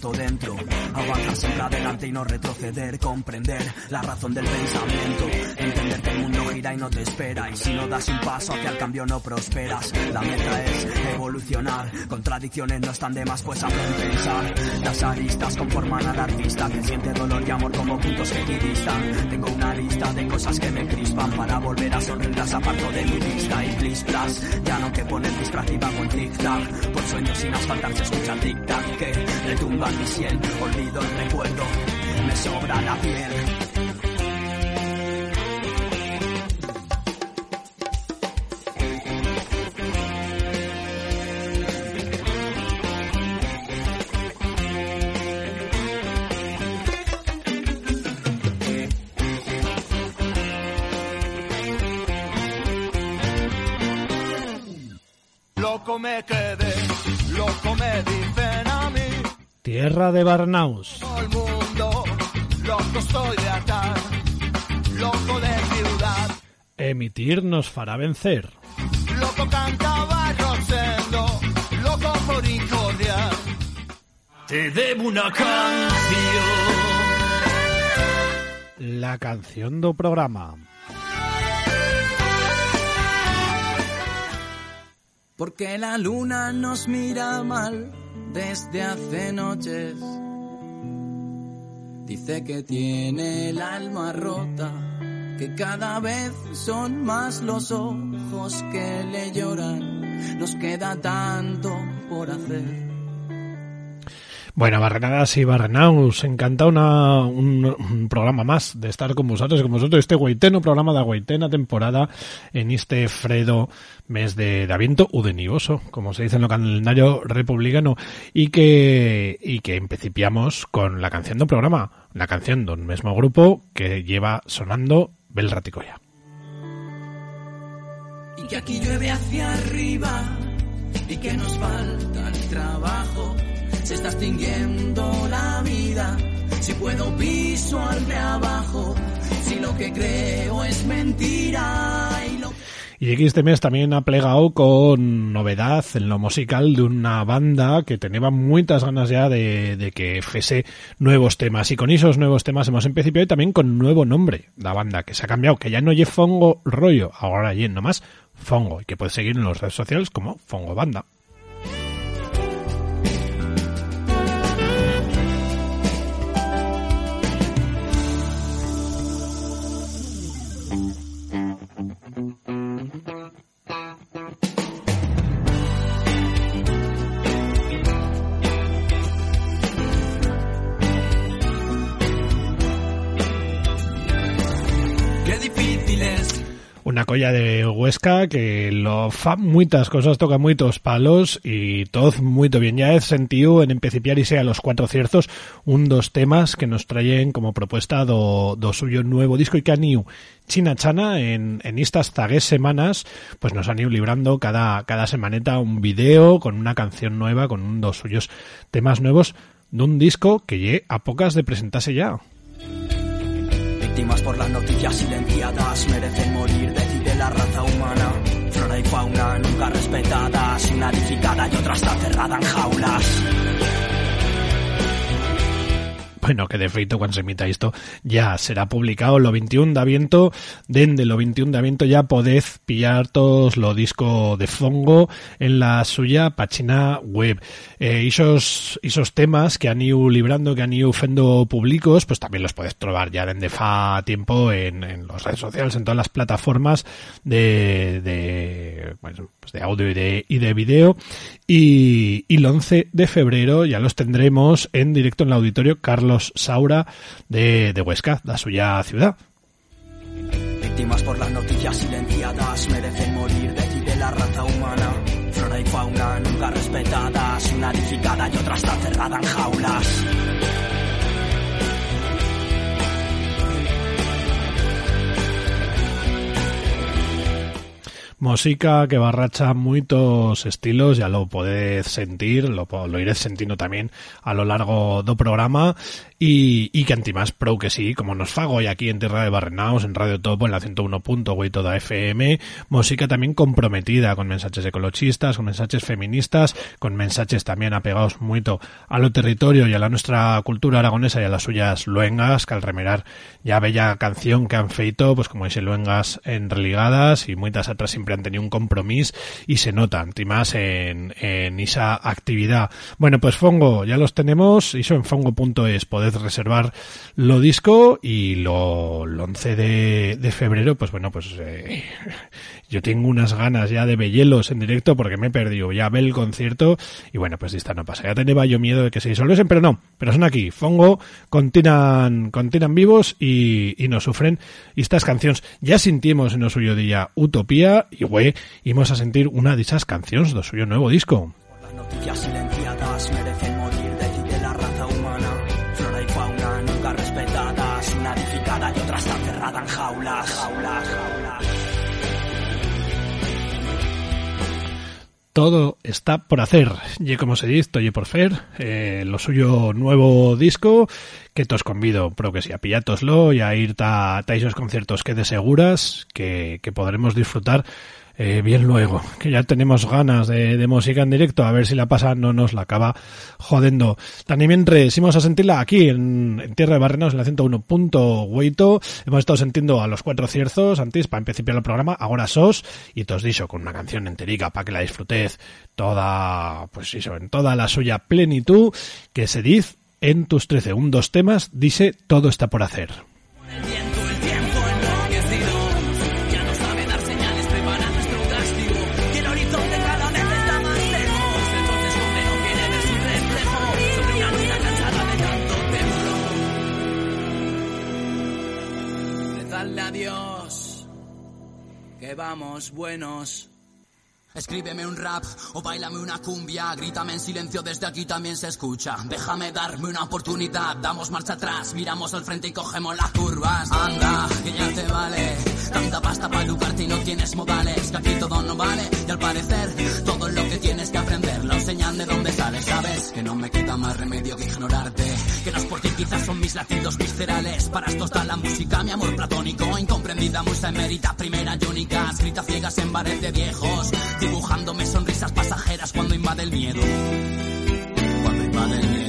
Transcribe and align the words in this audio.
dentro. 0.00 0.56
Avanzar 0.94 1.36
siempre 1.36 1.62
adelante 1.62 2.06
y 2.06 2.12
no 2.12 2.24
retroceder, 2.24 2.98
comprender 2.98 3.62
la 3.90 4.02
razón 4.02 4.34
del 4.34 4.44
pensamiento, 4.44 5.24
entender 5.56 6.02
que 6.02 6.10
el 6.10 6.18
mundo 6.18 6.44
gira 6.52 6.74
y 6.74 6.76
no 6.76 6.90
te 6.90 7.02
espera. 7.02 7.50
Y 7.50 7.56
si 7.56 7.74
no 7.74 7.88
das 7.88 8.08
un 8.08 8.20
paso 8.20 8.52
hacia 8.54 8.70
el 8.70 8.78
cambio 8.78 9.06
no 9.06 9.20
prosperas. 9.20 9.92
La 10.12 10.20
meta 10.20 10.64
es 10.64 10.86
evolucionar, 11.14 11.90
contradicciones 12.08 12.80
no 12.80 12.90
están 12.90 13.12
de 13.14 13.24
más 13.24 13.42
pues 13.42 13.62
a 13.62 13.68
pensar. 13.68 14.54
Las 14.82 15.02
aristas 15.02 15.56
conforman 15.56 16.06
al 16.06 16.20
artista. 16.20 16.68
Que 16.68 16.82
siente 16.82 17.12
dolor 17.12 17.42
y 17.46 17.50
amor 17.50 17.72
como 17.72 17.98
puntos 17.98 18.30
que 18.30 18.42
equidistan. 18.42 19.28
Tengo 19.30 19.48
una 19.50 19.74
lista 19.74 20.12
de 20.12 20.26
cosas 20.26 20.60
que 20.60 20.70
me 20.70 20.86
crispan. 20.86 21.30
Para 21.32 21.58
volver 21.58 21.94
a 21.94 22.00
sonreír 22.00 22.36
las 22.36 22.54
aparto 22.54 22.92
de 22.92 23.04
mi 23.04 23.18
vista. 23.18 23.64
Y 23.64 23.72
plis 23.76 24.04
ya 24.64 24.78
no 24.78 24.92
que 24.92 25.04
poner 25.04 25.38
distractiva 25.38 25.90
con 25.90 26.08
tic-tac, 26.08 26.92
por 26.92 27.02
sueños 27.02 27.38
sin 27.38 27.54
asfaltar 27.54 27.96
se 27.96 28.02
escucha 28.02 28.34
tic-tac. 28.36 28.96
Que 28.98 29.12
retumba 29.46 29.85
mi 29.90 30.06
sien, 30.06 30.40
olvido 30.60 31.00
el 31.00 31.16
recuerdo, 31.16 31.62
me 32.26 32.36
sobra 32.36 32.82
la 32.82 32.96
piel. 32.96 33.32
Loco 55.56 55.98
me 55.98 56.24
quedé, 56.24 56.74
loco 57.36 57.74
me 57.76 58.02
dicen. 58.02 58.65
Tierra 59.66 60.12
de 60.12 60.22
Barnaus. 60.22 61.00
Todo 61.00 61.18
el 61.18 61.28
mundo, 61.28 62.04
loco 62.62 62.98
estoy 63.00 63.36
de 63.36 63.48
atar, 63.48 63.96
loco 64.94 65.40
de 65.40 65.48
ciudad. 65.48 66.30
Emitir 66.76 67.42
nos 67.42 67.68
fará 67.68 67.96
vencer. 67.96 68.52
Loco 69.18 69.50
cantaba 69.50 70.32
Rosendo, 70.38 71.26
loco 71.82 72.12
por 72.28 72.46
incordiar. 72.46 73.32
Te 74.46 74.70
debo 74.70 75.08
una 75.08 75.32
canción. 75.32 76.44
La 78.78 79.18
canción 79.18 79.80
do 79.80 79.94
programa. 79.94 80.54
Porque 85.34 85.76
la 85.76 85.98
luna 85.98 86.52
nos 86.52 86.86
mira 86.86 87.42
mal 87.42 88.05
desde 88.36 88.82
hace 88.82 89.32
noches. 89.32 89.94
Dice 92.04 92.44
que 92.44 92.62
tiene 92.62 93.48
el 93.48 93.60
alma 93.62 94.12
rota, 94.12 94.72
que 95.38 95.54
cada 95.56 95.98
vez 96.00 96.32
son 96.52 97.02
más 97.02 97.40
los 97.40 97.72
ojos 97.72 98.62
que 98.70 99.04
le 99.10 99.32
lloran. 99.32 100.38
Nos 100.38 100.54
queda 100.56 101.00
tanto 101.00 101.74
por 102.10 102.30
hacer. 102.30 102.85
Bueno, 104.56 104.80
Barrenadas 104.80 105.36
y 105.36 105.44
Barrenaus, 105.44 106.24
encanta 106.24 106.64
una, 106.64 107.26
un, 107.26 108.06
programa 108.08 108.42
más 108.42 108.80
de 108.80 108.88
estar 108.88 109.14
con 109.14 109.28
vosotros, 109.28 109.60
con 109.60 109.70
vosotros, 109.70 109.98
este 109.98 110.14
guaiteno 110.14 110.62
programa 110.62 110.94
de 110.94 111.02
guaitena 111.02 111.50
temporada 111.50 112.08
en 112.54 112.70
este 112.70 113.06
fredo 113.10 113.68
mes 114.08 114.34
de, 114.34 114.66
de 114.66 114.72
aviento 114.72 115.08
udenivoso, 115.12 115.82
como 115.90 116.14
se 116.14 116.22
dice 116.22 116.36
en 116.36 116.44
el 116.44 116.48
calendario 116.48 117.20
republicano, 117.22 117.96
y 118.32 118.48
que, 118.48 119.38
y 119.42 119.60
que 119.60 119.76
empecipiamos 119.76 120.64
con 120.64 121.02
la 121.02 121.10
canción 121.10 121.36
del 121.36 121.48
programa, 121.48 122.08
la 122.14 122.26
canción 122.26 122.64
de 122.64 122.72
un 122.72 122.86
mismo 122.86 123.14
grupo 123.14 123.60
que 123.74 124.04
lleva 124.04 124.40
sonando 124.46 125.10
Bel 125.28 125.50
Raticoya. 125.50 126.00
Y 128.38 128.46
que 128.48 128.56
aquí 128.56 128.80
llueve 128.80 129.10
hacia 129.10 129.52
arriba 129.52 130.22
y 131.10 131.16
que 131.18 131.34
nos 131.34 131.58
falta 131.58 132.28
el 132.30 132.48
trabajo 132.48 133.36
se 133.86 133.94
está 133.94 134.08
extinguiendo 134.08 135.28
la 135.30 135.62
vida. 135.62 136.16
Si 136.60 136.74
puedo 136.74 137.14
abajo, 138.18 138.96
si 139.44 139.60
lo 139.60 139.76
que 139.76 139.92
creo 139.92 140.64
es 140.64 140.84
mentira 140.86 142.10
y 142.28 142.38
lo 142.38 142.50
este 142.98 143.44
mes 143.44 143.60
también 143.60 143.92
ha 143.92 144.00
plegado 144.00 144.50
con 144.50 145.32
novedad 145.32 145.84
en 145.94 146.08
lo 146.08 146.18
musical 146.18 146.74
de 146.74 146.82
una 146.82 147.22
banda 147.22 147.84
que 147.84 147.96
tenía 147.96 148.28
muchas 148.30 148.82
ganas 148.82 149.08
ya 149.08 149.28
de, 149.28 149.92
que 149.94 150.20
fuese 150.20 150.64
nuevos 150.98 151.36
temas. 151.36 151.70
Y 151.70 151.76
con 151.76 151.90
esos 151.90 152.18
nuevos 152.18 152.42
temas 152.42 152.66
hemos 152.66 152.86
empezado 152.86 153.20
y 153.20 153.26
también 153.26 153.52
con 153.52 153.78
nuevo 153.78 154.04
nombre, 154.04 154.46
la 154.56 154.72
banda, 154.72 155.04
que 155.04 155.14
se 155.14 155.24
ha 155.24 155.28
cambiado, 155.28 155.58
que 155.58 155.70
ya 155.70 155.80
no 155.80 155.92
es 155.92 156.08
Fongo 156.08 156.60
Rollo, 156.64 157.12
ahora 157.16 157.54
ya 157.54 157.68
nomás 157.68 158.02
Fongo, 158.34 158.80
y 158.80 158.84
que 158.84 158.96
puedes 158.96 159.12
seguir 159.12 159.36
en 159.36 159.44
las 159.44 159.60
redes 159.60 159.74
sociales 159.74 160.10
como 160.10 160.38
Fongo 160.38 160.74
Banda. 160.74 161.04
Una 186.96 187.04
colla 187.04 187.30
de 187.30 187.66
Huesca 187.66 188.26
que 188.26 188.72
lo 188.72 189.10
fa 189.10 189.36
muchas 189.36 189.90
cosas, 189.90 190.16
toca 190.16 190.38
muchos 190.38 190.78
palos 190.78 191.38
y 191.44 191.84
todo 191.84 192.10
muy 192.22 192.48
bien. 192.48 192.78
Ya 192.78 192.94
he 192.94 193.02
sentido 193.02 193.62
en 193.62 193.70
empecipiar 193.70 194.18
y 194.18 194.24
sea 194.24 194.42
los 194.44 194.62
cuatro 194.62 194.86
ciertos 194.86 195.28
un 195.66 195.90
dos 195.90 196.12
temas 196.12 196.56
que 196.56 196.66
nos 196.66 196.86
traen 196.86 197.32
como 197.32 197.52
propuesta 197.52 198.06
do, 198.06 198.56
do 198.56 198.72
suyo 198.72 199.02
nuevo 199.02 199.36
disco 199.36 199.58
y 199.58 199.62
que 199.62 199.72
han 199.72 199.84
ido 199.84 200.06
China 200.48 200.74
Chana 200.74 201.20
en, 201.20 201.60
en 201.64 201.78
estas 201.78 202.14
tagues 202.14 202.44
semanas 202.44 203.04
pues 203.40 203.52
nos 203.52 203.68
han 203.68 203.78
ido 203.78 203.90
librando 203.90 204.38
cada, 204.38 204.82
cada 204.84 205.06
semaneta 205.06 205.58
un 205.58 205.82
video 205.82 206.40
con 206.40 206.54
una 206.54 206.74
canción 206.74 207.18
nueva, 207.18 207.46
con 207.46 207.60
un 207.60 207.82
dos 207.82 207.98
suyos 207.98 208.30
temas 208.70 209.02
nuevos 209.02 209.34
de 209.70 209.84
un 209.84 209.98
disco 209.98 210.42
que 210.46 210.58
llegue 210.58 210.84
a 210.88 211.04
pocas 211.04 211.34
de 211.34 211.44
presentarse 211.44 211.92
ya. 211.92 212.20
Víctimas 213.96 214.20
por 214.20 214.36
las 214.36 214.50
noticias 214.50 214.94
silenciadas 214.94 215.88
merecen 215.88 216.34
morir, 216.34 216.70
decide 216.70 217.14
la 217.14 217.30
raza 217.30 217.62
humana. 217.62 218.12
Flora 218.50 218.78
y 218.78 218.82
fauna 218.82 219.38
nunca 219.38 219.70
respetadas, 219.70 220.70
una 220.70 220.90
edificada 220.90 221.48
y 221.48 221.56
otra 221.56 221.72
está 221.72 221.94
cerrada 221.94 222.36
en 222.36 222.42
jaulas. 222.42 223.22
Bueno, 226.20 226.46
que 226.46 226.58
de 226.58 226.68
feito 226.68 226.98
cuando 226.98 227.14
se 227.14 227.20
emita 227.20 227.46
esto 227.46 227.72
ya 228.02 228.36
será 228.38 228.68
publicado 228.68 229.18
lo 229.18 229.32
21 229.32 229.74
de 229.74 229.80
aviento, 229.80 230.32
dende 230.68 231.04
lo 231.04 231.16
21 231.16 231.52
de 231.52 231.58
aviento 231.58 231.84
ya 231.84 232.04
podéis 232.04 232.60
pillar 232.64 233.08
todos 233.08 233.56
los 233.56 233.74
discos 233.76 234.38
de 234.38 234.46
Fongo 234.46 235.08
en 235.38 235.58
la 235.58 235.84
suya 235.84 236.30
página 236.30 236.98
web. 237.02 237.40
Eh, 237.78 238.04
esos, 238.06 238.78
esos 238.82 239.12
temas 239.12 239.58
que 239.58 239.68
han 239.68 239.82
ido 239.82 240.08
librando, 240.08 240.54
que 240.54 240.62
han 240.62 240.72
ido 240.72 240.92
fendo 240.92 241.46
públicos, 241.46 242.06
pues 242.06 242.20
también 242.20 242.42
los 242.42 242.52
puedes 242.52 242.76
trobar 242.76 243.10
ya 243.10 243.26
dende 243.26 243.48
fa 243.48 244.02
tiempo 244.04 244.52
en, 244.52 244.84
en 244.84 245.06
las 245.06 245.24
redes 245.24 245.40
sociales, 245.40 245.76
en 245.76 245.84
todas 245.84 245.96
las 245.96 246.08
plataformas 246.08 246.84
de, 247.24 248.00
de, 248.02 248.96
bueno, 249.00 249.30
pues 249.40 249.52
de 249.52 249.62
audio 249.62 249.90
y 249.90 249.94
de, 249.94 250.24
y 250.28 250.38
de 250.38 250.54
video. 250.54 250.96
Y, 251.46 252.24
y 252.28 252.36
el 252.36 252.46
11 252.46 252.88
de 252.92 253.06
febrero 253.06 253.64
ya 253.64 253.78
los 253.80 253.94
tendremos 253.94 254.68
en 254.72 254.92
directo 254.92 255.24
en 255.24 255.28
el 255.28 255.34
auditorio 255.34 255.80
Carlos 255.80 256.05
Saura 256.34 256.86
de, 257.28 257.72
de 257.72 257.80
Huesca, 257.82 258.20
la 258.24 258.36
suya 258.38 258.82
ciudad. 258.82 259.16
Víctimas 260.62 261.02
por 261.02 261.18
las 261.18 261.30
noticias 261.30 261.76
silenciadas 261.76 262.68
merecen 262.68 263.14
morir, 263.14 263.52
decide 263.54 263.96
la 263.96 264.10
raza 264.10 264.44
humana. 264.44 264.92
Flora 265.32 265.60
y 265.60 265.64
fauna 265.64 266.20
nunca 266.20 266.50
respetadas, 266.50 267.52
una 267.52 267.70
edificada 267.70 268.28
y 268.28 268.36
otra 268.36 268.54
está 268.54 268.76
cerrada 268.76 269.16
en 269.16 269.24
jaulas. 269.24 270.04
Música 278.18 278.88
que 278.88 278.98
barracha 278.98 279.52
muchos 279.54 280.46
estilos, 280.46 280.96
ya 280.96 281.08
lo 281.08 281.26
podéis 281.26 281.86
sentir, 281.86 282.48
lo, 282.48 282.66
iréis 282.98 283.18
sentindo 283.18 283.56
también 283.56 283.90
a 284.22 284.32
lo 284.34 284.44
largo 284.44 285.02
do 285.02 285.16
programa. 285.16 285.76
Y, 286.18 286.70
y 286.72 286.84
que 286.84 286.94
antimás 286.94 287.30
pro 287.32 287.58
que 287.58 287.68
sí, 287.68 287.92
como 287.92 288.14
nos 288.14 288.30
fago 288.30 288.62
y 288.62 288.68
aquí 288.68 288.88
en 288.88 288.98
Tierra 288.98 289.22
de 289.22 289.28
Barrenaos, 289.28 289.84
en 289.84 289.94
Radio 289.94 290.18
Topo, 290.18 290.46
en 290.46 290.52
la 290.52 290.60
101.8 290.60 291.50
toda 291.50 291.76
FM, 291.76 292.40
música 292.70 293.06
también 293.06 293.34
comprometida 293.34 294.16
con 294.16 294.26
mensajes 294.26 294.64
ecologistas, 294.64 295.36
con 295.36 295.44
mensajes 295.44 295.84
feministas, 295.84 296.56
con 296.78 296.96
mensajes 296.96 297.44
también 297.44 297.74
apegados 297.74 298.22
mucho 298.22 298.60
a 298.88 298.98
lo 298.98 299.12
territorio 299.12 299.68
y 299.68 299.74
a 299.74 299.78
la 299.78 299.90
nuestra 299.90 300.40
cultura 300.42 300.78
aragonesa 300.78 301.20
y 301.20 301.24
a 301.24 301.28
las 301.28 301.42
suyas 301.42 301.86
luengas, 301.86 302.46
que 302.46 302.54
al 302.54 302.62
remerar 302.62 303.04
ya 303.44 303.60
bella 303.60 303.96
canción 303.96 304.48
que 304.48 304.56
han 304.56 304.70
feito, 304.70 305.14
pues 305.14 305.28
como 305.28 305.44
dice 305.44 305.60
luengas 305.60 306.20
en 306.24 306.48
religadas 306.48 307.28
y 307.28 307.36
muchas 307.36 307.68
otras 307.68 307.94
han 308.14 308.22
tenido 308.22 308.42
un 308.42 308.50
compromiso 308.50 309.14
y 309.46 309.58
se 309.58 309.72
nota, 309.72 310.00
antimás 310.00 310.54
en, 310.54 311.14
en 311.20 311.60
esa 311.60 311.94
actividad. 311.94 312.70
Bueno, 312.98 313.20
pues 313.20 313.36
Fongo, 313.36 313.84
ya 313.84 313.96
los 313.96 314.14
tenemos, 314.14 314.74
eso 314.74 314.94
en 314.94 315.04
fongo.es, 315.04 315.84
poder 315.84 316.14
reservar 316.14 316.72
lo 317.14 317.40
disco 317.40 317.98
y 318.02 318.36
lo, 318.36 319.06
lo 319.06 319.24
11 319.24 319.56
de, 319.56 320.16
de 320.16 320.32
febrero, 320.32 320.76
pues 320.76 320.90
bueno, 320.90 321.10
pues 321.10 321.34
eh, 321.38 321.84
yo 322.68 322.82
tengo 322.82 323.08
unas 323.08 323.34
ganas 323.34 323.70
ya 323.70 323.86
de 323.86 323.96
vellelos 323.96 324.50
en 324.50 324.58
directo 324.58 324.96
porque 324.96 325.16
me 325.16 325.28
he 325.28 325.30
perdido 325.30 325.72
ya 325.72 325.88
ve 325.88 326.00
el 326.00 326.12
concierto 326.12 326.76
y 327.12 327.18
bueno, 327.18 327.38
pues 327.38 327.54
esta 327.54 327.74
no 327.74 327.84
pasa. 327.84 328.04
Ya 328.04 328.14
tenía 328.14 328.44
yo 328.46 328.58
miedo 328.58 328.84
de 328.84 328.90
que 328.90 329.00
se 329.00 329.08
disolviesen, 329.08 329.48
pero 329.48 329.60
no, 329.60 329.80
pero 329.98 330.12
son 330.12 330.24
aquí. 330.24 330.50
Fongo 330.50 331.00
continan, 331.28 332.30
continan 332.30 332.74
vivos 332.74 333.16
y, 333.18 333.74
y 333.82 333.88
nos 333.88 334.04
sufren 334.04 334.38
y 334.74 334.82
estas 334.82 335.04
canciones 335.04 335.42
ya 335.60 335.78
sentimos 335.78 336.34
en 336.34 336.40
lo 336.40 336.50
suyo 336.50 336.74
día 336.74 337.10
Utopía 337.14 337.86
y 337.90 338.04
güey, 338.04 338.34
íbamos 338.64 338.90
a 338.90 338.96
sentir 338.96 339.28
una 339.28 339.56
de 339.56 339.62
esas 339.62 339.84
canciones 339.84 340.34
de 340.34 340.42
suyo 340.42 340.66
nuevo 340.66 340.90
disco. 340.90 341.34
Todo 355.36 355.76
está 355.82 356.28
por 356.28 356.40
hacer. 356.40 356.72
Y 356.98 357.16
como 357.16 357.36
se 357.36 357.46
dice, 357.46 357.68
oye 357.74 357.92
por 357.92 358.06
fer, 358.06 358.40
eh, 358.58 359.02
lo 359.04 359.18
suyo 359.18 359.74
nuevo 359.74 360.34
disco, 360.34 360.88
que 361.34 361.44
os 361.50 361.62
convido, 361.62 362.10
pero 362.12 362.32
que 362.32 362.40
si 362.40 362.54
a 362.54 362.58
pillátoslo 362.58 363.34
y 363.34 363.42
a 363.42 363.54
ir 363.54 363.74
a 363.80 364.24
esos 364.28 364.54
conciertos 364.54 365.04
que 365.04 365.12
de 365.12 365.26
seguras, 365.26 366.06
que, 366.14 366.58
que 366.62 366.72
podremos 366.72 367.14
disfrutar 367.14 367.66
eh, 368.18 368.40
bien 368.42 368.64
luego, 368.64 369.02
que 369.18 369.30
ya 369.30 369.42
tenemos 369.42 369.88
ganas 369.88 370.26
de, 370.28 370.66
música 370.66 371.02
en 371.02 371.10
directo, 371.10 371.44
a 371.44 371.52
ver 371.52 371.66
si 371.66 371.74
la 371.74 371.86
pasa 371.86 372.14
no 372.14 372.32
nos 372.32 372.54
la 372.54 372.62
acaba 372.62 372.94
jodendo. 373.38 373.98
También 374.26 374.48
mientras 374.48 374.96
íbamos 374.96 375.16
a 375.16 375.20
sentirla 375.20 375.60
aquí 375.60 375.90
en, 375.90 376.54
Tierra 376.56 376.74
de 376.74 376.80
Barrenos, 376.80 377.12
en 377.12 377.18
la 377.18 377.24
101.8, 377.24 379.04
hemos 379.06 379.18
estado 379.18 379.36
sintiendo 379.36 379.82
a 379.82 379.86
los 379.86 380.02
cuatro 380.02 380.26
cierzos 380.26 380.80
antes 380.80 381.08
para 381.08 381.18
empezar 381.18 381.44
el 381.48 381.62
programa, 381.62 381.92
ahora 381.92 382.26
sos, 382.26 382.64
y 382.94 383.04
te 383.04 383.14
os 383.14 383.22
dicho 383.22 383.48
con 383.48 383.62
una 383.62 383.72
canción 383.72 384.08
enterica 384.08 384.50
para 384.50 384.64
que 384.64 384.72
la 384.72 384.80
disfrutéis 384.80 385.38
toda, 385.74 386.68
pues 386.68 386.94
eso, 386.94 387.16
en 387.16 387.28
toda 387.28 387.54
la 387.54 387.68
suya 387.68 387.98
plenitud, 387.98 388.72
que 389.12 389.26
se 389.26 389.42
dice 389.42 389.76
en 390.00 390.26
tus 390.26 390.48
13 390.48 390.72
un 390.72 390.90
dos 390.90 391.10
temas, 391.10 391.50
dice 391.52 391.94
todo 392.06 392.28
está 392.28 392.48
por 392.48 392.62
hacer. 392.62 392.90
Vamos 412.16 412.70
buenos. 412.70 413.55
Escríbeme 414.36 414.86
un 414.86 414.96
rap 414.96 415.24
o 415.54 415.62
bailame 415.62 415.98
una 415.98 416.18
cumbia, 416.18 416.74
grítame 416.74 417.14
en 417.14 417.20
silencio 417.20 417.62
desde 417.62 417.86
aquí 417.86 418.04
también 418.04 418.36
se 418.36 418.48
escucha. 418.48 418.96
Déjame 419.08 419.50
darme 419.50 419.88
una 419.88 420.02
oportunidad, 420.02 420.76
damos 420.76 421.10
marcha 421.10 421.32
atrás, 421.32 421.72
miramos 421.72 422.12
al 422.12 422.22
frente 422.22 422.48
y 422.48 422.52
cogemos 422.52 422.94
las 422.96 423.10
curvas. 423.12 423.72
Anda, 423.72 424.28
que 424.44 424.52
ya 424.52 424.68
te 424.74 424.86
vale, 424.88 425.36
tanta 425.72 426.02
pasta 426.02 426.28
para 426.28 426.42
educarte 426.42 426.82
y 426.82 426.86
no 426.86 426.98
tienes 426.98 427.34
modales, 427.34 427.90
que 427.90 427.96
aquí 427.96 428.14
todo 428.20 428.42
no 428.42 428.56
vale. 428.56 428.90
Y 429.08 429.10
al 429.10 429.18
parecer 429.18 430.02
todo 430.04 430.28
lo 430.28 430.48
que 430.48 430.58
tienes 430.58 430.90
que 430.90 430.98
aprender. 430.98 431.44
Lo 431.44 431.54
enseñan 431.54 431.96
de 431.96 432.04
dónde 432.04 432.32
sales, 432.32 432.64
sabes 432.64 433.12
que 433.12 433.22
no 433.22 433.34
me 433.34 433.50
queda 433.50 433.76
más 433.78 433.96
remedio 433.96 434.36
que 434.36 434.44
ignorarte, 434.44 435.14
que 435.44 435.50
no 435.50 435.58
es 435.58 435.64
porque 435.64 435.90
quizás 435.94 436.26
son 436.26 436.40
mis 436.40 436.54
latidos 436.54 436.98
viscerales. 436.98 437.70
Para 437.70 437.86
esto 437.86 438.04
está 438.04 438.22
la 438.24 438.36
música, 438.36 438.82
mi 438.82 438.90
amor 438.90 439.16
platónico, 439.16 439.78
incomprendida, 439.78 440.42
musa 440.42 440.68
emérita, 440.68 441.16
primera 441.16 441.56
y 441.58 441.64
única, 441.64 442.12
ciegas 442.46 442.78
en 442.78 442.92
bares 442.92 443.20
de 443.20 443.32
viejos 443.32 443.90
dibujándome 444.26 444.84
sonrisas 444.86 445.30
pasajeras 445.32 445.92
cuando 445.92 446.14
invade 446.14 446.42
el 446.42 446.50
miedo. 446.50 446.80
Cuando 448.22 448.44
invade 448.44 448.80
el 448.80 448.88
miedo. 448.88 449.05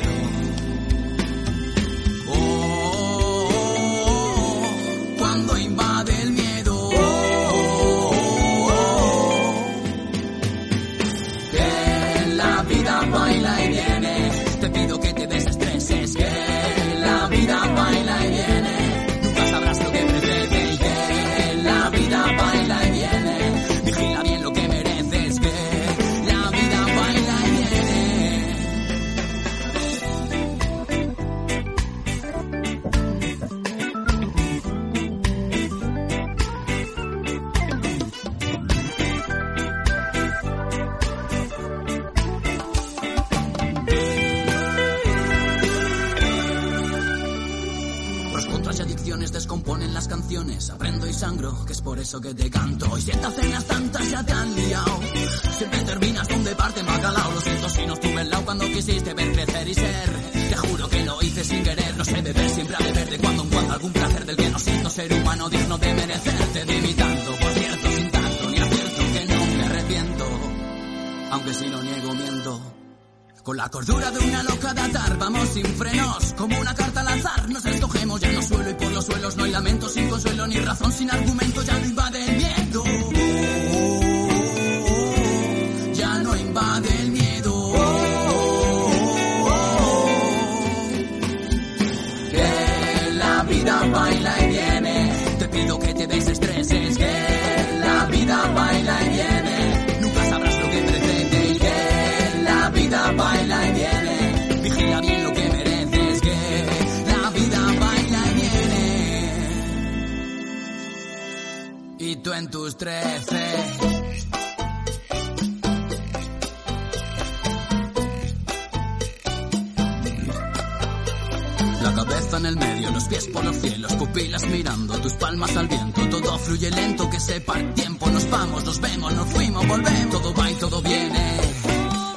La 121.87 121.93
cabeza 121.93 122.35
en 122.35 122.45
el 122.47 122.57
medio, 122.57 122.91
los 122.91 123.05
pies 123.05 123.27
por 123.27 123.45
los 123.45 123.55
cielos, 123.55 123.93
pupilas 123.93 124.45
mirando, 124.47 124.93
tus 124.99 125.13
palmas 125.13 125.55
al 125.55 125.69
viento. 125.69 126.05
Todo 126.09 126.37
fluye 126.37 126.69
lento, 126.69 127.09
que 127.09 127.17
sepa 127.17 127.57
el 127.57 127.73
tiempo. 127.75 128.09
Nos 128.09 128.29
vamos, 128.29 128.65
nos 128.65 128.81
vemos, 128.81 129.13
nos 129.13 129.29
fuimos, 129.29 129.65
volvemos. 129.65 130.21
Todo 130.21 130.33
va 130.33 130.51
y 130.51 130.55
todo 130.55 130.81
viene. 130.81 131.37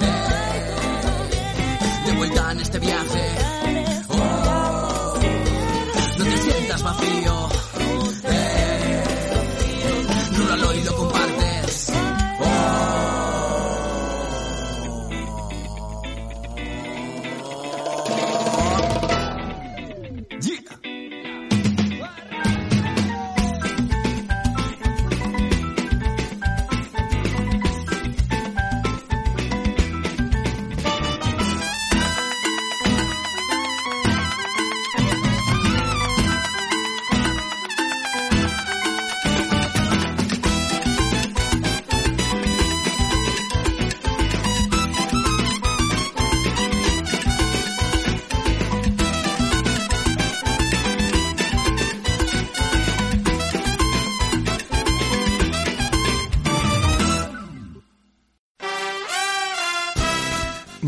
Eh, 0.00 0.74
de 2.04 2.12
vuelta 2.16 2.50
en 2.50 2.60
este 2.60 2.80
viaje. 2.80 3.39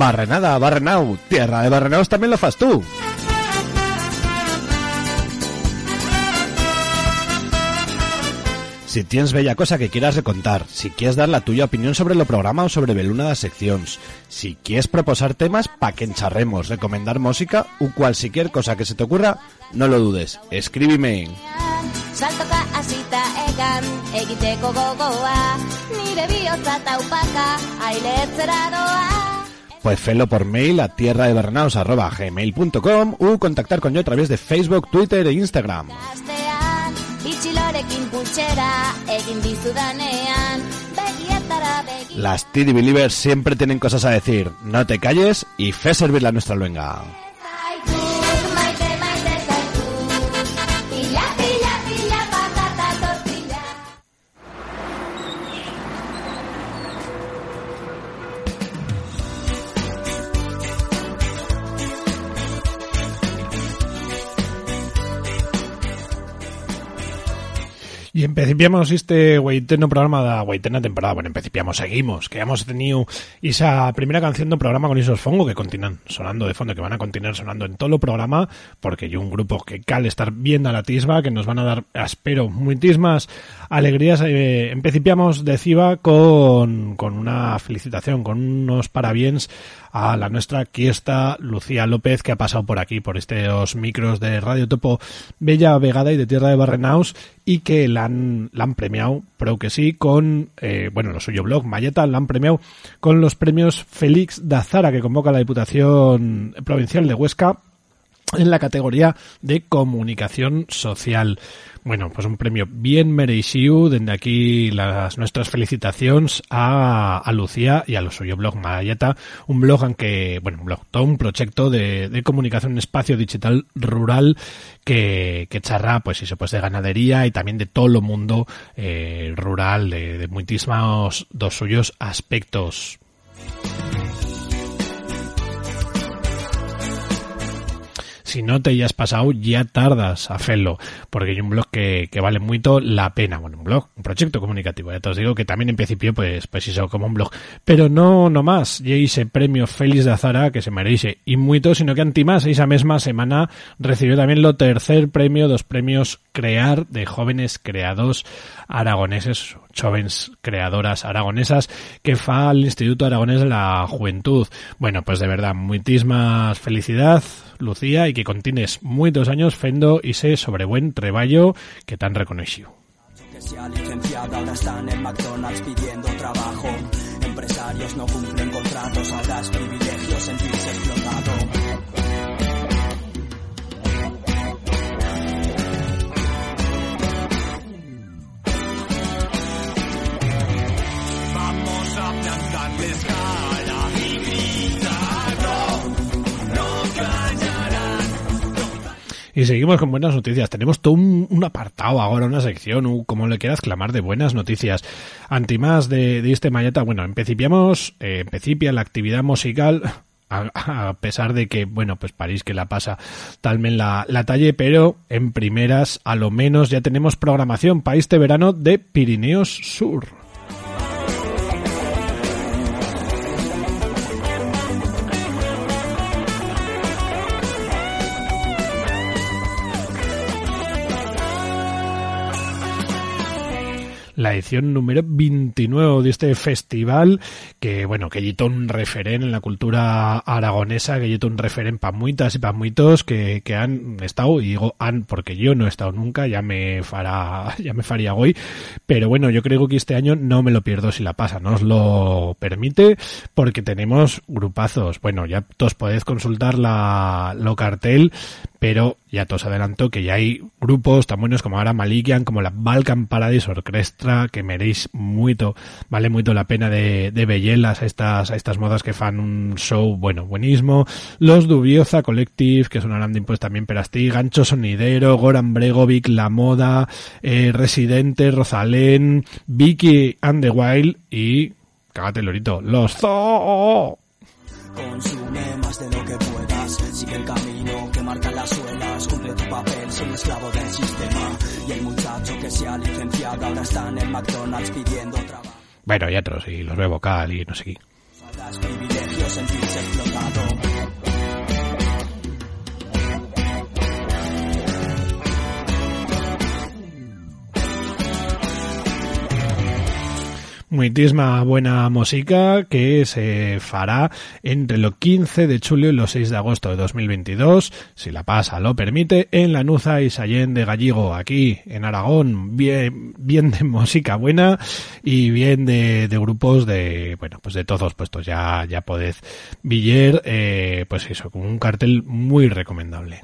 Barrenada, 0.03 0.59
Barrenau, 0.59 1.17
tierra 1.29 1.63
de 1.63 1.69
Barrenaus 1.69 2.09
también 2.09 2.33
lo 2.33 2.37
fas 2.37 2.57
tú. 2.57 2.83
Si 8.85 9.05
tienes 9.05 9.33
bella 9.33 9.55
cosa 9.55 9.79
que 9.79 9.91
quieras 9.91 10.17
recontar, 10.17 10.67
si 10.69 10.91
quieres 10.91 11.15
dar 11.15 11.29
la 11.29 11.43
tuya 11.43 11.67
opinión 11.67 11.95
sobre 11.95 12.17
lo 12.17 12.25
programa 12.25 12.65
o 12.65 12.69
sobre 12.69 12.95
beluna 12.95 13.31
das 13.31 13.39
seccións, 13.39 14.03
si 14.27 14.59
quieres 14.59 14.91
proposar 14.91 15.39
temas 15.39 15.71
pa 15.71 15.95
que 15.95 16.03
encharremos, 16.03 16.67
recomendar 16.67 17.23
música 17.23 17.71
o 17.79 17.95
cualquier 17.95 18.51
cosa 18.51 18.75
que 18.75 18.85
se 18.85 18.99
te 18.99 19.05
ocurra, 19.07 19.39
no 19.71 19.87
lo 19.87 20.01
dudes, 20.03 20.41
escríbeme. 20.51 21.31
Pues 29.83 29.99
felo 29.99 30.29
por 30.29 30.45
mail 30.45 30.81
a 30.81 30.89
tierra 30.89 31.27
de 31.27 31.35
gmail.com 31.35 33.17
o 33.19 33.39
contactar 33.39 33.81
con 33.81 33.93
yo 33.93 34.01
a 34.01 34.05
través 34.05 34.29
de 34.29 34.37
Facebook, 34.37 34.89
Twitter 34.91 35.27
e 35.27 35.33
Instagram. 35.33 35.89
Las 42.17 42.45
TD 42.53 42.73
Believers 42.73 43.15
siempre 43.15 43.57
tienen 43.57 43.79
cosas 43.79 44.05
a 44.05 44.11
decir. 44.11 44.51
No 44.65 44.87
te 44.87 44.99
calles 44.99 45.47
y 45.57 45.73
fe 45.73 45.95
servir 45.95 46.23
la 46.23 46.31
nuestra 46.31 46.55
luenga. 46.55 47.03
Y 68.15 68.25
empecipiamos 68.25 68.91
este 68.91 69.39
guaiteno 69.39 69.89
programa 69.89 70.21
da 70.21 70.43
guaitena 70.43 70.83
temporada. 70.83 71.15
Bueno, 71.15 71.29
empecipiamos, 71.29 71.79
seguimos, 71.79 72.29
que 72.29 72.41
hemos 72.41 72.67
tenido 72.67 73.07
esa 73.41 73.91
primera 73.97 74.21
canción 74.21 74.53
do 74.53 74.61
programa 74.61 74.85
con 74.85 75.01
esos 75.01 75.17
fongo 75.17 75.49
que 75.49 75.57
continúan 75.57 75.97
sonando 76.05 76.45
de 76.45 76.53
fondo, 76.53 76.77
que 76.77 76.85
van 76.85 76.93
a 76.93 77.01
continuar 77.01 77.33
sonando 77.33 77.65
en 77.65 77.81
todo 77.81 77.97
el 77.97 78.01
programa, 78.05 78.53
porque 78.85 79.07
hay 79.09 79.17
un 79.17 79.33
grupo 79.33 79.65
que 79.65 79.81
cal 79.81 80.05
estar 80.05 80.29
bien 80.29 80.69
a 80.69 80.77
la 80.77 80.83
tisba, 80.85 81.25
que 81.25 81.33
nos 81.33 81.49
van 81.49 81.59
a 81.59 81.65
dar, 81.65 81.85
espero, 81.97 82.53
muitísimas 82.53 83.33
alegrías. 83.71 84.21
Eh, 84.21 84.77
de 84.77 85.59
Ciba 85.59 85.97
con, 85.97 86.97
con 86.97 87.15
una 87.17 87.59
felicitación, 87.59 88.23
con 88.23 88.39
unos 88.39 88.91
parabiens 88.91 89.49
a 89.93 90.17
la 90.17 90.31
nuestra 90.31 90.61
aquí 90.61 90.89
está 90.89 91.37
Lucía 91.39 91.87
López 91.87 92.23
que 92.23 92.33
ha 92.33 92.37
pasado 92.37 92.65
por 92.65 92.79
aquí 92.79 93.01
por 93.01 93.19
estos 93.19 93.77
micros 93.77 94.21
de 94.21 94.41
Radio 94.41 94.67
Topo 94.67 94.99
Bella 95.39 95.77
Vegada 95.79 96.13
y 96.13 96.17
de 96.17 96.27
Tierra 96.27 96.49
de 96.49 96.57
Barrenaus 96.57 97.15
y 97.45 97.59
que 97.59 97.87
la 97.89 98.07
han, 98.07 98.51
la 98.53 98.65
han 98.65 98.75
premiado, 98.75 99.23
creo 99.37 99.59
que 99.59 99.69
sí, 99.69 99.93
con, 99.93 100.49
eh, 100.61 100.91
bueno, 100.93 101.13
lo 101.13 101.21
suyo 101.21 101.43
blog, 101.43 101.65
Mayeta, 101.65 102.07
la 102.07 102.17
han 102.17 102.27
premiado 102.27 102.61
con 103.01 103.21
los 103.21 103.35
premios 103.35 103.85
Félix 103.85 104.49
Dazara 104.49 104.93
que 104.93 105.01
convoca 105.01 105.33
la 105.33 105.39
Diputación 105.39 106.55
Provincial 106.65 107.07
de 107.07 107.15
Huesca 107.15 107.59
en 108.39 108.51
la 108.51 108.59
categoría 108.59 109.15
de 109.43 109.63
comunicación 109.63 110.67
social. 110.69 111.39
Bueno, 111.85 112.11
pues 112.11 112.27
un 112.27 112.37
premio 112.37 112.67
bien 112.71 113.13
merecido. 113.13 113.89
Desde 113.89 114.13
aquí 114.13 114.71
las 114.71 115.19
nuestras 115.19 115.51
felicitaciones 115.51 116.43
a, 116.49 117.19
a 117.19 117.33
Lucía 117.33 117.83
y 117.87 117.97
a 117.97 118.01
lo 118.01 118.11
suyo 118.11 118.37
blog 118.37 118.57
Mayeta. 118.57 119.17
Un 119.49 119.61
blog 119.61 119.85
en 119.85 119.95
que, 119.95 120.39
bueno, 120.43 120.59
un 120.61 120.67
blog, 120.67 120.81
todo 120.91 121.03
un 121.03 121.19
proyecto 121.19 121.71
de, 121.71 122.09
de 122.09 122.23
comunicación 122.23 122.73
en 122.73 122.79
espacio 122.79 123.17
digital 123.17 123.67
rural 123.75 124.37
que, 124.85 125.49
que 125.51 125.61
charra, 125.61 126.01
pues 126.01 126.23
eso, 126.23 126.37
pues 126.37 126.53
de 126.53 126.61
ganadería 126.61 127.27
y 127.27 127.33
también 127.33 127.59
de 127.59 127.67
todo 127.67 127.89
lo 127.89 128.01
mundo 128.01 128.47
eh, 128.77 129.33
rural, 129.37 129.91
de, 129.91 130.19
de 130.19 130.29
muchísimos 130.29 131.27
dos 131.31 131.55
suyos 131.55 131.95
aspectos. 131.99 133.01
Si 138.33 138.43
no 138.43 138.63
te 138.63 138.71
hayas 138.71 138.93
pasado, 138.93 139.31
ya 139.33 139.65
tardas 139.65 140.31
a 140.31 140.35
hacerlo, 140.35 140.79
porque 141.11 141.33
hay 141.33 141.41
un 141.41 141.51
blog 141.51 141.67
que, 141.71 142.09
que 142.11 142.21
vale 142.21 142.39
mucho 142.39 142.81
la 142.81 143.15
pena. 143.15 143.39
Bueno, 143.39 143.59
un 143.59 143.65
blog, 143.65 143.89
un 143.97 144.03
proyecto 144.03 144.41
comunicativo. 144.41 144.91
Ya 144.91 145.01
te 145.01 145.11
os 145.11 145.17
digo 145.17 145.35
que 145.35 145.45
también 145.45 145.69
en 145.69 145.77
principio, 145.77 146.15
pues, 146.15 146.47
pues 146.47 146.67
eso, 146.69 146.89
como 146.89 147.07
un 147.07 147.15
blog. 147.15 147.31
Pero 147.65 147.89
no, 147.89 148.31
no 148.31 148.43
más. 148.43 148.81
Y 148.81 149.05
ese 149.05 149.27
premio 149.27 149.67
Félix 149.67 150.05
de 150.05 150.13
Azara 150.13 150.51
que 150.51 150.63
se 150.63 150.71
merece. 150.71 151.19
Y 151.25 151.37
mucho, 151.37 151.75
sino 151.75 151.95
que 151.95 152.01
antimás, 152.01 152.47
esa 152.47 152.67
misma 152.67 152.99
semana 152.99 153.51
recibió 153.79 154.17
también 154.17 154.43
lo 154.43 154.57
tercer 154.57 155.11
premio, 155.11 155.49
dos 155.49 155.63
premios 155.63 156.21
Crear 156.33 156.87
de 156.87 157.05
jóvenes 157.05 157.59
creados 157.59 158.25
aragoneses, 158.67 159.55
jóvenes 159.79 160.33
creadoras 160.41 161.05
aragonesas 161.05 161.69
que 162.03 162.17
fa 162.17 162.49
al 162.49 162.61
Instituto 162.61 163.05
Aragonés 163.05 163.41
de 163.41 163.47
la 163.47 163.87
Juventud. 163.87 164.49
Bueno, 164.79 165.03
pues 165.03 165.19
de 165.19 165.27
verdad, 165.27 165.55
muchísimas 165.55 166.59
felicidad, 166.59 167.23
Lucía, 167.63 168.09
y 168.09 168.13
que 168.13 168.25
continúes 168.25 168.83
muchos 168.83 169.29
años 169.29 169.55
fendo 169.57 170.01
y 170.03 170.15
sé 170.15 170.37
sobre 170.37 170.65
buen 170.65 170.93
treballo 170.93 171.55
que 171.87 171.97
tan 171.97 172.15
cara 193.07 193.52
Y 199.35 199.47
seguimos 199.47 199.79
con 199.79 199.91
buenas 199.91 200.15
noticias. 200.15 200.51
Tenemos 200.51 200.81
todo 200.81 200.95
un, 200.95 201.27
un 201.31 201.45
apartado 201.45 202.01
ahora, 202.01 202.27
una 202.27 202.41
sección, 202.41 202.87
u 202.87 203.05
como 203.05 203.27
le 203.29 203.39
quieras 203.39 203.61
clamar, 203.61 203.93
de 203.93 204.01
buenas 204.01 204.35
noticias. 204.35 204.85
Antimás 205.29 205.89
de, 205.89 206.21
de 206.21 206.33
este 206.33 206.51
Mayeta, 206.51 206.83
bueno, 206.83 207.05
empecipiamos, 207.05 207.95
eh, 208.01 208.25
la 208.73 208.81
actividad 208.81 209.23
musical, 209.23 209.83
a, 210.29 210.89
a 210.89 210.95
pesar 210.95 211.33
de 211.33 211.49
que, 211.49 211.65
bueno, 211.65 211.97
pues 211.97 212.13
París 212.13 212.45
que 212.45 212.55
la 212.55 212.67
pasa 212.67 212.99
talmen 213.41 213.79
la, 213.79 214.05
la 214.09 214.25
talle, 214.25 214.53
pero 214.53 214.97
en 215.09 215.33
primeras, 215.33 216.01
a 216.05 216.15
lo 216.15 216.31
menos 216.31 216.71
ya 216.71 216.81
tenemos 216.81 217.17
programación 217.17 217.83
para 217.83 217.97
este 217.97 218.19
verano 218.19 218.53
de 218.53 218.79
Pirineos 218.79 219.49
Sur. 219.51 220.22
La 234.23 234.35
edición 234.35 234.73
número 234.73 235.03
29 235.05 236.03
de 236.03 236.11
este 236.11 236.35
festival 236.35 237.21
que, 237.61 237.85
bueno, 237.87 238.09
que 238.09 238.23
lleva 238.23 238.47
un 238.47 238.69
referente 238.69 239.27
en 239.27 239.33
la 239.33 239.41
cultura 239.41 240.19
aragonesa, 240.19 241.01
que 241.01 241.09
lleva 241.09 241.27
un 241.27 241.39
referente 241.39 241.81
para 241.81 241.97
muitas 241.97 242.35
y 242.35 242.39
para 242.39 242.53
muitos 242.53 243.05
que, 243.05 243.43
que 243.45 243.57
han 243.57 243.97
estado, 244.03 244.41
y 244.41 244.47
digo 244.47 244.75
han 244.79 245.05
porque 245.05 245.37
yo 245.37 245.55
no 245.55 245.67
he 245.67 245.69
estado 245.69 245.93
nunca, 245.93 246.27
ya 246.27 246.43
me 246.43 246.83
fará, 246.83 247.55
ya 247.63 247.75
me 247.75 247.83
faría 247.83 248.15
hoy, 248.15 248.37
pero 248.87 249.09
bueno, 249.09 249.31
yo 249.31 249.43
creo 249.43 249.67
que 249.69 249.77
este 249.77 249.95
año 249.95 250.15
no 250.17 250.43
me 250.43 250.53
lo 250.53 250.63
pierdo 250.63 250.93
si 250.93 251.03
la 251.03 251.15
pasa, 251.15 251.41
no 251.41 251.55
os 251.55 251.63
lo 251.63 252.37
permite, 252.39 252.97
porque 253.35 253.63
tenemos 253.63 254.23
grupazos, 254.29 255.01
bueno, 255.01 255.27
ya 255.27 255.43
todos 255.43 255.75
podéis 255.75 256.05
consultar 256.05 256.59
la, 256.59 257.35
lo 257.39 257.57
cartel, 257.57 258.13
pero 258.59 258.97
ya 259.11 259.27
todos 259.27 259.45
adelanto 259.45 259.91
que 259.91 260.05
ya 260.05 260.15
hay 260.15 260.41
grupos 260.61 261.07
tan 261.09 261.21
buenos 261.21 261.43
como 261.43 261.59
ahora 261.59 261.73
Malikian, 261.73 262.25
como 262.25 262.43
la 262.43 262.53
Balkan 262.55 263.09
Paradise 263.09 263.51
Orchestra, 263.51 264.12
que 264.31 264.43
meréis 264.43 264.89
mucho, 264.93 265.55
vale 265.89 266.09
mucho 266.09 266.35
la 266.35 266.47
pena 266.47 266.71
de, 266.71 267.11
de 267.13 267.25
a 267.65 267.73
estas, 267.85 268.31
a 268.31 268.37
estas 268.37 268.59
modas 268.59 268.83
que 268.83 268.93
fan 268.93 269.19
un 269.21 269.55
show, 269.57 269.97
bueno, 269.97 270.27
buenísimo. 270.27 270.87
Los 271.19 271.49
Dubioza 271.49 272.03
Collective, 272.03 272.69
que 272.69 272.81
sonarán 272.81 273.13
pues 273.25 273.41
también 273.41 273.67
perasti, 273.67 274.09
Gancho 274.09 274.45
Sonidero, 274.45 275.17
Goran 275.17 275.55
Bregovic, 275.55 276.09
La 276.09 276.29
Moda, 276.29 276.89
eh, 277.23 277.53
Residente, 277.53 278.31
Rosalén, 278.31 279.25
Vicky 279.47 280.17
and 280.21 280.43
the 280.43 280.51
Wild 280.51 280.97
y, 281.11 281.53
cágate 281.93 282.23
lorito, 282.23 282.61
Los 282.61 282.97
Zoo. 282.97 284.02
Consume 284.75 285.57
más 285.57 285.79
de 285.79 285.91
lo 285.97 286.05
que 286.05 286.17
puedas, 286.17 286.77
sigue 286.93 287.17
el 287.17 287.25
camino 287.25 287.91
que 287.93 288.03
marcan 288.03 288.35
las 288.35 288.51
suelas, 288.51 289.09
cumple 289.09 289.35
tu 289.35 289.49
papel, 289.49 289.93
soy 289.93 290.13
esclavo 290.13 290.51
del 290.51 290.71
sistema. 290.71 291.39
Y 291.69 291.73
el 291.73 291.83
muchacho 291.83 292.39
que 292.41 292.51
se 292.51 292.69
ha 292.69 292.79
licenciado 292.79 293.47
ahora 293.47 293.63
está 293.63 293.89
en 293.89 293.99
el 293.99 294.09
McDonald's 294.09 294.71
pidiendo 294.71 295.17
trabajo. 295.19 295.55
Bueno, 295.85 296.11
y 296.11 296.17
otros, 296.17 296.49
y 296.49 296.63
los 296.63 296.77
veo 296.77 296.89
vocal 296.89 297.33
y 297.33 297.45
no 297.45 297.55
sé 297.55 297.65
qué. 297.65 297.77
Sentirse 299.29 299.81
explotado. 299.81 301.12
Muitísima 310.73 311.43
buena 311.43 311.91
música 311.91 312.65
que 312.65 313.05
se 313.05 313.59
fará 313.61 314.11
entre 314.43 314.79
los 314.79 314.95
15 314.97 315.47
de 315.47 315.61
julio 315.61 315.91
y 315.91 315.93
los 315.93 316.13
6 316.13 316.31
de 316.31 316.37
agosto 316.39 316.71
de 316.71 316.77
2022, 316.77 317.71
si 317.95 318.11
la 318.11 318.23
pasa 318.23 318.59
lo 318.59 318.75
permite, 318.75 319.29
en 319.33 319.53
la 319.53 319.65
Nuza 319.65 320.01
y 320.01 320.09
Sallén 320.09 320.55
de 320.55 320.65
Gallego, 320.65 321.15
aquí 321.15 321.59
en 321.67 321.85
Aragón, 321.85 322.57
bien, 322.57 323.13
bien 323.19 323.51
de 323.51 323.65
música 323.65 324.17
buena 324.17 324.59
y 325.05 325.29
bien 325.29 325.67
de, 325.67 326.09
de 326.09 326.19
grupos 326.19 326.65
de, 326.65 327.17
bueno, 327.21 327.39
pues 327.43 327.55
de 327.55 327.67
todos 327.67 327.93
puestos, 327.93 328.25
ya, 328.25 328.65
ya 328.65 328.81
podéis 328.81 329.21
Viller, 329.63 330.23
eh, 330.25 330.87
pues 330.89 331.11
eso, 331.11 331.31
con 331.31 331.43
un 331.43 331.59
cartel 331.59 332.03
muy 332.03 332.49
recomendable. 332.49 333.21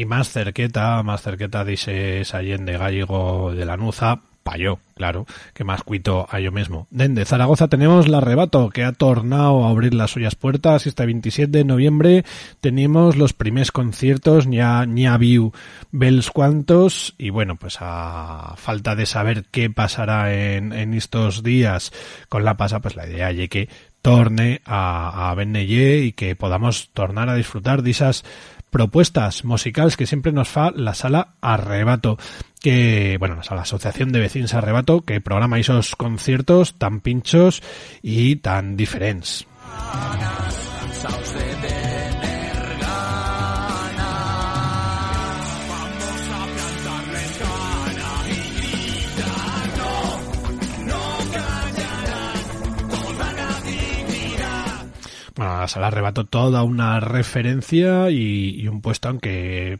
Y 0.00 0.06
más 0.06 0.30
cerqueta, 0.30 1.02
más 1.02 1.20
cerqueta 1.20 1.62
dice 1.62 2.24
Sallén 2.24 2.64
de 2.64 2.78
Gallego 2.78 3.52
de 3.54 3.66
la 3.66 3.76
Nuza, 3.76 4.22
pa 4.42 4.56
yo, 4.56 4.78
claro, 4.94 5.26
que 5.52 5.62
más 5.62 5.82
cuito 5.82 6.26
a 6.30 6.40
yo 6.40 6.52
mismo. 6.52 6.86
Dende 6.90 7.26
Zaragoza 7.26 7.68
tenemos 7.68 8.08
la 8.08 8.16
Arrebato, 8.16 8.70
que 8.70 8.82
ha 8.82 8.92
tornado 8.92 9.66
a 9.66 9.68
abrir 9.68 9.92
las 9.92 10.12
suyas 10.12 10.36
puertas. 10.36 10.86
Este 10.86 11.04
27 11.04 11.50
de 11.50 11.64
noviembre 11.64 12.24
tenemos 12.62 13.18
los 13.18 13.34
primeros 13.34 13.72
conciertos, 13.72 14.48
ya, 14.48 14.86
ya 14.88 15.18
viu 15.18 15.52
bells 15.92 16.30
cuantos, 16.30 17.14
y 17.18 17.28
bueno, 17.28 17.56
pues 17.56 17.76
a 17.80 18.54
falta 18.56 18.96
de 18.96 19.04
saber 19.04 19.44
qué 19.50 19.68
pasará 19.68 20.32
en, 20.32 20.72
en 20.72 20.94
estos 20.94 21.42
días 21.42 21.92
con 22.30 22.42
la 22.42 22.56
pasa, 22.56 22.80
pues 22.80 22.96
la 22.96 23.06
idea 23.06 23.32
es 23.32 23.50
que 23.50 23.68
torne 24.02 24.60
a, 24.64 25.30
a 25.30 25.34
Benelle 25.34 26.04
y 26.04 26.12
que 26.12 26.36
podamos 26.36 26.90
tornar 26.92 27.28
a 27.28 27.34
disfrutar 27.34 27.82
de 27.82 27.90
esas 27.90 28.24
propuestas 28.70 29.44
musicales 29.44 29.96
que 29.96 30.06
siempre 30.06 30.32
nos 30.32 30.48
fa 30.48 30.70
la 30.70 30.94
sala 30.94 31.34
Arrebato, 31.40 32.18
que, 32.60 33.16
bueno, 33.18 33.36
la 33.36 33.42
sala 33.42 33.62
Asociación 33.62 34.12
de 34.12 34.20
Vecinos 34.20 34.54
Arrebato, 34.54 35.02
que 35.02 35.20
programa 35.20 35.58
esos 35.58 35.96
conciertos 35.96 36.78
tan 36.78 37.00
pinchos 37.00 37.62
y 38.02 38.36
tan 38.36 38.76
diferentes. 38.76 39.46
Bueno, 55.40 55.56
la 55.58 55.68
sala 55.68 55.86
Arrebato 55.86 56.26
toda 56.26 56.64
una 56.64 57.00
referencia 57.00 58.10
y, 58.10 58.60
y 58.60 58.68
un 58.68 58.82
puesto 58.82 59.08
aunque 59.08 59.78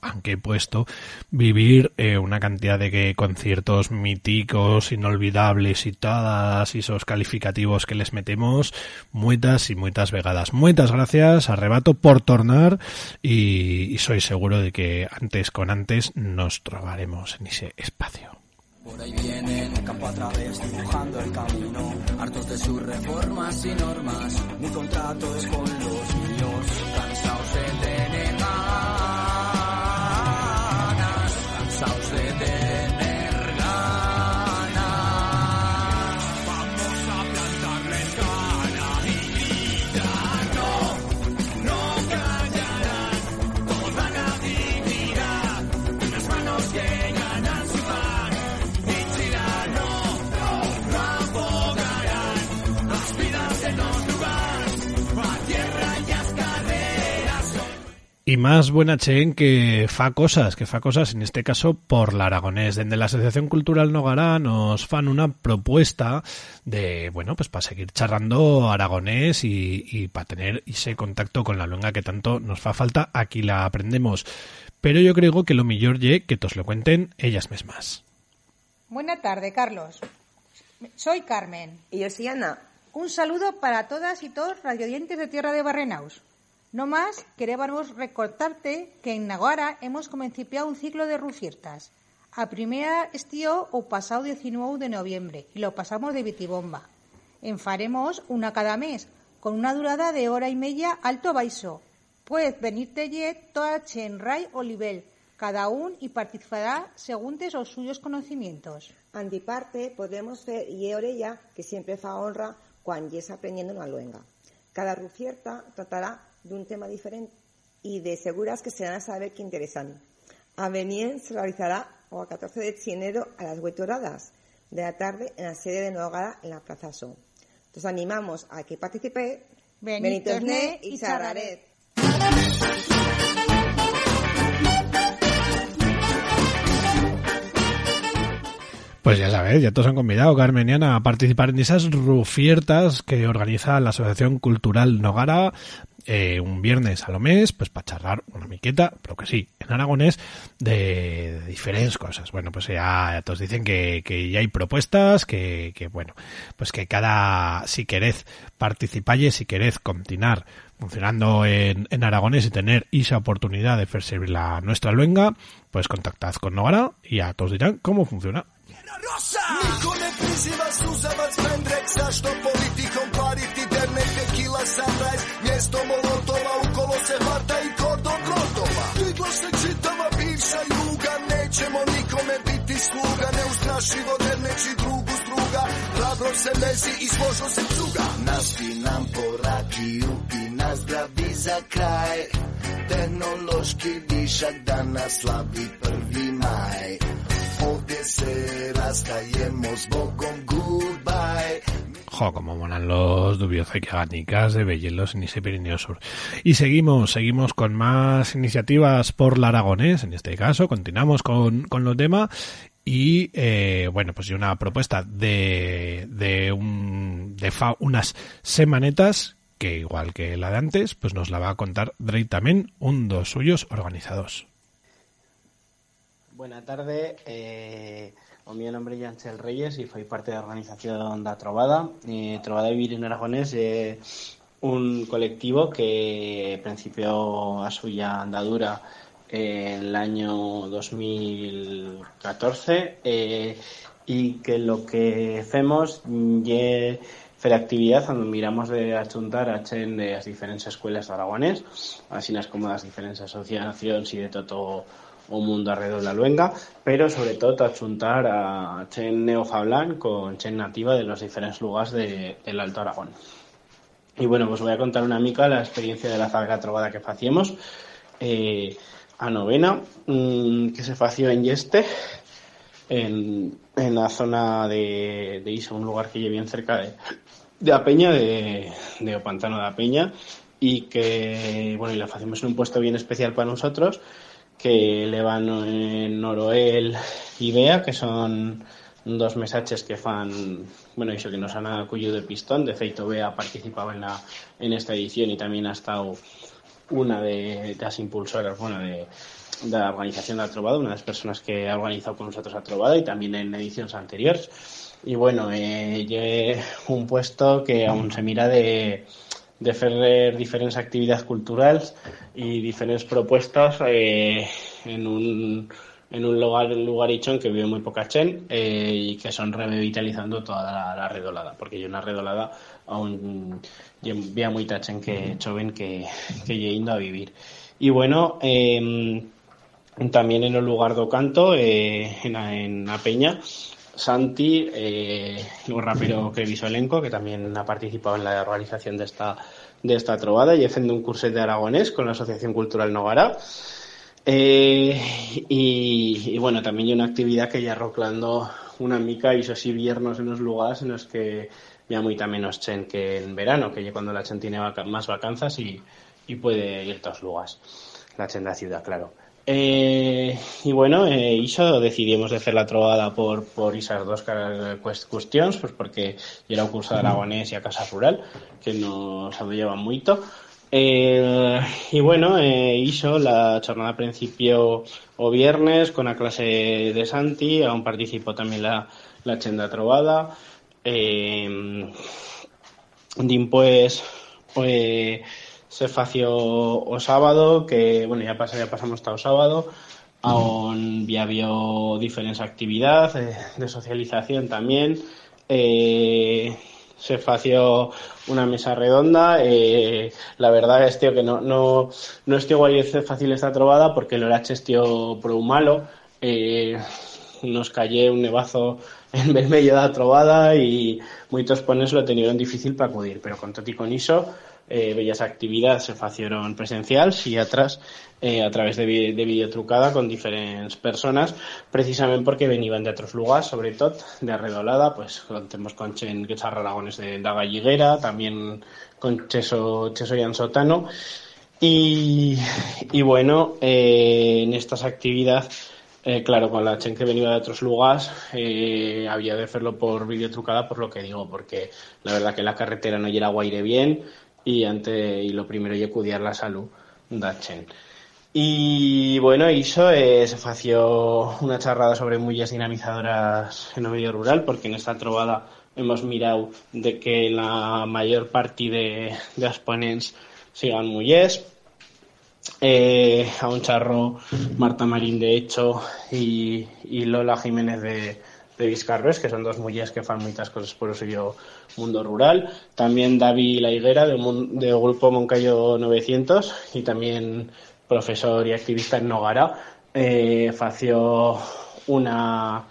aunque 0.00 0.32
he 0.32 0.36
puesto 0.38 0.86
vivir 1.30 1.92
eh, 1.98 2.16
una 2.16 2.40
cantidad 2.40 2.78
de 2.78 2.90
que 2.90 3.14
conciertos 3.14 3.90
míticos, 3.90 4.90
inolvidables 4.90 5.84
y 5.84 5.92
todas 5.92 6.74
esos 6.74 7.04
calificativos 7.04 7.84
que 7.84 7.94
les 7.94 8.14
metemos, 8.14 8.72
muitas 9.10 9.68
y 9.68 9.74
muitas 9.74 10.12
vegadas. 10.12 10.54
Muchas 10.54 10.90
gracias, 10.90 11.50
Arrebato, 11.50 11.92
por 11.92 12.22
tornar 12.22 12.78
y, 13.20 13.92
y 13.92 13.98
soy 13.98 14.22
seguro 14.22 14.60
de 14.60 14.72
que 14.72 15.08
antes 15.10 15.50
con 15.50 15.68
antes 15.68 16.16
nos 16.16 16.62
trobaremos 16.62 17.36
en 17.38 17.48
ese 17.48 17.74
espacio. 17.76 18.41
Por 18.84 19.00
ahí 19.00 19.12
vienen, 19.12 19.72
campo 19.84 20.06
a 20.06 20.12
través, 20.12 20.60
dibujando 20.60 21.20
el 21.20 21.32
camino. 21.32 21.94
Hartos 22.18 22.48
de 22.48 22.58
sus 22.58 22.82
reformas 22.82 23.64
y 23.64 23.74
normas. 23.74 24.44
Mi 24.58 24.68
contrato 24.68 25.36
es 25.36 25.46
con 25.46 25.60
los 25.60 26.14
Y 58.24 58.36
más 58.36 58.70
buena 58.70 58.98
chen 58.98 59.34
que 59.34 59.86
fa 59.88 60.12
cosas, 60.12 60.54
que 60.54 60.64
fa 60.64 60.80
cosas, 60.80 61.12
en 61.12 61.22
este 61.22 61.42
caso 61.42 61.74
por 61.74 62.14
la 62.14 62.26
Aragonés. 62.26 62.76
Desde 62.76 62.96
la 62.96 63.06
Asociación 63.06 63.48
Cultural 63.48 63.90
Nogará 63.90 64.38
nos 64.38 64.86
fan 64.86 65.08
una 65.08 65.32
propuesta 65.32 66.22
de, 66.64 67.10
bueno, 67.10 67.34
pues 67.34 67.48
para 67.48 67.62
seguir 67.62 67.90
charrando 67.90 68.70
aragonés 68.70 69.42
y, 69.42 69.84
y 69.90 70.06
para 70.06 70.26
tener 70.26 70.62
ese 70.66 70.94
contacto 70.94 71.42
con 71.42 71.58
la 71.58 71.66
lengua 71.66 71.90
que 71.90 72.02
tanto 72.02 72.38
nos 72.38 72.60
fa 72.60 72.74
falta, 72.74 73.10
aquí 73.12 73.42
la 73.42 73.64
aprendemos. 73.64 74.24
Pero 74.80 75.00
yo 75.00 75.14
creo 75.14 75.42
que 75.42 75.54
lo 75.54 75.64
mejor 75.64 75.98
ye 75.98 76.22
que 76.22 76.38
os 76.40 76.54
lo 76.54 76.64
cuenten 76.64 77.14
ellas 77.18 77.50
mismas. 77.50 78.04
Buena 78.88 79.20
tarde, 79.20 79.52
Carlos. 79.52 79.98
Soy 80.94 81.22
Carmen. 81.22 81.76
Y 81.90 81.98
yo 82.00 82.10
soy 82.10 82.28
Ana. 82.28 82.60
Un 82.92 83.10
saludo 83.10 83.58
para 83.58 83.88
todas 83.88 84.22
y 84.22 84.28
todos 84.28 84.62
radiodientes 84.62 85.18
de 85.18 85.26
Tierra 85.26 85.52
de 85.52 85.62
Barrenaus. 85.62 86.22
No 86.72 86.86
más, 86.86 87.26
queríamos 87.36 87.94
recordarte 87.96 88.94
que 89.02 89.12
en 89.12 89.26
Naguara 89.26 89.76
hemos 89.82 90.08
comenciado 90.08 90.66
un 90.66 90.74
ciclo 90.74 91.06
de 91.06 91.18
rufiertas. 91.18 91.92
A 92.32 92.48
primera 92.48 93.10
estío 93.12 93.68
o 93.72 93.84
pasado 93.92 94.22
19 94.22 94.78
de 94.78 94.88
noviembre 94.88 95.46
y 95.52 95.58
lo 95.58 95.74
pasamos 95.74 96.14
de 96.14 96.22
bitibomba. 96.22 96.88
En 97.42 97.58
faremos 97.58 98.22
una 98.28 98.54
cada 98.54 98.78
mes, 98.78 99.06
con 99.40 99.52
una 99.52 99.74
durada 99.74 100.12
de 100.12 100.30
hora 100.30 100.48
y 100.48 100.56
media 100.56 100.96
alto 101.02 101.34
baixo. 101.34 101.82
Puedes 102.24 102.58
venirte 102.58 103.10
ye 103.10 103.34
toda 103.52 103.84
Chenray 103.84 104.48
o 104.54 104.64
nivel, 104.64 105.04
cada 105.36 105.68
un 105.68 105.92
y 106.00 106.08
participará 106.08 106.88
según 106.94 107.36
tes 107.36 107.54
os 107.54 107.68
suyos 107.68 108.00
conocimientos. 108.00 108.94
Antiparte 109.12 109.92
podemos 109.92 110.40
fer 110.40 110.70
y 110.70 110.88
orella 110.94 111.36
que 111.52 111.62
siempre 111.62 112.00
fa 112.00 112.16
honra 112.16 112.56
cuando 112.82 113.12
yes 113.12 113.28
aprendiendo 113.28 113.76
una 113.76 113.86
luenga. 113.86 114.24
Cada 114.72 114.94
rufierta 114.94 115.68
tratará 115.76 116.31
de 116.44 116.54
un 116.54 116.66
tema 116.66 116.88
diferente 116.88 117.32
y 117.82 118.00
de 118.00 118.16
seguras 118.16 118.62
que 118.62 118.70
se 118.70 118.84
van 118.84 118.94
a 118.94 119.00
saber 119.00 119.34
que 119.34 119.42
interesan. 119.42 120.02
A 120.56 120.68
Benien 120.68 121.20
se 121.20 121.34
realizará 121.34 121.88
o 122.10 122.20
a 122.20 122.28
14 122.28 122.60
de 122.60 122.76
enero 122.86 123.28
a 123.38 123.44
las 123.44 123.58
8 123.60 123.82
horas 123.82 124.32
de 124.70 124.82
la 124.82 124.96
tarde 124.96 125.32
en 125.36 125.44
la 125.44 125.54
sede 125.54 125.82
de 125.82 125.90
Nogara 125.90 126.38
en 126.42 126.50
la 126.50 126.60
Plaza 126.60 126.92
So. 126.92 127.16
Entonces 127.66 127.84
animamos 127.86 128.46
a 128.50 128.62
que 128.64 128.76
participe 128.76 129.46
Benito 129.80 130.30
Esné 130.30 130.78
y 130.82 130.94
y 130.94 132.91
Pues 139.02 139.18
ya 139.18 139.30
sabes, 139.30 139.60
ya 139.60 139.72
todos 139.72 139.88
han 139.88 139.96
convidado, 139.96 140.36
Carmen 140.36 140.68
y 140.68 140.72
Ana, 140.72 140.94
a 140.94 141.02
participar 141.02 141.50
en 141.50 141.58
esas 141.58 141.90
rufiertas 141.90 143.02
que 143.02 143.26
organiza 143.26 143.80
la 143.80 143.90
Asociación 143.90 144.38
Cultural 144.38 145.02
Nogara 145.02 145.52
eh, 146.04 146.40
un 146.40 146.62
viernes 146.62 147.04
a 147.04 147.12
lo 147.12 147.20
mes, 147.20 147.52
pues 147.52 147.70
para 147.70 147.84
charlar 147.84 148.24
una 148.32 148.46
miqueta, 148.48 148.92
pero 149.02 149.14
que 149.14 149.26
sí, 149.26 149.48
en 149.60 149.72
aragonés, 149.72 150.18
de, 150.58 151.42
diferentes 151.46 151.96
cosas. 151.96 152.32
Bueno, 152.32 152.50
pues 152.50 152.66
ya, 152.66 153.10
ya 153.12 153.22
todos 153.22 153.38
dicen 153.38 153.62
que, 153.62 154.02
que 154.04 154.28
ya 154.28 154.40
hay 154.40 154.48
propuestas, 154.48 155.26
que, 155.26 155.72
que 155.76 155.86
bueno, 155.86 156.14
pues 156.56 156.72
que 156.72 156.86
cada, 156.88 157.66
si 157.66 157.84
queréis 157.84 158.26
participar 158.58 159.18
si 159.30 159.46
queréis 159.46 159.78
continuar 159.78 160.44
funcionando 160.78 161.44
en, 161.44 161.86
en 161.90 162.04
aragonés 162.04 162.46
y 162.46 162.50
tener 162.50 162.88
esa 162.90 163.16
oportunidad 163.16 163.76
de 163.76 163.84
hacer 163.84 164.02
servir 164.02 164.30
la 164.30 164.60
nuestra 164.60 164.90
luenga, 164.90 165.34
pues 165.70 165.86
contactad 165.86 166.34
con 166.34 166.54
Nogara 166.54 166.92
y 167.04 167.20
a 167.20 167.32
todos 167.34 167.52
dirán 167.52 167.78
cómo 167.80 168.04
funciona. 168.04 168.46
Niko 169.02 169.94
ne 170.00 170.10
priziva 170.18 170.68
suzavac 170.78 171.34
Vendrek 171.44 171.86
Zašto 171.96 172.28
politikom 172.46 173.08
pariti 173.18 173.62
Dernek 173.72 174.10
tequila 174.16 174.62
sunrise? 174.74 175.24
Mjesto 175.44 175.78
molotova 175.90 176.52
Ukolo 176.64 176.96
se 177.06 177.16
hvata 177.24 177.56
i 177.66 177.68
kordon 177.80 178.20
grotova. 178.26 178.84
Digla 178.98 179.30
se 179.40 179.48
čitava 179.60 180.08
bivša 180.18 180.62
juga. 180.78 181.12
Nećemo 181.30 181.80
nikome 181.94 182.36
biti 182.46 182.76
sluga. 182.88 183.26
Neustrašivo 183.38 184.14
derneći 184.24 184.72
drugu 184.82 185.14
struga. 185.22 185.62
Hrabro 185.96 186.30
se 186.42 186.50
lezi 186.62 186.92
i 187.04 187.08
složno 187.14 187.48
se 187.56 187.62
cuga. 187.74 188.06
Naši 188.30 188.68
nam 188.86 189.02
po 189.14 189.26
rakiju 189.44 190.12
I 190.38 190.42
nazdravi 190.60 191.30
za 191.46 191.58
kraj. 191.68 192.18
Tehnološki 192.88 193.92
višak 194.10 194.54
Danas 194.66 195.12
slavi 195.20 195.66
prvi 195.80 196.32
maj 196.32 196.88
Jo, 202.10 202.32
como 202.32 202.56
molan 202.56 202.86
los 202.88 203.38
dubiocequiaganicas 203.38 204.52
de 204.54 204.64
Bellelos 204.64 205.14
en 205.14 205.22
ese 205.22 205.40
Sur. 205.78 205.98
Y 206.44 206.54
seguimos, 206.54 207.12
seguimos 207.12 207.54
con 207.54 207.74
más 207.74 208.34
iniciativas 208.34 209.12
por 209.12 209.38
la 209.38 209.48
Aragonés, 209.48 210.04
en 210.04 210.12
este 210.12 210.36
caso, 210.36 210.68
continuamos 210.68 211.22
con, 211.22 211.62
con 211.62 211.84
los 211.84 211.96
temas 211.96 212.28
y 212.84 213.30
eh, 213.32 213.88
bueno, 213.92 214.12
pues 214.12 214.28
una 214.34 214.56
propuesta 214.56 215.02
de, 215.04 216.06
de, 216.10 216.52
un, 216.52 217.34
de 217.36 217.50
fa- 217.50 217.76
unas 217.78 218.14
semanetas 218.42 219.36
que 219.58 219.78
igual 219.78 220.12
que 220.12 220.36
la 220.36 220.50
de 220.50 220.56
antes, 220.58 220.94
pues 220.94 221.14
nos 221.14 221.30
la 221.30 221.38
va 221.38 221.50
a 221.50 221.54
contar 221.54 221.94
directamente 221.98 222.72
un 222.78 223.08
dos 223.08 223.30
suyos 223.30 223.66
organizados. 223.70 224.46
Buenas 226.42 226.64
tardes, 226.64 227.14
eh, 227.24 228.14
mi 228.52 228.68
nombre 228.68 229.00
é 229.00 229.06
Ángel 229.06 229.38
Reyes 229.38 229.78
e 229.78 229.86
foi 229.86 230.02
parte 230.02 230.34
da 230.34 230.42
organización 230.42 231.22
da 231.22 231.38
Trovada. 231.38 231.86
Eh, 232.02 232.42
Trovada 232.42 232.66
de 232.66 232.74
Vivir 232.74 232.98
en 232.98 233.06
Aragonés 233.06 233.54
é 233.54 234.02
un 234.66 235.06
colectivo 235.06 235.70
que 235.70 236.58
principió 236.66 237.62
a 237.62 237.70
suya 237.70 238.26
andadura 238.26 238.82
en 239.30 239.86
el 239.86 239.94
año 239.94 240.66
2014 240.66 242.98
eh, 243.06 243.54
y 244.06 244.42
que 244.42 244.58
lo 244.58 244.84
que 244.84 245.46
hacemos 245.46 246.02
es 246.02 246.98
hacer 247.38 247.54
actividad 247.54 248.08
donde 248.08 248.26
miramos 248.26 248.68
de 248.68 248.98
achuntar 248.98 249.48
a 249.48 249.62
chen 249.62 249.96
de 249.96 250.14
las 250.18 250.24
diferentes 250.24 250.66
escuelas 250.66 251.06
de 251.06 251.14
aragonés, 251.14 251.62
así 252.10 252.34
como 252.50 252.66
las 252.66 252.82
diferentes 252.82 253.20
asociaciones 253.20 254.12
y 254.12 254.18
de 254.18 254.28
todo 254.28 254.84
o 255.32 255.40
mundo 255.40 255.72
alrededor 255.72 256.00
de 256.00 256.04
la 256.06 256.12
luenga, 256.14 256.52
pero 256.84 257.08
sobre 257.10 257.34
todo 257.34 257.64
achuntar 257.64 258.26
a 258.26 258.86
chen 258.90 259.24
neofablán 259.24 259.96
con 259.96 260.36
chen 260.38 260.56
nativa 260.56 260.94
de 260.94 261.04
los 261.04 261.20
diferentes 261.20 261.60
lugares 261.60 261.92
de- 261.92 262.36
del 262.44 262.60
Alto 262.60 262.80
Aragón. 262.82 263.10
Y 264.18 264.26
bueno, 264.26 264.46
pues 264.46 264.60
voy 264.60 264.72
a 264.72 264.78
contar 264.78 265.02
una 265.02 265.18
mica 265.18 265.48
la 265.48 265.60
experiencia 265.60 266.10
de 266.10 266.18
la 266.18 266.28
zarga 266.28 266.60
trovada 266.60 266.90
que 266.90 267.00
facíamos 267.00 267.54
eh, 268.20 268.76
a 269.18 269.30
novena, 269.30 269.80
mm, 270.06 270.68
que 270.74 270.82
se 270.82 270.94
fació 270.94 271.30
en 271.30 271.42
Yeste, 271.44 271.84
en, 272.88 273.56
en 273.76 273.94
la 273.94 274.08
zona 274.08 274.68
de, 274.68 275.40
de 275.44 275.50
Iso, 275.50 275.74
un 275.74 275.84
lugar 275.84 276.10
que 276.10 276.18
lleve 276.18 276.32
bien 276.32 276.48
cerca 276.48 276.76
de, 276.78 276.92
de 277.60 277.70
la 277.70 277.82
Peña, 277.84 278.10
de, 278.10 278.70
de 279.00 279.16
O 279.16 279.22
Pantano 279.22 279.56
de 279.56 279.62
la 279.62 279.74
Peña, 279.74 280.12
y 280.60 280.82
que, 280.82 281.74
bueno, 281.78 281.94
y 281.94 281.96
la 281.98 282.04
hacemos 282.04 282.42
en 282.42 282.50
un 282.50 282.54
puesto 282.56 282.80
bien 282.80 282.94
especial 282.96 283.32
para 283.32 283.50
nosotros, 283.50 284.00
que 284.58 285.06
le 285.06 285.22
van 285.22 285.48
en 285.48 286.20
Noroel 286.20 286.96
y 287.38 287.52
Bea, 287.52 287.82
que 287.82 287.92
son 287.92 288.64
dos 289.04 289.36
mesaches 289.36 289.82
que 289.82 289.96
fan, 289.96 290.64
bueno, 290.94 291.12
eso 291.12 291.30
que 291.30 291.38
nos 291.38 291.54
han 291.56 291.66
acudido 291.66 292.14
de 292.14 292.22
pistón, 292.22 292.64
de 292.64 292.74
feito 292.74 293.06
Bea 293.06 293.34
participaba 293.34 293.94
en, 293.94 294.02
la, 294.02 294.20
en 294.60 294.72
esta 294.72 294.94
edición 294.94 295.30
y 295.30 295.36
también 295.36 295.66
ha 295.66 295.72
estado 295.72 296.16
una 296.90 297.20
de, 297.20 297.76
las 297.80 297.98
impulsoras, 297.98 298.58
bueno, 298.58 298.78
de, 298.78 299.06
la 299.68 299.90
organización 299.90 300.38
de 300.38 300.44
la 300.44 300.50
Trovada, 300.50 300.78
una 300.78 300.90
de 300.90 300.94
las 300.94 301.02
personas 301.02 301.40
que 301.40 301.68
ha 301.68 301.76
organizado 301.76 302.16
con 302.16 302.26
nosotros 302.26 302.54
la 302.54 302.62
Trovada 302.62 302.96
y 302.96 303.04
también 303.04 303.34
en 303.34 303.54
ediciones 303.54 303.94
anteriores. 303.94 304.50
Y 305.04 305.16
bueno, 305.16 305.50
eh, 305.52 306.62
un 306.88 307.06
puesto 307.06 307.64
que 307.64 307.86
aún 307.86 308.12
se 308.12 308.22
mira 308.22 308.46
de, 308.46 309.04
de 309.62 309.70
hacer 309.70 310.36
diferentes 310.36 310.76
actividades 310.76 311.24
culturales 311.24 311.94
y 312.34 312.60
diferentes 312.60 313.04
propuestas 313.04 313.78
eh, 313.86 314.46
en 314.84 315.06
un 315.06 315.68
en 316.10 316.26
un 316.26 316.38
lugar 316.38 316.68
lugaricho 316.70 317.32
en 317.32 317.38
que 317.38 317.48
vive 317.48 317.66
muy 317.66 317.80
poca 317.80 318.06
chen 318.06 318.44
eh, 318.50 318.92
y 318.92 319.16
que 319.16 319.32
son 319.32 319.50
revitalizando 319.50 320.44
toda 320.44 320.62
la, 320.70 320.94
la 320.94 321.08
redolada 321.08 321.54
porque 321.58 321.80
yo 321.80 321.88
una 321.88 322.02
redolada 322.02 322.52
aún 322.86 323.60
vea 324.02 324.50
muy 324.50 324.66
chen 324.66 325.00
que 325.00 325.36
choven 325.38 325.70
que 325.72 326.06
que 326.46 326.58
lle 326.58 326.72
indo 326.72 326.92
a 326.92 326.98
vivir. 326.98 327.32
Y 327.78 327.90
bueno 327.90 328.38
eh, 328.42 329.24
también 330.10 330.44
en 330.44 330.54
el 330.54 330.64
lugar 330.64 330.94
do 330.94 331.08
canto 331.08 331.54
eh, 331.54 332.16
en 332.24 332.86
la 332.86 332.98
peña 332.98 333.40
Santi, 333.94 334.70
eh, 334.72 335.44
un 335.68 335.82
rapero 335.82 336.32
que 336.32 336.44
viso 336.44 336.66
elenco, 336.66 337.02
que 337.02 337.10
también 337.10 337.56
ha 337.56 337.64
participado 337.64 338.16
en 338.16 338.24
la 338.24 338.40
organización 338.40 338.96
de 338.96 339.04
esta, 339.04 339.36
de 339.82 339.94
esta 339.94 340.16
trovada 340.16 340.54
y 340.54 340.64
haciendo 340.64 340.94
un 340.94 341.02
curso 341.02 341.30
de 341.30 341.40
aragonés 341.40 341.90
con 341.90 342.06
la 342.06 342.12
Asociación 342.12 342.52
Cultural 342.54 342.92
Nogara. 342.92 343.36
Eh, 344.24 345.00
y, 345.48 346.30
y 346.34 346.38
bueno, 346.38 346.62
también 346.62 346.88
hay 346.88 346.94
una 346.94 347.06
actividad 347.06 347.50
que 347.50 347.60
ya 347.60 347.74
roclando 347.74 348.48
una 348.78 348.98
mica 348.98 349.34
y 349.34 349.40
eso 349.40 349.54
sí 349.54 349.72
viernes 349.72 350.18
en 350.18 350.26
los 350.26 350.40
lugares 350.40 350.82
en 350.82 350.88
los 350.88 351.04
que 351.06 351.50
ya 351.88 352.00
muy 352.00 352.16
menos 352.16 352.60
chen 352.60 352.86
que 352.86 353.18
en 353.18 353.34
verano, 353.34 353.72
que 353.72 353.84
ya 353.84 353.92
cuando 353.92 354.12
la 354.12 354.22
chen 354.22 354.40
tiene 354.40 354.58
vaca- 354.58 354.84
más 354.84 355.06
vacanzas 355.06 355.58
y, 355.58 355.80
y 356.26 356.36
puede 356.36 356.84
ir 356.84 356.94
a 356.94 356.98
otros 356.98 357.22
lugares. 357.22 357.58
La 358.16 358.26
chen 358.26 358.44
de 358.44 358.50
la 358.50 358.54
ciudad, 358.54 358.82
claro. 358.82 359.12
Eh, 359.44 360.38
y 360.64 360.72
bueno, 360.72 361.06
eh, 361.08 361.34
iso 361.34 361.80
decidimos 361.80 362.30
de 362.30 362.36
hacer 362.36 362.54
la 362.54 362.66
trovada 362.66 363.12
por, 363.14 363.44
por 363.44 363.76
esas 363.76 364.06
dos 364.06 364.22
cara- 364.22 364.76
cuest- 364.80 365.08
cuestiones, 365.08 365.56
pues 365.56 365.72
porque 365.72 366.16
era 366.48 366.64
un 366.64 366.70
curso 366.70 366.94
de 366.94 367.00
aragonés 367.00 367.50
y 367.50 367.56
a 367.56 367.62
casa 367.62 367.84
rural, 367.90 368.22
que 368.62 368.72
nos 368.74 369.38
llevan 369.50 369.78
mucho. 369.80 370.22
Eh, 370.70 371.60
y 371.90 372.00
bueno, 372.00 372.38
eh, 372.38 372.76
iso, 372.76 373.18
la 373.18 373.60
jornada 373.66 373.96
principio 373.96 374.84
o 375.16 375.30
viernes 375.30 375.90
con 375.92 376.06
la 376.06 376.16
clase 376.16 376.44
de 376.94 377.04
Santi, 377.06 377.62
aún 377.62 377.84
participó 377.84 378.34
también 378.34 378.62
la, 378.62 378.88
la 379.24 379.38
chenda 379.38 379.68
trovada. 379.68 380.36
Eh, 380.84 381.90
Dimpués 383.16 384.02
eh, 384.56 385.22
se 385.72 385.88
fació 385.88 386.36
o 386.36 387.00
sábado, 387.00 387.64
que, 387.64 388.04
bueno, 388.04 388.22
ya, 388.22 388.36
pasa, 388.36 388.58
ya 388.58 388.68
pasamos 388.68 389.00
hasta 389.00 389.12
o 389.12 389.16
sábado, 389.16 389.72
aún 390.20 391.06
ya 391.08 391.22
había 391.22 391.48
diferentes 391.98 392.42
actividades 392.42 393.14
de, 393.14 393.34
de 393.56 393.68
socialización 393.68 394.48
también. 394.48 395.00
Eh, 395.48 396.54
se 396.98 397.16
fació 397.16 397.90
una 398.26 398.44
mesa 398.44 398.74
redonda. 398.74 399.38
eh, 399.42 400.12
la 400.36 400.50
verdad 400.50 400.86
es 400.86 400.98
tío, 400.98 401.14
que 401.14 401.22
no, 401.22 401.40
no, 401.40 401.88
no 402.26 402.36
es 402.36 402.50
igual 402.50 402.76
es 402.76 402.92
fácil 403.06 403.32
esta 403.32 403.50
trovada 403.50 403.94
porque 403.94 404.16
el 404.16 404.24
horache 404.24 404.52
es 404.52 404.64
tío 404.64 405.18
pro 405.22 405.40
malo. 405.40 405.84
Eh, 406.20 406.76
nos 407.42 407.70
cayó 407.70 408.12
un 408.12 408.20
nevazo 408.20 408.78
en 409.14 409.32
bel 409.32 409.48
medio 409.48 409.74
da 409.74 409.90
trobada 409.90 410.54
y 410.54 411.00
muchos 411.30 411.62
pones 411.62 411.94
lo 411.94 412.04
tenieron 412.04 412.36
difícil 412.36 412.76
para 412.76 412.90
acudir, 412.90 413.20
pero 413.22 413.38
con 413.38 413.54
tot 413.54 413.66
i 413.66 413.72
con 413.72 413.90
iso 413.90 414.28
eh, 414.74 414.94
bellas 414.94 415.20
actividades 415.20 415.82
se 415.82 415.94
facieron 415.94 416.56
presencials 416.56 417.26
y 417.26 417.36
atrás 417.36 417.78
eh, 418.22 418.42
a 418.42 418.50
través 418.50 418.76
de, 418.78 418.86
de 418.86 419.24
videotrucada 419.26 419.92
con 419.92 420.08
diferentes 420.08 420.76
personas, 420.76 421.34
precisamente 421.70 422.24
porque 422.24 422.48
venían 422.48 422.82
de 422.82 422.88
otros 422.88 423.12
lugares, 423.12 423.44
sobre 423.44 423.72
todo 423.72 423.98
de 424.22 424.32
Arredolada, 424.32 424.94
pues 424.94 425.20
contemos 425.28 425.74
con 425.74 425.94
Chen 425.94 426.26
Aragones 426.42 426.96
de 426.96 427.20
Galliguera, 427.20 427.98
también 428.00 428.64
con 428.98 429.28
Cheso, 429.28 429.92
Cheso 429.92 430.16
y 430.16 430.22
Ansotano, 430.22 430.88
y, 431.60 432.38
y 432.92 433.02
bueno, 433.02 433.56
eh, 433.60 434.44
en 434.44 434.54
estas 434.54 434.84
actividades, 434.84 435.70
claro, 436.24 436.50
con 436.50 436.64
la 436.64 436.78
Chen 436.78 436.96
que 436.96 437.04
venía 437.04 437.28
de 437.28 437.36
otros 437.36 437.60
lugares, 437.60 438.10
había 438.32 439.36
de 439.36 439.44
hacerlo 439.44 439.76
por 439.78 440.06
videotrucada, 440.06 440.66
por 440.66 440.78
lo 440.78 440.88
que 440.88 441.02
digo, 441.02 441.28
porque 441.28 441.70
la 442.04 442.14
verdad 442.14 442.34
que 442.34 442.42
la 442.42 442.54
carretera 442.54 442.98
no 442.98 443.08
llega 443.08 443.28
guaire 443.28 443.60
bien 443.60 444.02
y, 444.44 444.64
ante, 444.64 445.22
y 445.22 445.30
lo 445.30 445.46
primero 445.46 445.74
y 445.74 445.86
cuidar 445.88 446.20
la 446.20 446.34
salud 446.34 446.64
da 447.10 447.38
Chen. 447.38 447.66
Y 448.32 449.18
bueno, 449.18 449.50
hizo, 449.50 449.90
eh, 449.90 450.26
se 450.26 450.38
fació 450.38 451.36
una 451.42 451.58
charrada 451.58 451.94
sobre 451.94 452.16
mulles 452.16 452.50
dinamizadoras 452.50 453.72
en 453.76 453.84
el 453.84 453.92
medio 453.92 454.12
rural, 454.12 454.44
porque 454.44 454.68
en 454.68 454.74
esta 454.74 454.96
trovada 454.96 455.48
hemos 455.76 456.02
mirado 456.02 456.50
de 456.72 456.98
que 456.98 457.28
la 457.28 457.84
mayor 457.86 458.28
parte 458.28 458.70
de, 458.70 459.14
de 459.36 460.00
sigan 460.52 460.86
mulles. 460.86 461.44
Eh, 462.60 463.30
a 463.40 463.48
un 463.48 463.60
charro 463.62 464.18
Marta 464.58 464.84
Marín 464.84 465.20
de 465.20 465.36
Hecho 465.36 465.80
y, 466.10 466.66
y 466.84 467.04
Lola 467.04 467.36
Jiménez 467.36 467.80
de, 467.80 468.20
de 468.58 468.66
Vizcarres, 468.66 469.18
que 469.18 469.28
son 469.28 469.42
dos 469.42 469.58
mulleres 469.58 469.90
que 469.90 470.02
fan 470.02 470.18
muchas 470.22 470.50
cosas 470.50 470.74
por 470.74 470.90
el 470.90 470.94
suyo 470.94 471.34
mundo 471.76 472.02
rural. 472.02 472.50
También 472.74 473.18
David 473.18 473.60
La 473.60 473.70
Higuera, 473.70 474.06
mun- 474.16 474.58
del 474.58 474.78
grupo 474.78 475.10
Moncayo 475.10 475.78
900, 475.78 476.54
y 476.74 476.82
también 476.82 477.50
profesor 477.88 478.46
y 478.46 478.52
activista 478.52 478.98
en 478.98 479.08
Nogara, 479.08 479.58
eh, 479.94 480.52
fació 480.56 481.38
una, 481.86 482.64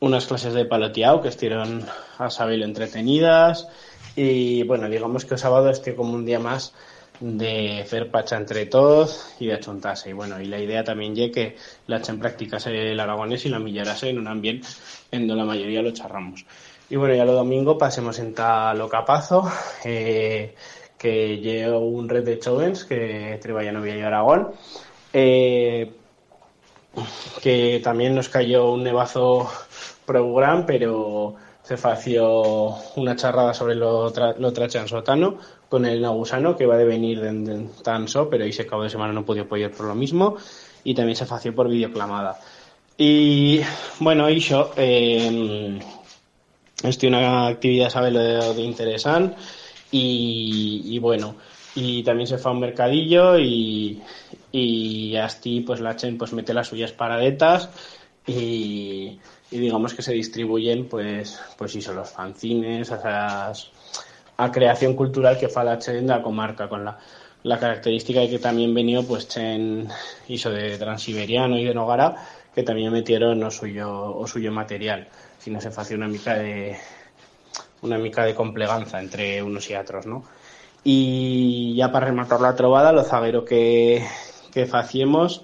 unas 0.00 0.26
clases 0.26 0.54
de 0.54 0.64
paloteado 0.64 1.20
que 1.22 1.28
estuvieron 1.28 1.84
a 2.18 2.30
saber 2.30 2.62
entretenidas 2.62 3.68
y 4.16 4.62
bueno, 4.64 4.88
digamos 4.88 5.24
que 5.24 5.34
el 5.34 5.40
sábado 5.40 5.70
esté 5.70 5.94
como 5.94 6.12
un 6.14 6.24
día 6.26 6.38
más 6.38 6.72
de 7.20 7.82
hacer 7.82 8.10
pacha 8.10 8.36
entre 8.36 8.66
todos 8.66 9.34
y 9.38 9.46
de 9.46 9.54
achuntarse. 9.54 10.10
Y 10.10 10.12
bueno, 10.12 10.40
y 10.40 10.46
la 10.46 10.58
idea 10.58 10.82
también 10.82 11.14
ye 11.14 11.30
que 11.30 11.56
la 11.86 12.00
practicase 12.00 12.92
el 12.92 12.98
aragonés 12.98 13.44
y 13.46 13.50
la 13.50 13.58
millarase 13.58 14.08
en 14.08 14.18
un 14.18 14.28
ambiente 14.28 14.68
en 15.10 15.28
donde 15.28 15.42
la 15.42 15.46
mayoría 15.46 15.82
lo 15.82 15.92
charramos. 15.92 16.44
Y 16.88 16.96
bueno, 16.96 17.14
ya 17.14 17.24
lo 17.24 17.32
domingo 17.32 17.78
pasemos 17.78 18.18
en 18.18 18.34
tal 18.34 18.88
Capazo, 18.88 19.48
eh, 19.84 20.54
que 20.98 21.38
llevo 21.38 21.80
un 21.80 22.08
red 22.08 22.24
de 22.24 22.40
jóvenes 22.42 22.84
que 22.84 23.38
Oviedo 23.44 23.98
y 23.98 24.02
Aragón. 24.02 24.50
Eh, 25.12 25.92
que 27.42 27.80
también 27.82 28.14
nos 28.14 28.28
cayó 28.28 28.72
un 28.72 28.82
nevazo 28.82 29.48
pro 30.04 30.34
gran, 30.34 30.66
pero 30.66 31.36
se 31.70 31.76
fació 31.76 32.74
una 32.96 33.14
charrada 33.14 33.54
sobre 33.54 33.76
lo, 33.76 34.10
tra 34.10 34.34
lo 34.36 34.52
trachansotano 34.52 35.38
con 35.68 35.86
el 35.86 36.02
nagusano 36.02 36.56
que 36.56 36.66
va 36.66 36.74
a 36.74 36.78
venir 36.78 37.20
de, 37.20 37.32
de 37.32 37.68
Tanso, 37.84 38.28
pero 38.28 38.42
ese 38.42 38.66
cabo 38.66 38.82
de 38.82 38.90
semana 38.90 39.12
no 39.12 39.24
pudo 39.24 39.42
apoyar 39.42 39.70
por 39.70 39.86
lo 39.86 39.94
mismo, 39.94 40.36
y 40.82 40.94
también 40.96 41.14
se 41.14 41.26
fació 41.26 41.54
por 41.54 41.68
videoclamada. 41.68 42.40
Y 42.98 43.60
bueno, 44.00 44.28
hizo 44.28 44.72
eh, 44.76 45.78
estoy 46.82 47.08
una 47.08 47.46
actividad, 47.46 47.88
sabe, 47.88 48.10
lo 48.10 48.18
de, 48.18 48.52
de 48.52 48.62
interesante, 48.62 49.36
y, 49.92 50.82
y 50.86 50.98
bueno, 50.98 51.36
y 51.76 52.02
también 52.02 52.26
se 52.26 52.38
fue 52.38 52.50
a 52.50 52.54
un 52.54 52.60
mercadillo 52.62 53.38
y, 53.38 54.02
y 54.50 55.14
así 55.14 55.60
pues 55.60 55.78
la 55.78 55.94
Chen 55.94 56.18
pues 56.18 56.32
mete 56.32 56.52
las 56.52 56.66
suyas 56.66 56.90
paradetas 56.90 57.70
y, 58.26 59.20
y 59.50 59.58
digamos 59.58 59.94
que 59.94 60.02
se 60.02 60.12
distribuyen 60.12 60.88
pues 60.88 61.40
pues 61.56 61.74
hizo 61.74 61.92
los 61.92 62.10
fanzines, 62.10 62.90
esas, 62.90 63.70
a 64.36 64.52
creación 64.52 64.94
cultural 64.94 65.38
que 65.38 65.48
fa 65.48 65.64
la 65.64 65.78
Chen 65.78 66.06
de 66.06 66.14
la 66.14 66.22
comarca 66.22 66.68
con 66.68 66.84
la, 66.84 66.98
la 67.42 67.58
característica 67.58 68.20
de 68.20 68.30
que 68.30 68.38
también 68.38 68.74
venido 68.74 69.04
pues 69.04 69.28
Chen 69.28 69.88
hizo 70.28 70.50
de 70.50 70.78
Transiberiano 70.78 71.58
y 71.58 71.64
de 71.64 71.74
Nogara 71.74 72.16
que 72.54 72.62
también 72.62 72.92
metieron 72.92 73.42
o 73.42 73.50
suyo 73.50 73.90
o 73.92 74.26
suyo 74.26 74.52
material 74.52 75.08
si 75.38 75.50
no 75.50 75.60
se 75.60 75.68
hacía 75.68 75.96
una 75.96 76.08
mica 76.08 76.34
de 76.34 76.76
una 77.82 77.98
mica 77.98 78.24
de 78.24 78.34
compleganza 78.34 79.00
entre 79.00 79.42
unos 79.42 79.68
y 79.70 79.74
otros, 79.74 80.06
¿no? 80.06 80.24
Y 80.84 81.74
ya 81.76 81.92
para 81.92 82.06
rematar 82.06 82.40
la 82.40 82.54
trovada, 82.54 82.92
lo 82.92 83.04
zaguero 83.04 83.44
que, 83.44 84.04
que 84.52 84.66
faciemos 84.66 85.42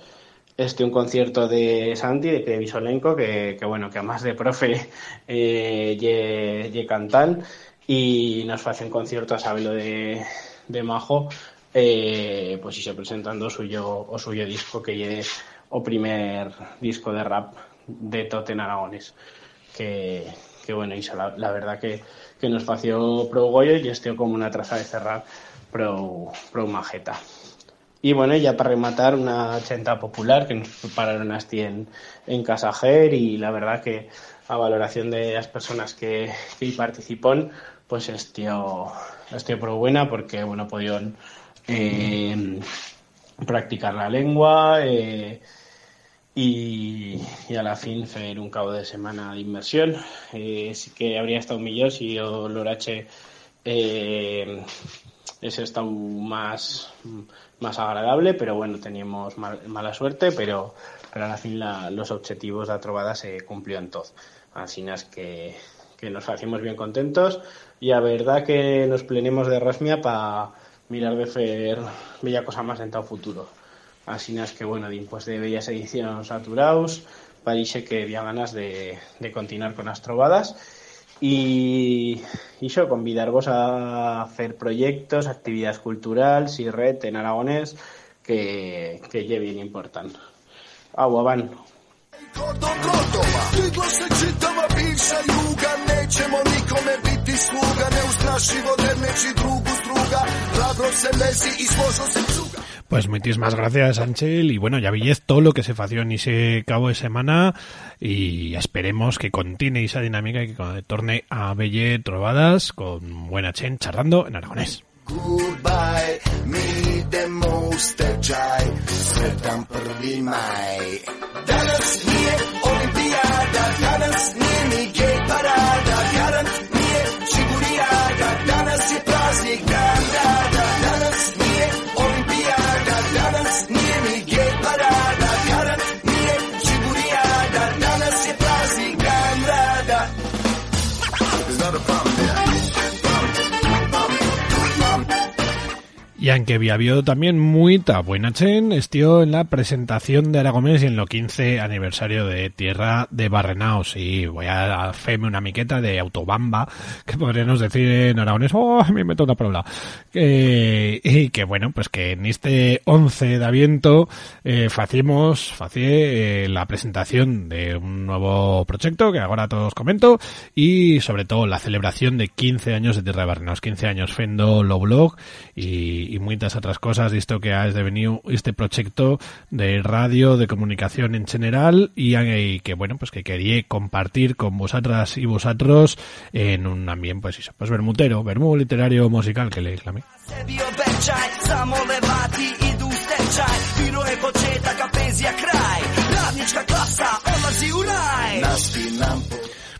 este 0.56 0.84
un 0.84 0.90
concierto 0.90 1.48
de 1.48 1.94
Santi, 1.96 2.30
de 2.30 2.44
Crevisolenco, 2.44 3.14
que, 3.14 3.56
que 3.58 3.66
bueno, 3.66 3.90
que 3.90 3.98
además 3.98 4.22
de 4.22 4.34
profe 4.34 4.88
eh, 5.28 5.96
ye, 6.00 6.70
ye 6.72 6.86
cantan 6.86 7.42
y 7.86 8.44
nos 8.46 8.66
hace 8.66 8.84
un 8.84 8.90
concierto 8.90 9.34
a 9.34 9.38
sabelo 9.38 9.72
de, 9.72 10.24
de 10.68 10.82
Majo 10.82 11.28
eh, 11.74 12.58
pues 12.62 12.82
se 12.82 12.94
presentando 12.94 13.50
suyo, 13.50 14.06
o 14.08 14.18
suyo 14.18 14.46
disco 14.46 14.82
que 14.82 14.96
lle 14.96 15.20
o 15.68 15.82
primer 15.82 16.48
disco 16.80 17.12
de 17.12 17.22
rap 17.22 17.52
de 17.86 18.24
Toten 18.24 18.60
Aragones 18.60 19.14
que, 19.76 20.24
que 20.64 20.72
bueno, 20.72 20.94
la, 21.14 21.36
la 21.36 21.52
verdad 21.52 21.78
que, 21.78 22.02
que 22.40 22.48
nos 22.48 22.64
fació 22.64 23.28
pro 23.28 23.46
Goyo 23.46 23.76
y 23.76 23.88
este 23.88 24.16
como 24.16 24.34
una 24.34 24.50
traza 24.50 24.76
de 24.76 24.84
cerrar 24.84 25.24
pro, 25.70 26.32
pro 26.50 26.66
Majeta. 26.66 27.20
Y 28.02 28.12
bueno, 28.12 28.36
ya 28.36 28.56
para 28.56 28.70
rematar, 28.70 29.14
una 29.14 29.60
chenta 29.62 29.98
popular 29.98 30.46
que 30.46 30.54
nos 30.54 30.68
prepararon 30.68 31.32
así 31.32 31.60
en, 31.60 31.88
en 32.26 32.44
Casajer 32.44 33.14
y 33.14 33.36
la 33.38 33.50
verdad 33.50 33.82
que 33.82 34.08
a 34.48 34.56
valoración 34.56 35.10
de 35.10 35.34
las 35.34 35.48
personas 35.48 35.94
que, 35.94 36.30
que 36.58 36.72
participan, 36.72 37.50
pues 37.86 38.08
estoy, 38.08 38.46
estoy 39.34 39.56
pro 39.56 39.76
buena 39.76 40.08
porque, 40.08 40.44
bueno, 40.44 40.68
pudieron 40.68 41.16
eh, 41.66 42.60
practicar 43.44 43.94
la 43.94 44.08
lengua 44.08 44.78
eh, 44.84 45.40
y, 46.34 47.20
y, 47.48 47.56
a 47.56 47.62
la 47.62 47.76
fin 47.76 48.04
hacer 48.04 48.38
un 48.38 48.50
cabo 48.50 48.72
de 48.72 48.84
semana 48.84 49.32
de 49.34 49.40
inmersión. 49.40 49.96
Eh, 50.32 50.72
sí 50.74 50.90
que 50.90 51.18
habría 51.18 51.38
estado 51.38 51.58
mejor 51.60 51.90
si 51.90 52.14
yo 52.14 52.48
Lorache 52.48 53.06
eh, 53.64 54.62
ese 55.40 55.62
estado 55.62 55.90
más, 55.90 56.92
más 57.60 57.78
agradable, 57.78 58.34
pero 58.34 58.54
bueno, 58.54 58.78
teníamos 58.78 59.38
mal, 59.38 59.60
mala 59.66 59.94
suerte, 59.94 60.32
pero, 60.32 60.74
pero 61.12 61.26
a 61.26 61.36
fin 61.36 61.58
la, 61.58 61.90
los 61.90 62.10
objetivos 62.10 62.68
de 62.68 62.78
la 62.78 63.14
se 63.14 63.40
cumplió 63.42 63.78
en 63.78 63.90
todo. 63.90 64.06
Así 64.54 64.86
es 64.88 65.04
que, 65.04 65.56
que 65.96 66.10
nos 66.10 66.28
hacemos 66.28 66.60
bien 66.60 66.76
contentos 66.76 67.40
y 67.80 67.92
a 67.92 68.00
verdad 68.00 68.44
que 68.44 68.86
nos 68.86 69.02
plenemos 69.02 69.48
de 69.48 69.60
rasmia 69.60 70.00
para 70.00 70.50
mirar 70.88 71.16
de 71.16 71.24
hacer 71.24 71.78
bella 72.22 72.44
cosa 72.44 72.62
más 72.62 72.80
en 72.80 72.90
tal 72.90 73.04
futuro. 73.04 73.48
Así 74.06 74.38
es 74.38 74.52
que 74.52 74.64
bueno, 74.64 74.88
después 74.88 75.24
de 75.24 75.38
bellas 75.38 75.68
ediciones 75.68 76.28
saturados, 76.28 77.02
parece 77.42 77.84
que 77.84 78.02
había 78.02 78.22
ganas 78.22 78.52
de, 78.52 78.98
de 79.18 79.32
continuar 79.32 79.74
con 79.74 79.86
las 79.86 80.02
trovadas 80.02 80.56
y, 81.20 82.20
y 82.60 82.68
yo 82.68 82.88
convidaros 82.88 83.48
a 83.48 84.22
hacer 84.22 84.56
proyectos, 84.56 85.26
actividades 85.26 85.78
culturales 85.78 86.58
y 86.60 86.70
red 86.70 87.04
en 87.04 87.16
aragonés 87.16 87.76
que, 88.22 89.00
que 89.10 89.26
je 89.26 89.38
bien 89.38 89.58
sluga, 97.36 97.88
drugu 99.36 99.68
struga, 99.68 100.24
se 100.92 101.12
se. 101.34 102.20
Pues 102.88 103.08
muchísimas 103.08 103.54
gracias, 103.54 103.98
Ángel. 103.98 104.52
Y 104.52 104.58
bueno, 104.58 104.78
ya 104.78 104.90
veis 104.90 105.22
todo 105.22 105.40
lo 105.40 105.52
que 105.52 105.62
se 105.62 105.74
fació 105.74 106.02
en 106.02 106.12
ese 106.12 106.62
cabo 106.66 106.88
de 106.88 106.94
semana 106.94 107.54
y 108.00 108.54
esperemos 108.54 109.18
que 109.18 109.30
continúe 109.30 109.84
esa 109.84 110.00
dinámica 110.00 110.42
y 110.42 110.54
que 110.54 110.82
torne 110.86 111.24
a 111.28 111.54
Belle 111.54 111.98
Trovadas 111.98 112.72
con 112.72 113.28
buena 113.28 113.52
chen 113.52 113.78
charlando 113.78 114.26
en 114.26 114.36
aragonés. 114.36 114.84
Goodbye, 115.08 116.20
mi 116.46 117.02
demoste 117.10 118.18
čaj, 118.20 118.64
sretan 118.86 119.64
prvi 119.66 120.20
maj. 120.22 120.86
Danas 121.46 122.04
nije 122.06 122.36
olimpijada, 122.62 123.64
danas 123.80 124.34
nije 124.34 125.05
Y 146.18 146.30
aunque 146.30 146.54
había 146.54 147.02
también 147.02 147.38
muy 147.38 147.82
buena 148.04 148.32
chen, 148.32 148.72
estió 148.72 149.22
en 149.22 149.32
la 149.32 149.44
presentación 149.44 150.32
de 150.32 150.38
Aragomés 150.38 150.82
y 150.82 150.86
en 150.86 150.96
lo 150.96 151.04
15 151.04 151.60
aniversario 151.60 152.26
de 152.26 152.48
Tierra 152.48 153.06
de 153.10 153.28
Barrenaos. 153.28 153.96
Y 153.96 154.24
voy 154.24 154.46
a 154.46 154.88
hacerme 154.88 155.26
una 155.26 155.42
miqueta 155.42 155.82
de 155.82 155.98
Autobamba, 155.98 156.68
que 157.04 157.18
podríamos 157.18 157.60
decir 157.60 157.86
en 157.86 158.18
aragonés, 158.18 158.52
oh, 158.54 158.82
me 158.94 159.04
meto 159.04 159.24
una 159.24 159.34
palabra. 159.34 159.64
Eh, 160.14 161.00
y 161.04 161.28
que 161.28 161.44
bueno, 161.44 161.70
pues 161.72 161.90
que 161.90 162.12
en 162.12 162.24
este 162.24 162.80
11 162.86 163.38
de 163.38 163.44
aviento 163.44 164.08
eh, 164.42 164.68
facimos, 164.70 165.52
eh, 165.74 166.46
la 166.48 166.64
presentación 166.64 167.50
de 167.50 167.76
un 167.76 168.06
nuevo 168.06 168.64
proyecto 168.64 169.12
que 169.12 169.18
ahora 169.18 169.48
todos 169.48 169.74
comento 169.74 170.18
y 170.54 171.00
sobre 171.00 171.26
todo 171.26 171.46
la 171.46 171.58
celebración 171.58 172.16
de 172.16 172.28
15 172.28 172.74
años 172.74 172.96
de 172.96 173.02
Tierra 173.02 173.22
de 173.22 173.26
Barrenaos, 173.26 173.60
15 173.60 173.86
años 173.86 174.14
fendo 174.14 174.62
lo 174.62 174.80
blog 174.80 175.16
y 175.54 176.05
y, 176.08 176.18
muchas 176.18 176.56
otras 176.56 176.78
cosas 176.78 177.12
esto 177.12 177.40
que 177.40 177.52
ha 177.52 177.66
devenido 177.66 178.20
este 178.28 178.52
proyecto 178.52 179.18
de 179.50 179.82
radio, 179.82 180.36
de 180.36 180.46
comunicación 180.46 181.14
en 181.14 181.26
general 181.26 181.92
y, 181.94 182.60
que 182.60 182.74
bueno, 182.74 182.96
pues 182.98 183.10
que 183.10 183.22
quería 183.22 183.62
compartir 183.62 184.36
con 184.36 184.58
vosotras 184.58 185.16
y 185.16 185.26
vosotros 185.26 185.98
en 186.32 186.66
un 186.66 186.88
ambiente 186.88 187.22
pues 187.22 187.38
eso, 187.38 187.52
pues 187.56 187.70
bermutero, 187.70 188.22
bermú 188.22 188.56
literario 188.56 189.08
musical 189.08 189.50
que 189.50 189.60
le 189.60 189.76
clamé. 189.76 190.02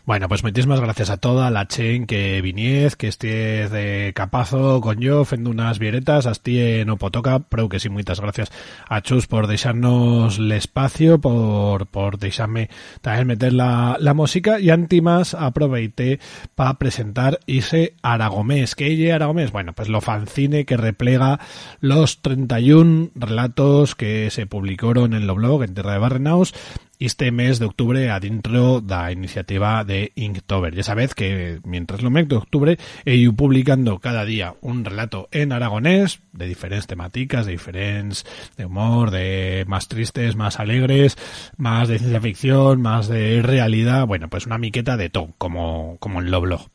Bueno, 0.07 0.29
pues 0.29 0.41
muchísimas 0.41 0.79
gracias 0.79 1.09
a 1.09 1.17
toda 1.17 1.51
la 1.51 1.67
chen 1.67 2.07
que 2.07 2.41
viniez, 2.41 2.95
que 2.95 3.09
estés 3.09 3.69
de 3.71 4.13
capazo 4.15 4.79
con 4.79 5.01
yo, 5.01 5.25
fendo 5.25 5.49
unas 5.49 5.79
vieretas, 5.79 6.27
astie 6.27 6.85
no 6.85 6.95
potoca, 6.95 7.39
pero 7.39 7.67
que 7.67 7.81
sí, 7.81 7.89
muchas 7.89 8.21
gracias 8.21 8.49
a 8.87 9.01
Chus 9.01 9.27
por 9.27 9.47
dejarnos 9.47 10.37
el 10.37 10.53
espacio, 10.53 11.19
por, 11.19 11.87
por 11.87 12.19
dejarme 12.19 12.69
también 13.01 13.27
meter 13.27 13.51
la, 13.51 13.97
la 13.99 14.13
música 14.13 14.61
y 14.61 14.69
antimas 14.69 15.33
aproveité 15.33 16.21
para 16.55 16.75
presentar 16.75 17.41
ese 17.45 17.93
Aragomés. 18.01 18.75
¿Qué 18.75 19.09
es 19.09 19.13
Aragomés? 19.13 19.51
Bueno, 19.51 19.73
pues 19.73 19.89
lo 19.89 19.99
fanzine 19.99 20.63
que 20.63 20.77
replega 20.77 21.41
los 21.81 22.21
31 22.21 23.09
relatos 23.13 23.95
que 23.95 24.29
se 24.31 24.45
publicaron 24.45 25.13
en 25.13 25.27
lo 25.27 25.35
blog 25.35 25.63
en 25.63 25.73
Terra 25.73 25.91
de 25.91 25.99
Barrenaus 25.99 26.53
este 26.99 27.31
mes 27.31 27.59
de 27.59 27.65
octubre 27.65 28.09
adentro 28.09 28.81
la 28.81 29.11
iniciativa 29.11 29.83
de 29.83 30.11
Inktober. 30.15 30.75
Ya 30.75 30.83
sabéis 30.83 31.13
que 31.13 31.59
mientras 31.63 32.01
lo 32.01 32.09
mes 32.09 32.27
de 32.27 32.35
octubre 32.35 32.77
ido 33.15 33.33
publicando 33.33 33.99
cada 33.99 34.25
día 34.25 34.55
un 34.61 34.85
relato 34.85 35.29
en 35.31 35.51
aragonés 35.51 36.19
de 36.33 36.47
diferentes 36.47 36.87
temáticas, 36.87 37.45
de 37.45 37.53
diferentes 37.53 38.25
de 38.57 38.65
humor, 38.65 39.11
de 39.11 39.65
más 39.67 39.87
tristes, 39.87 40.35
más 40.35 40.59
alegres, 40.59 41.17
más 41.57 41.87
de 41.87 41.99
ciencia 41.99 42.21
ficción, 42.21 42.81
más 42.81 43.07
de 43.07 43.41
realidad, 43.41 44.05
bueno, 44.05 44.29
pues 44.29 44.45
una 44.45 44.57
miqueta 44.57 44.97
de 44.97 45.09
todo, 45.09 45.33
como, 45.37 45.97
como 45.99 46.21
en. 46.21 46.69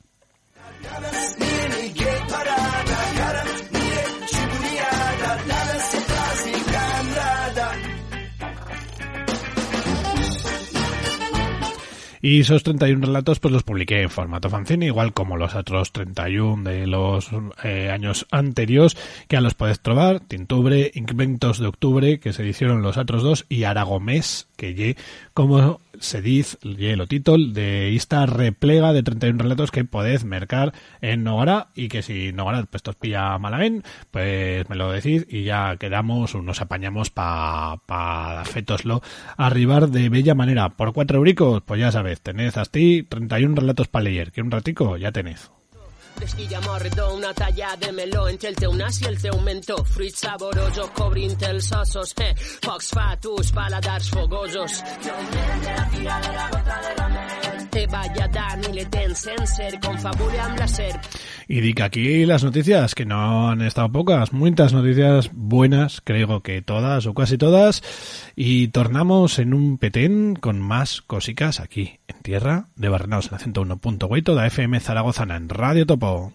Y 12.24 12.40
esos 12.40 12.62
31 12.62 13.04
relatos 13.04 13.40
pues 13.40 13.52
los 13.52 13.64
publiqué 13.64 14.00
en 14.00 14.08
formato 14.08 14.48
fanzine, 14.48 14.86
igual 14.86 15.12
como 15.12 15.36
los 15.36 15.56
otros 15.56 15.90
31 15.90 16.70
de 16.70 16.86
los 16.86 17.30
eh, 17.64 17.90
años 17.90 18.28
anteriores, 18.30 18.96
que 19.26 19.36
a 19.36 19.40
los 19.40 19.54
podéis 19.54 19.80
trobar, 19.80 20.20
Tintubre, 20.20 20.92
Inventos 20.94 21.58
de 21.58 21.66
Octubre, 21.66 22.20
que 22.20 22.32
se 22.32 22.46
hicieron 22.46 22.80
los 22.80 22.96
otros 22.96 23.24
dos, 23.24 23.44
y 23.48 23.64
Aragomés, 23.64 24.46
que 24.56 24.74
ye 24.74 24.96
como 25.34 25.80
se 26.02 26.20
dice, 26.20 26.58
el 26.62 27.08
título 27.08 27.52
de 27.52 27.94
esta 27.94 28.26
replega 28.26 28.92
de 28.92 29.02
31 29.02 29.42
relatos 29.42 29.70
que 29.70 29.84
podéis 29.84 30.24
mercar 30.24 30.72
en 31.00 31.24
Nogara 31.24 31.68
y 31.74 31.88
que 31.88 32.02
si 32.02 32.32
Nogara 32.32 32.64
pues 32.64 32.82
os 32.86 32.96
pilla 32.96 33.38
Malaguén, 33.38 33.82
pues 34.10 34.68
me 34.68 34.76
lo 34.76 34.90
decís 34.90 35.26
y 35.28 35.44
ya 35.44 35.76
quedamos 35.76 36.34
nos 36.34 36.60
apañamos 36.60 37.10
para 37.10 37.76
pa 37.86 38.44
fetoslo 38.44 39.02
arribar 39.36 39.88
de 39.88 40.08
bella 40.08 40.34
manera. 40.34 40.70
Por 40.70 40.92
cuatro 40.92 41.18
euricos, 41.18 41.62
pues 41.64 41.80
ya 41.80 41.92
sabes, 41.92 42.20
tenés 42.20 42.54
ti 42.70 43.04
31 43.04 43.56
relatos 43.56 43.88
para 43.88 44.04
leer, 44.04 44.32
que 44.32 44.42
un 44.42 44.50
ratico 44.50 44.96
ya 44.96 45.12
tenés. 45.12 45.50
D'esquilla 46.18 46.60
mordo, 46.60 47.14
una 47.14 47.32
talla 47.34 47.74
de 47.76 47.92
meló 47.92 48.28
entre 48.28 48.50
el 48.52 48.56
teu 48.56 48.74
nas 48.78 49.00
i 49.02 49.08
el 49.10 49.18
teu 49.20 49.38
mentó. 49.40 49.76
Fruits 49.94 50.22
saborosos 50.26 50.90
cobrint 50.98 51.36
els 51.48 51.72
ossos, 51.78 52.14
eh. 52.22 52.32
Focs 52.64 52.92
fatus, 52.94 53.52
paladars 53.52 54.10
fogosos. 54.14 54.78
Jo 55.04 55.16
la 55.66 55.86
fira 55.94 56.20
de 56.26 56.32
la 56.38 56.48
gota 56.54 56.71
y 58.72 58.76
le 58.76 58.84
den 58.86 59.14
senser, 59.14 59.78
confabule 59.80 60.40
amb 60.40 60.58
la 60.58 60.68
serp. 60.68 61.04
Y 61.48 61.60
di 61.60 61.74
que 61.74 61.82
aquí 61.82 62.26
las 62.26 62.44
noticias, 62.44 62.94
que 62.94 63.04
no 63.04 63.50
han 63.50 63.60
estado 63.62 63.90
pocas, 63.92 64.32
muchas 64.32 64.72
noticias 64.72 65.30
buenas, 65.32 66.00
creo 66.02 66.42
que 66.42 66.62
todas 66.62 67.06
o 67.06 67.14
casi 67.14 67.38
todas, 67.38 67.82
y 68.36 68.68
tornamos 68.68 69.38
en 69.38 69.54
un 69.54 69.78
petén 69.78 70.36
con 70.36 70.60
más 70.60 71.02
cosicas 71.02 71.60
aquí, 71.60 72.00
en 72.08 72.20
tierra 72.22 72.66
de 72.76 72.88
Barrenaos, 72.88 73.28
en 73.28 73.34
acento 73.34 73.64
1.8 73.64 74.34
da 74.34 74.46
FM 74.46 74.80
Zaragoza 74.80 75.24
en 75.24 75.48
Radio 75.48 75.86
Topo. 75.86 76.32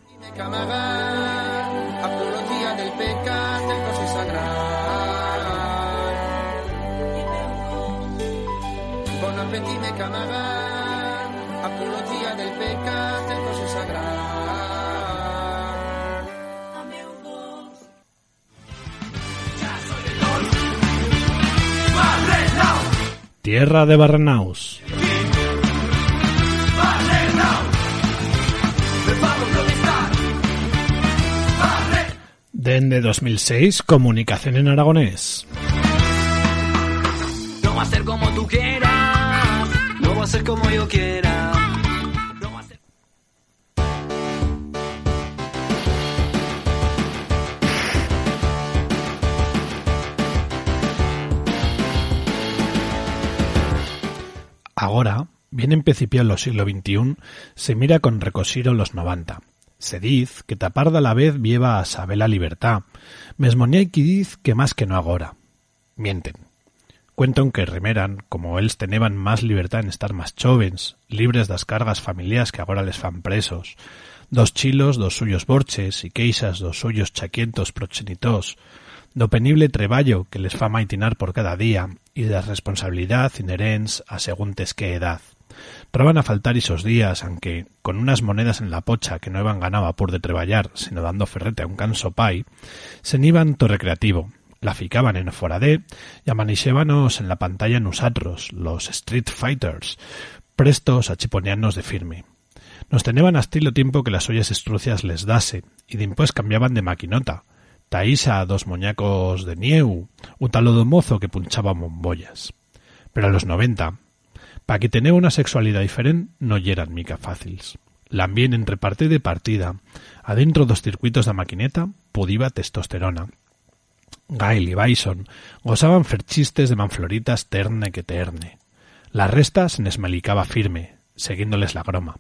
Tierra 23.48 23.86
de 23.86 23.96
Barrenaus. 23.96 24.82
de 32.52 33.00
2006, 33.00 33.84
Comunicación 33.84 34.58
en 34.58 34.68
Aragonés. 34.68 35.48
No 37.64 37.74
va 37.74 37.84
a 37.84 37.86
ser 37.86 38.04
como 38.04 38.30
tú 38.32 38.46
quieras, 38.48 39.70
no 40.02 40.14
va 40.14 40.26
a 40.26 40.28
ser 40.28 40.44
como 40.44 40.70
yo 40.70 40.86
quiera. 40.90 41.27
Ahora, 54.78 55.28
bien 55.52 55.74
empecipiado 55.74 56.26
los 56.26 56.44
siglo 56.44 56.64
XXI, 56.64 57.18
se 57.56 57.76
mira 57.76 58.00
con 58.00 58.22
recosiro 58.22 58.74
los 58.74 58.94
90 58.94 59.42
se 59.80 60.00
diz 60.00 60.44
que 60.44 60.56
taparda 60.56 61.02
la 61.02 61.14
vez 61.14 61.36
lleva 61.36 61.80
a 61.80 61.86
saber 61.86 62.18
la 62.18 62.28
libertad. 62.28 62.84
Mesmo 63.38 63.68
ni 63.68 63.78
hay 63.78 63.88
que 63.88 64.02
diz 64.02 64.38
que 64.38 64.56
más 64.56 64.74
que 64.74 64.86
no 64.86 64.96
agora. 64.96 65.36
Mienten. 65.96 66.36
Cuentan 67.16 67.52
que 67.52 67.66
remeran, 67.66 68.24
como 68.30 68.60
ellos 68.60 68.78
teneban 68.78 69.18
más 69.18 69.42
libertad 69.42 69.82
en 69.82 69.90
estar 69.90 70.14
más 70.14 70.36
jóvenes, 70.40 70.98
libres 71.08 71.48
das 71.48 71.66
cargas 71.66 72.02
familiares 72.02 72.52
que 72.52 72.62
ahora 72.62 72.84
les 72.84 72.98
fan 72.98 73.22
presos. 73.22 73.76
Dos 74.30 74.54
chilos, 74.54 74.98
dos 74.98 75.18
suyos 75.18 75.46
borches 75.46 76.04
y 76.04 76.12
queixas 76.12 76.60
dos 76.60 76.80
suyos 76.80 77.14
chaquientos 77.14 77.72
prochenitos. 77.72 78.58
Do 79.18 79.32
penible 79.32 79.68
treballo 79.68 80.28
que 80.30 80.38
les 80.38 80.54
fa 80.54 80.70
maitinar 80.70 81.18
por 81.18 81.34
cada 81.34 81.58
día 81.58 81.90
y 82.14 82.30
de 82.30 82.40
responsabilidad 82.40 83.34
inherents 83.40 84.04
a 84.06 84.20
seguntes 84.20 84.76
que 84.76 84.94
edad. 84.94 85.22
Proban 85.90 86.20
a 86.20 86.22
faltar 86.22 86.56
esos 86.56 86.84
días, 86.84 87.24
aunque 87.24 87.66
con 87.82 87.98
unas 87.98 88.22
monedas 88.22 88.62
en 88.62 88.70
la 88.70 88.82
pocha 88.82 89.18
que 89.18 89.32
no 89.32 89.40
iban 89.40 89.60
ganaba 89.60 89.96
por 89.96 90.12
de 90.12 90.20
treballar, 90.20 90.70
sino 90.76 91.02
dando 91.02 91.26
ferrete 91.26 91.64
a 91.64 91.66
un 91.66 91.76
canso 91.76 92.12
pai, 92.12 92.46
se 93.02 93.18
niban 93.18 93.56
to 93.56 93.68
recreativo, 93.68 94.32
la 94.62 94.76
ficaban 94.76 95.16
en 95.16 95.34
foradé 95.34 95.82
y 96.24 96.30
amanixébanos 96.30 97.20
en 97.20 97.28
la 97.28 97.38
pantalla 97.38 97.80
nusatros, 97.80 98.54
los 98.54 98.88
Street 98.88 99.30
Fighters, 99.34 99.98
prestos 100.56 101.10
a 101.10 101.16
chiponearnos 101.16 101.74
de 101.74 101.82
firme. 101.82 102.26
Nos 102.92 103.02
teneban 103.02 103.36
a 103.36 103.40
estilo 103.40 103.74
tiempo 103.74 104.04
que 104.04 104.12
las 104.12 104.30
ollas 104.30 104.52
estrucias 104.52 105.04
les 105.04 105.26
dase, 105.26 105.64
y 105.88 105.98
dimpués 105.98 106.34
cambiaban 106.34 106.76
de 106.76 106.84
maquinota, 106.84 107.46
taísa 107.90 108.46
dos 108.46 108.68
moñacos 108.68 109.46
de 109.46 109.56
nieu, 109.56 110.10
un 110.40 110.50
talodo 110.52 110.86
mozo 110.86 111.20
que 111.20 111.30
punchaba 111.30 111.74
bombollas. 111.74 112.54
Pero 113.14 113.28
a 113.28 113.32
los 113.32 113.46
noventa, 113.46 114.00
para 114.66 114.80
que 114.80 114.90
tener 114.90 115.14
una 115.14 115.32
sexualidad 115.32 115.82
diferente 115.82 116.34
no 116.40 116.58
yeran 116.58 116.94
mica 116.94 117.18
fáciles. 117.18 117.80
l'ambient 118.10 118.54
entre 118.54 118.78
partida 118.78 119.16
i 119.16 119.20
partida. 119.20 119.76
Adentro 120.24 120.66
dos 120.66 120.82
circuitos 120.82 121.26
de 121.26 121.34
maquineta 121.34 121.88
pudiva 122.12 122.50
testosterona. 122.50 123.28
Gail 124.28 124.68
i 124.70 124.76
Bison 124.76 125.28
gozaban 125.64 126.06
fer 126.06 126.24
chistes 126.24 126.70
de 126.70 126.76
manfloritas 126.76 127.48
terne 127.48 127.92
que 127.92 128.04
terne. 128.04 128.58
La 129.12 129.28
resta 129.28 129.70
se 129.70 129.82
nesmelicaba 129.82 130.46
firme, 130.46 130.98
siguiéndoles 131.16 131.76
la 131.76 131.84
groma. 131.84 132.18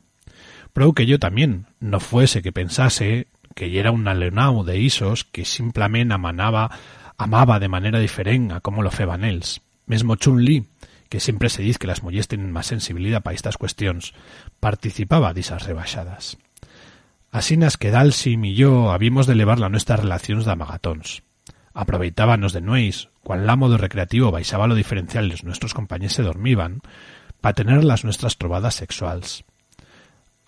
Prou 0.74 0.94
que 0.94 1.06
yo 1.06 1.20
también 1.20 1.68
no 1.80 2.00
fuese 2.00 2.42
que 2.42 2.52
pensase 2.52 3.28
que 3.58 3.80
era 3.80 3.90
un 3.90 4.08
alenau 4.08 4.62
de 4.62 4.78
isos 4.78 5.26
que 5.26 5.42
simplement 5.42 6.14
amanaba, 6.14 6.70
amaba 7.18 7.58
de 7.58 7.66
manera 7.66 7.98
diferent 7.98 8.54
a 8.54 8.62
como 8.62 8.86
lo 8.86 8.94
feban 8.94 9.26
els. 9.26 9.66
Mesmo 9.90 10.14
Chun-Li, 10.14 10.70
que 11.10 11.20
siempre 11.20 11.50
se 11.50 11.64
diz 11.66 11.80
que 11.80 11.88
las 11.88 12.04
mullers 12.04 12.28
tienen 12.28 12.52
más 12.52 12.68
sensibilidad 12.68 13.24
para 13.24 13.34
estas 13.34 13.58
cuestions, 13.58 14.14
participaba 14.60 15.34
d'isas 15.34 15.66
rebaixadas. 15.66 16.38
Asinas 17.32 17.82
que 17.82 17.90
Dalsim 17.90 18.46
y 18.46 18.54
yo 18.54 18.92
habíamos 18.92 19.26
de 19.26 19.34
elevar 19.34 19.58
la 19.58 19.74
nuestras 19.74 20.06
relacions 20.06 20.46
d'amagatons. 20.46 21.24
Aproveitábanos 21.74 22.54
de 22.54 22.62
nueis, 22.62 23.10
cuan 23.26 23.50
l'amo 23.50 23.74
do 23.74 23.82
recreativo 23.82 24.30
baixaba 24.30 24.70
lo 24.70 24.78
diferencial 24.78 25.34
nuestros 25.42 25.74
compañeros 25.74 26.14
se 26.14 26.22
dormiban, 26.22 26.86
pa 27.42 27.58
tener 27.58 27.82
las 27.82 28.06
nuestras 28.06 28.38
trovadas 28.38 28.78
sexuals. 28.78 29.47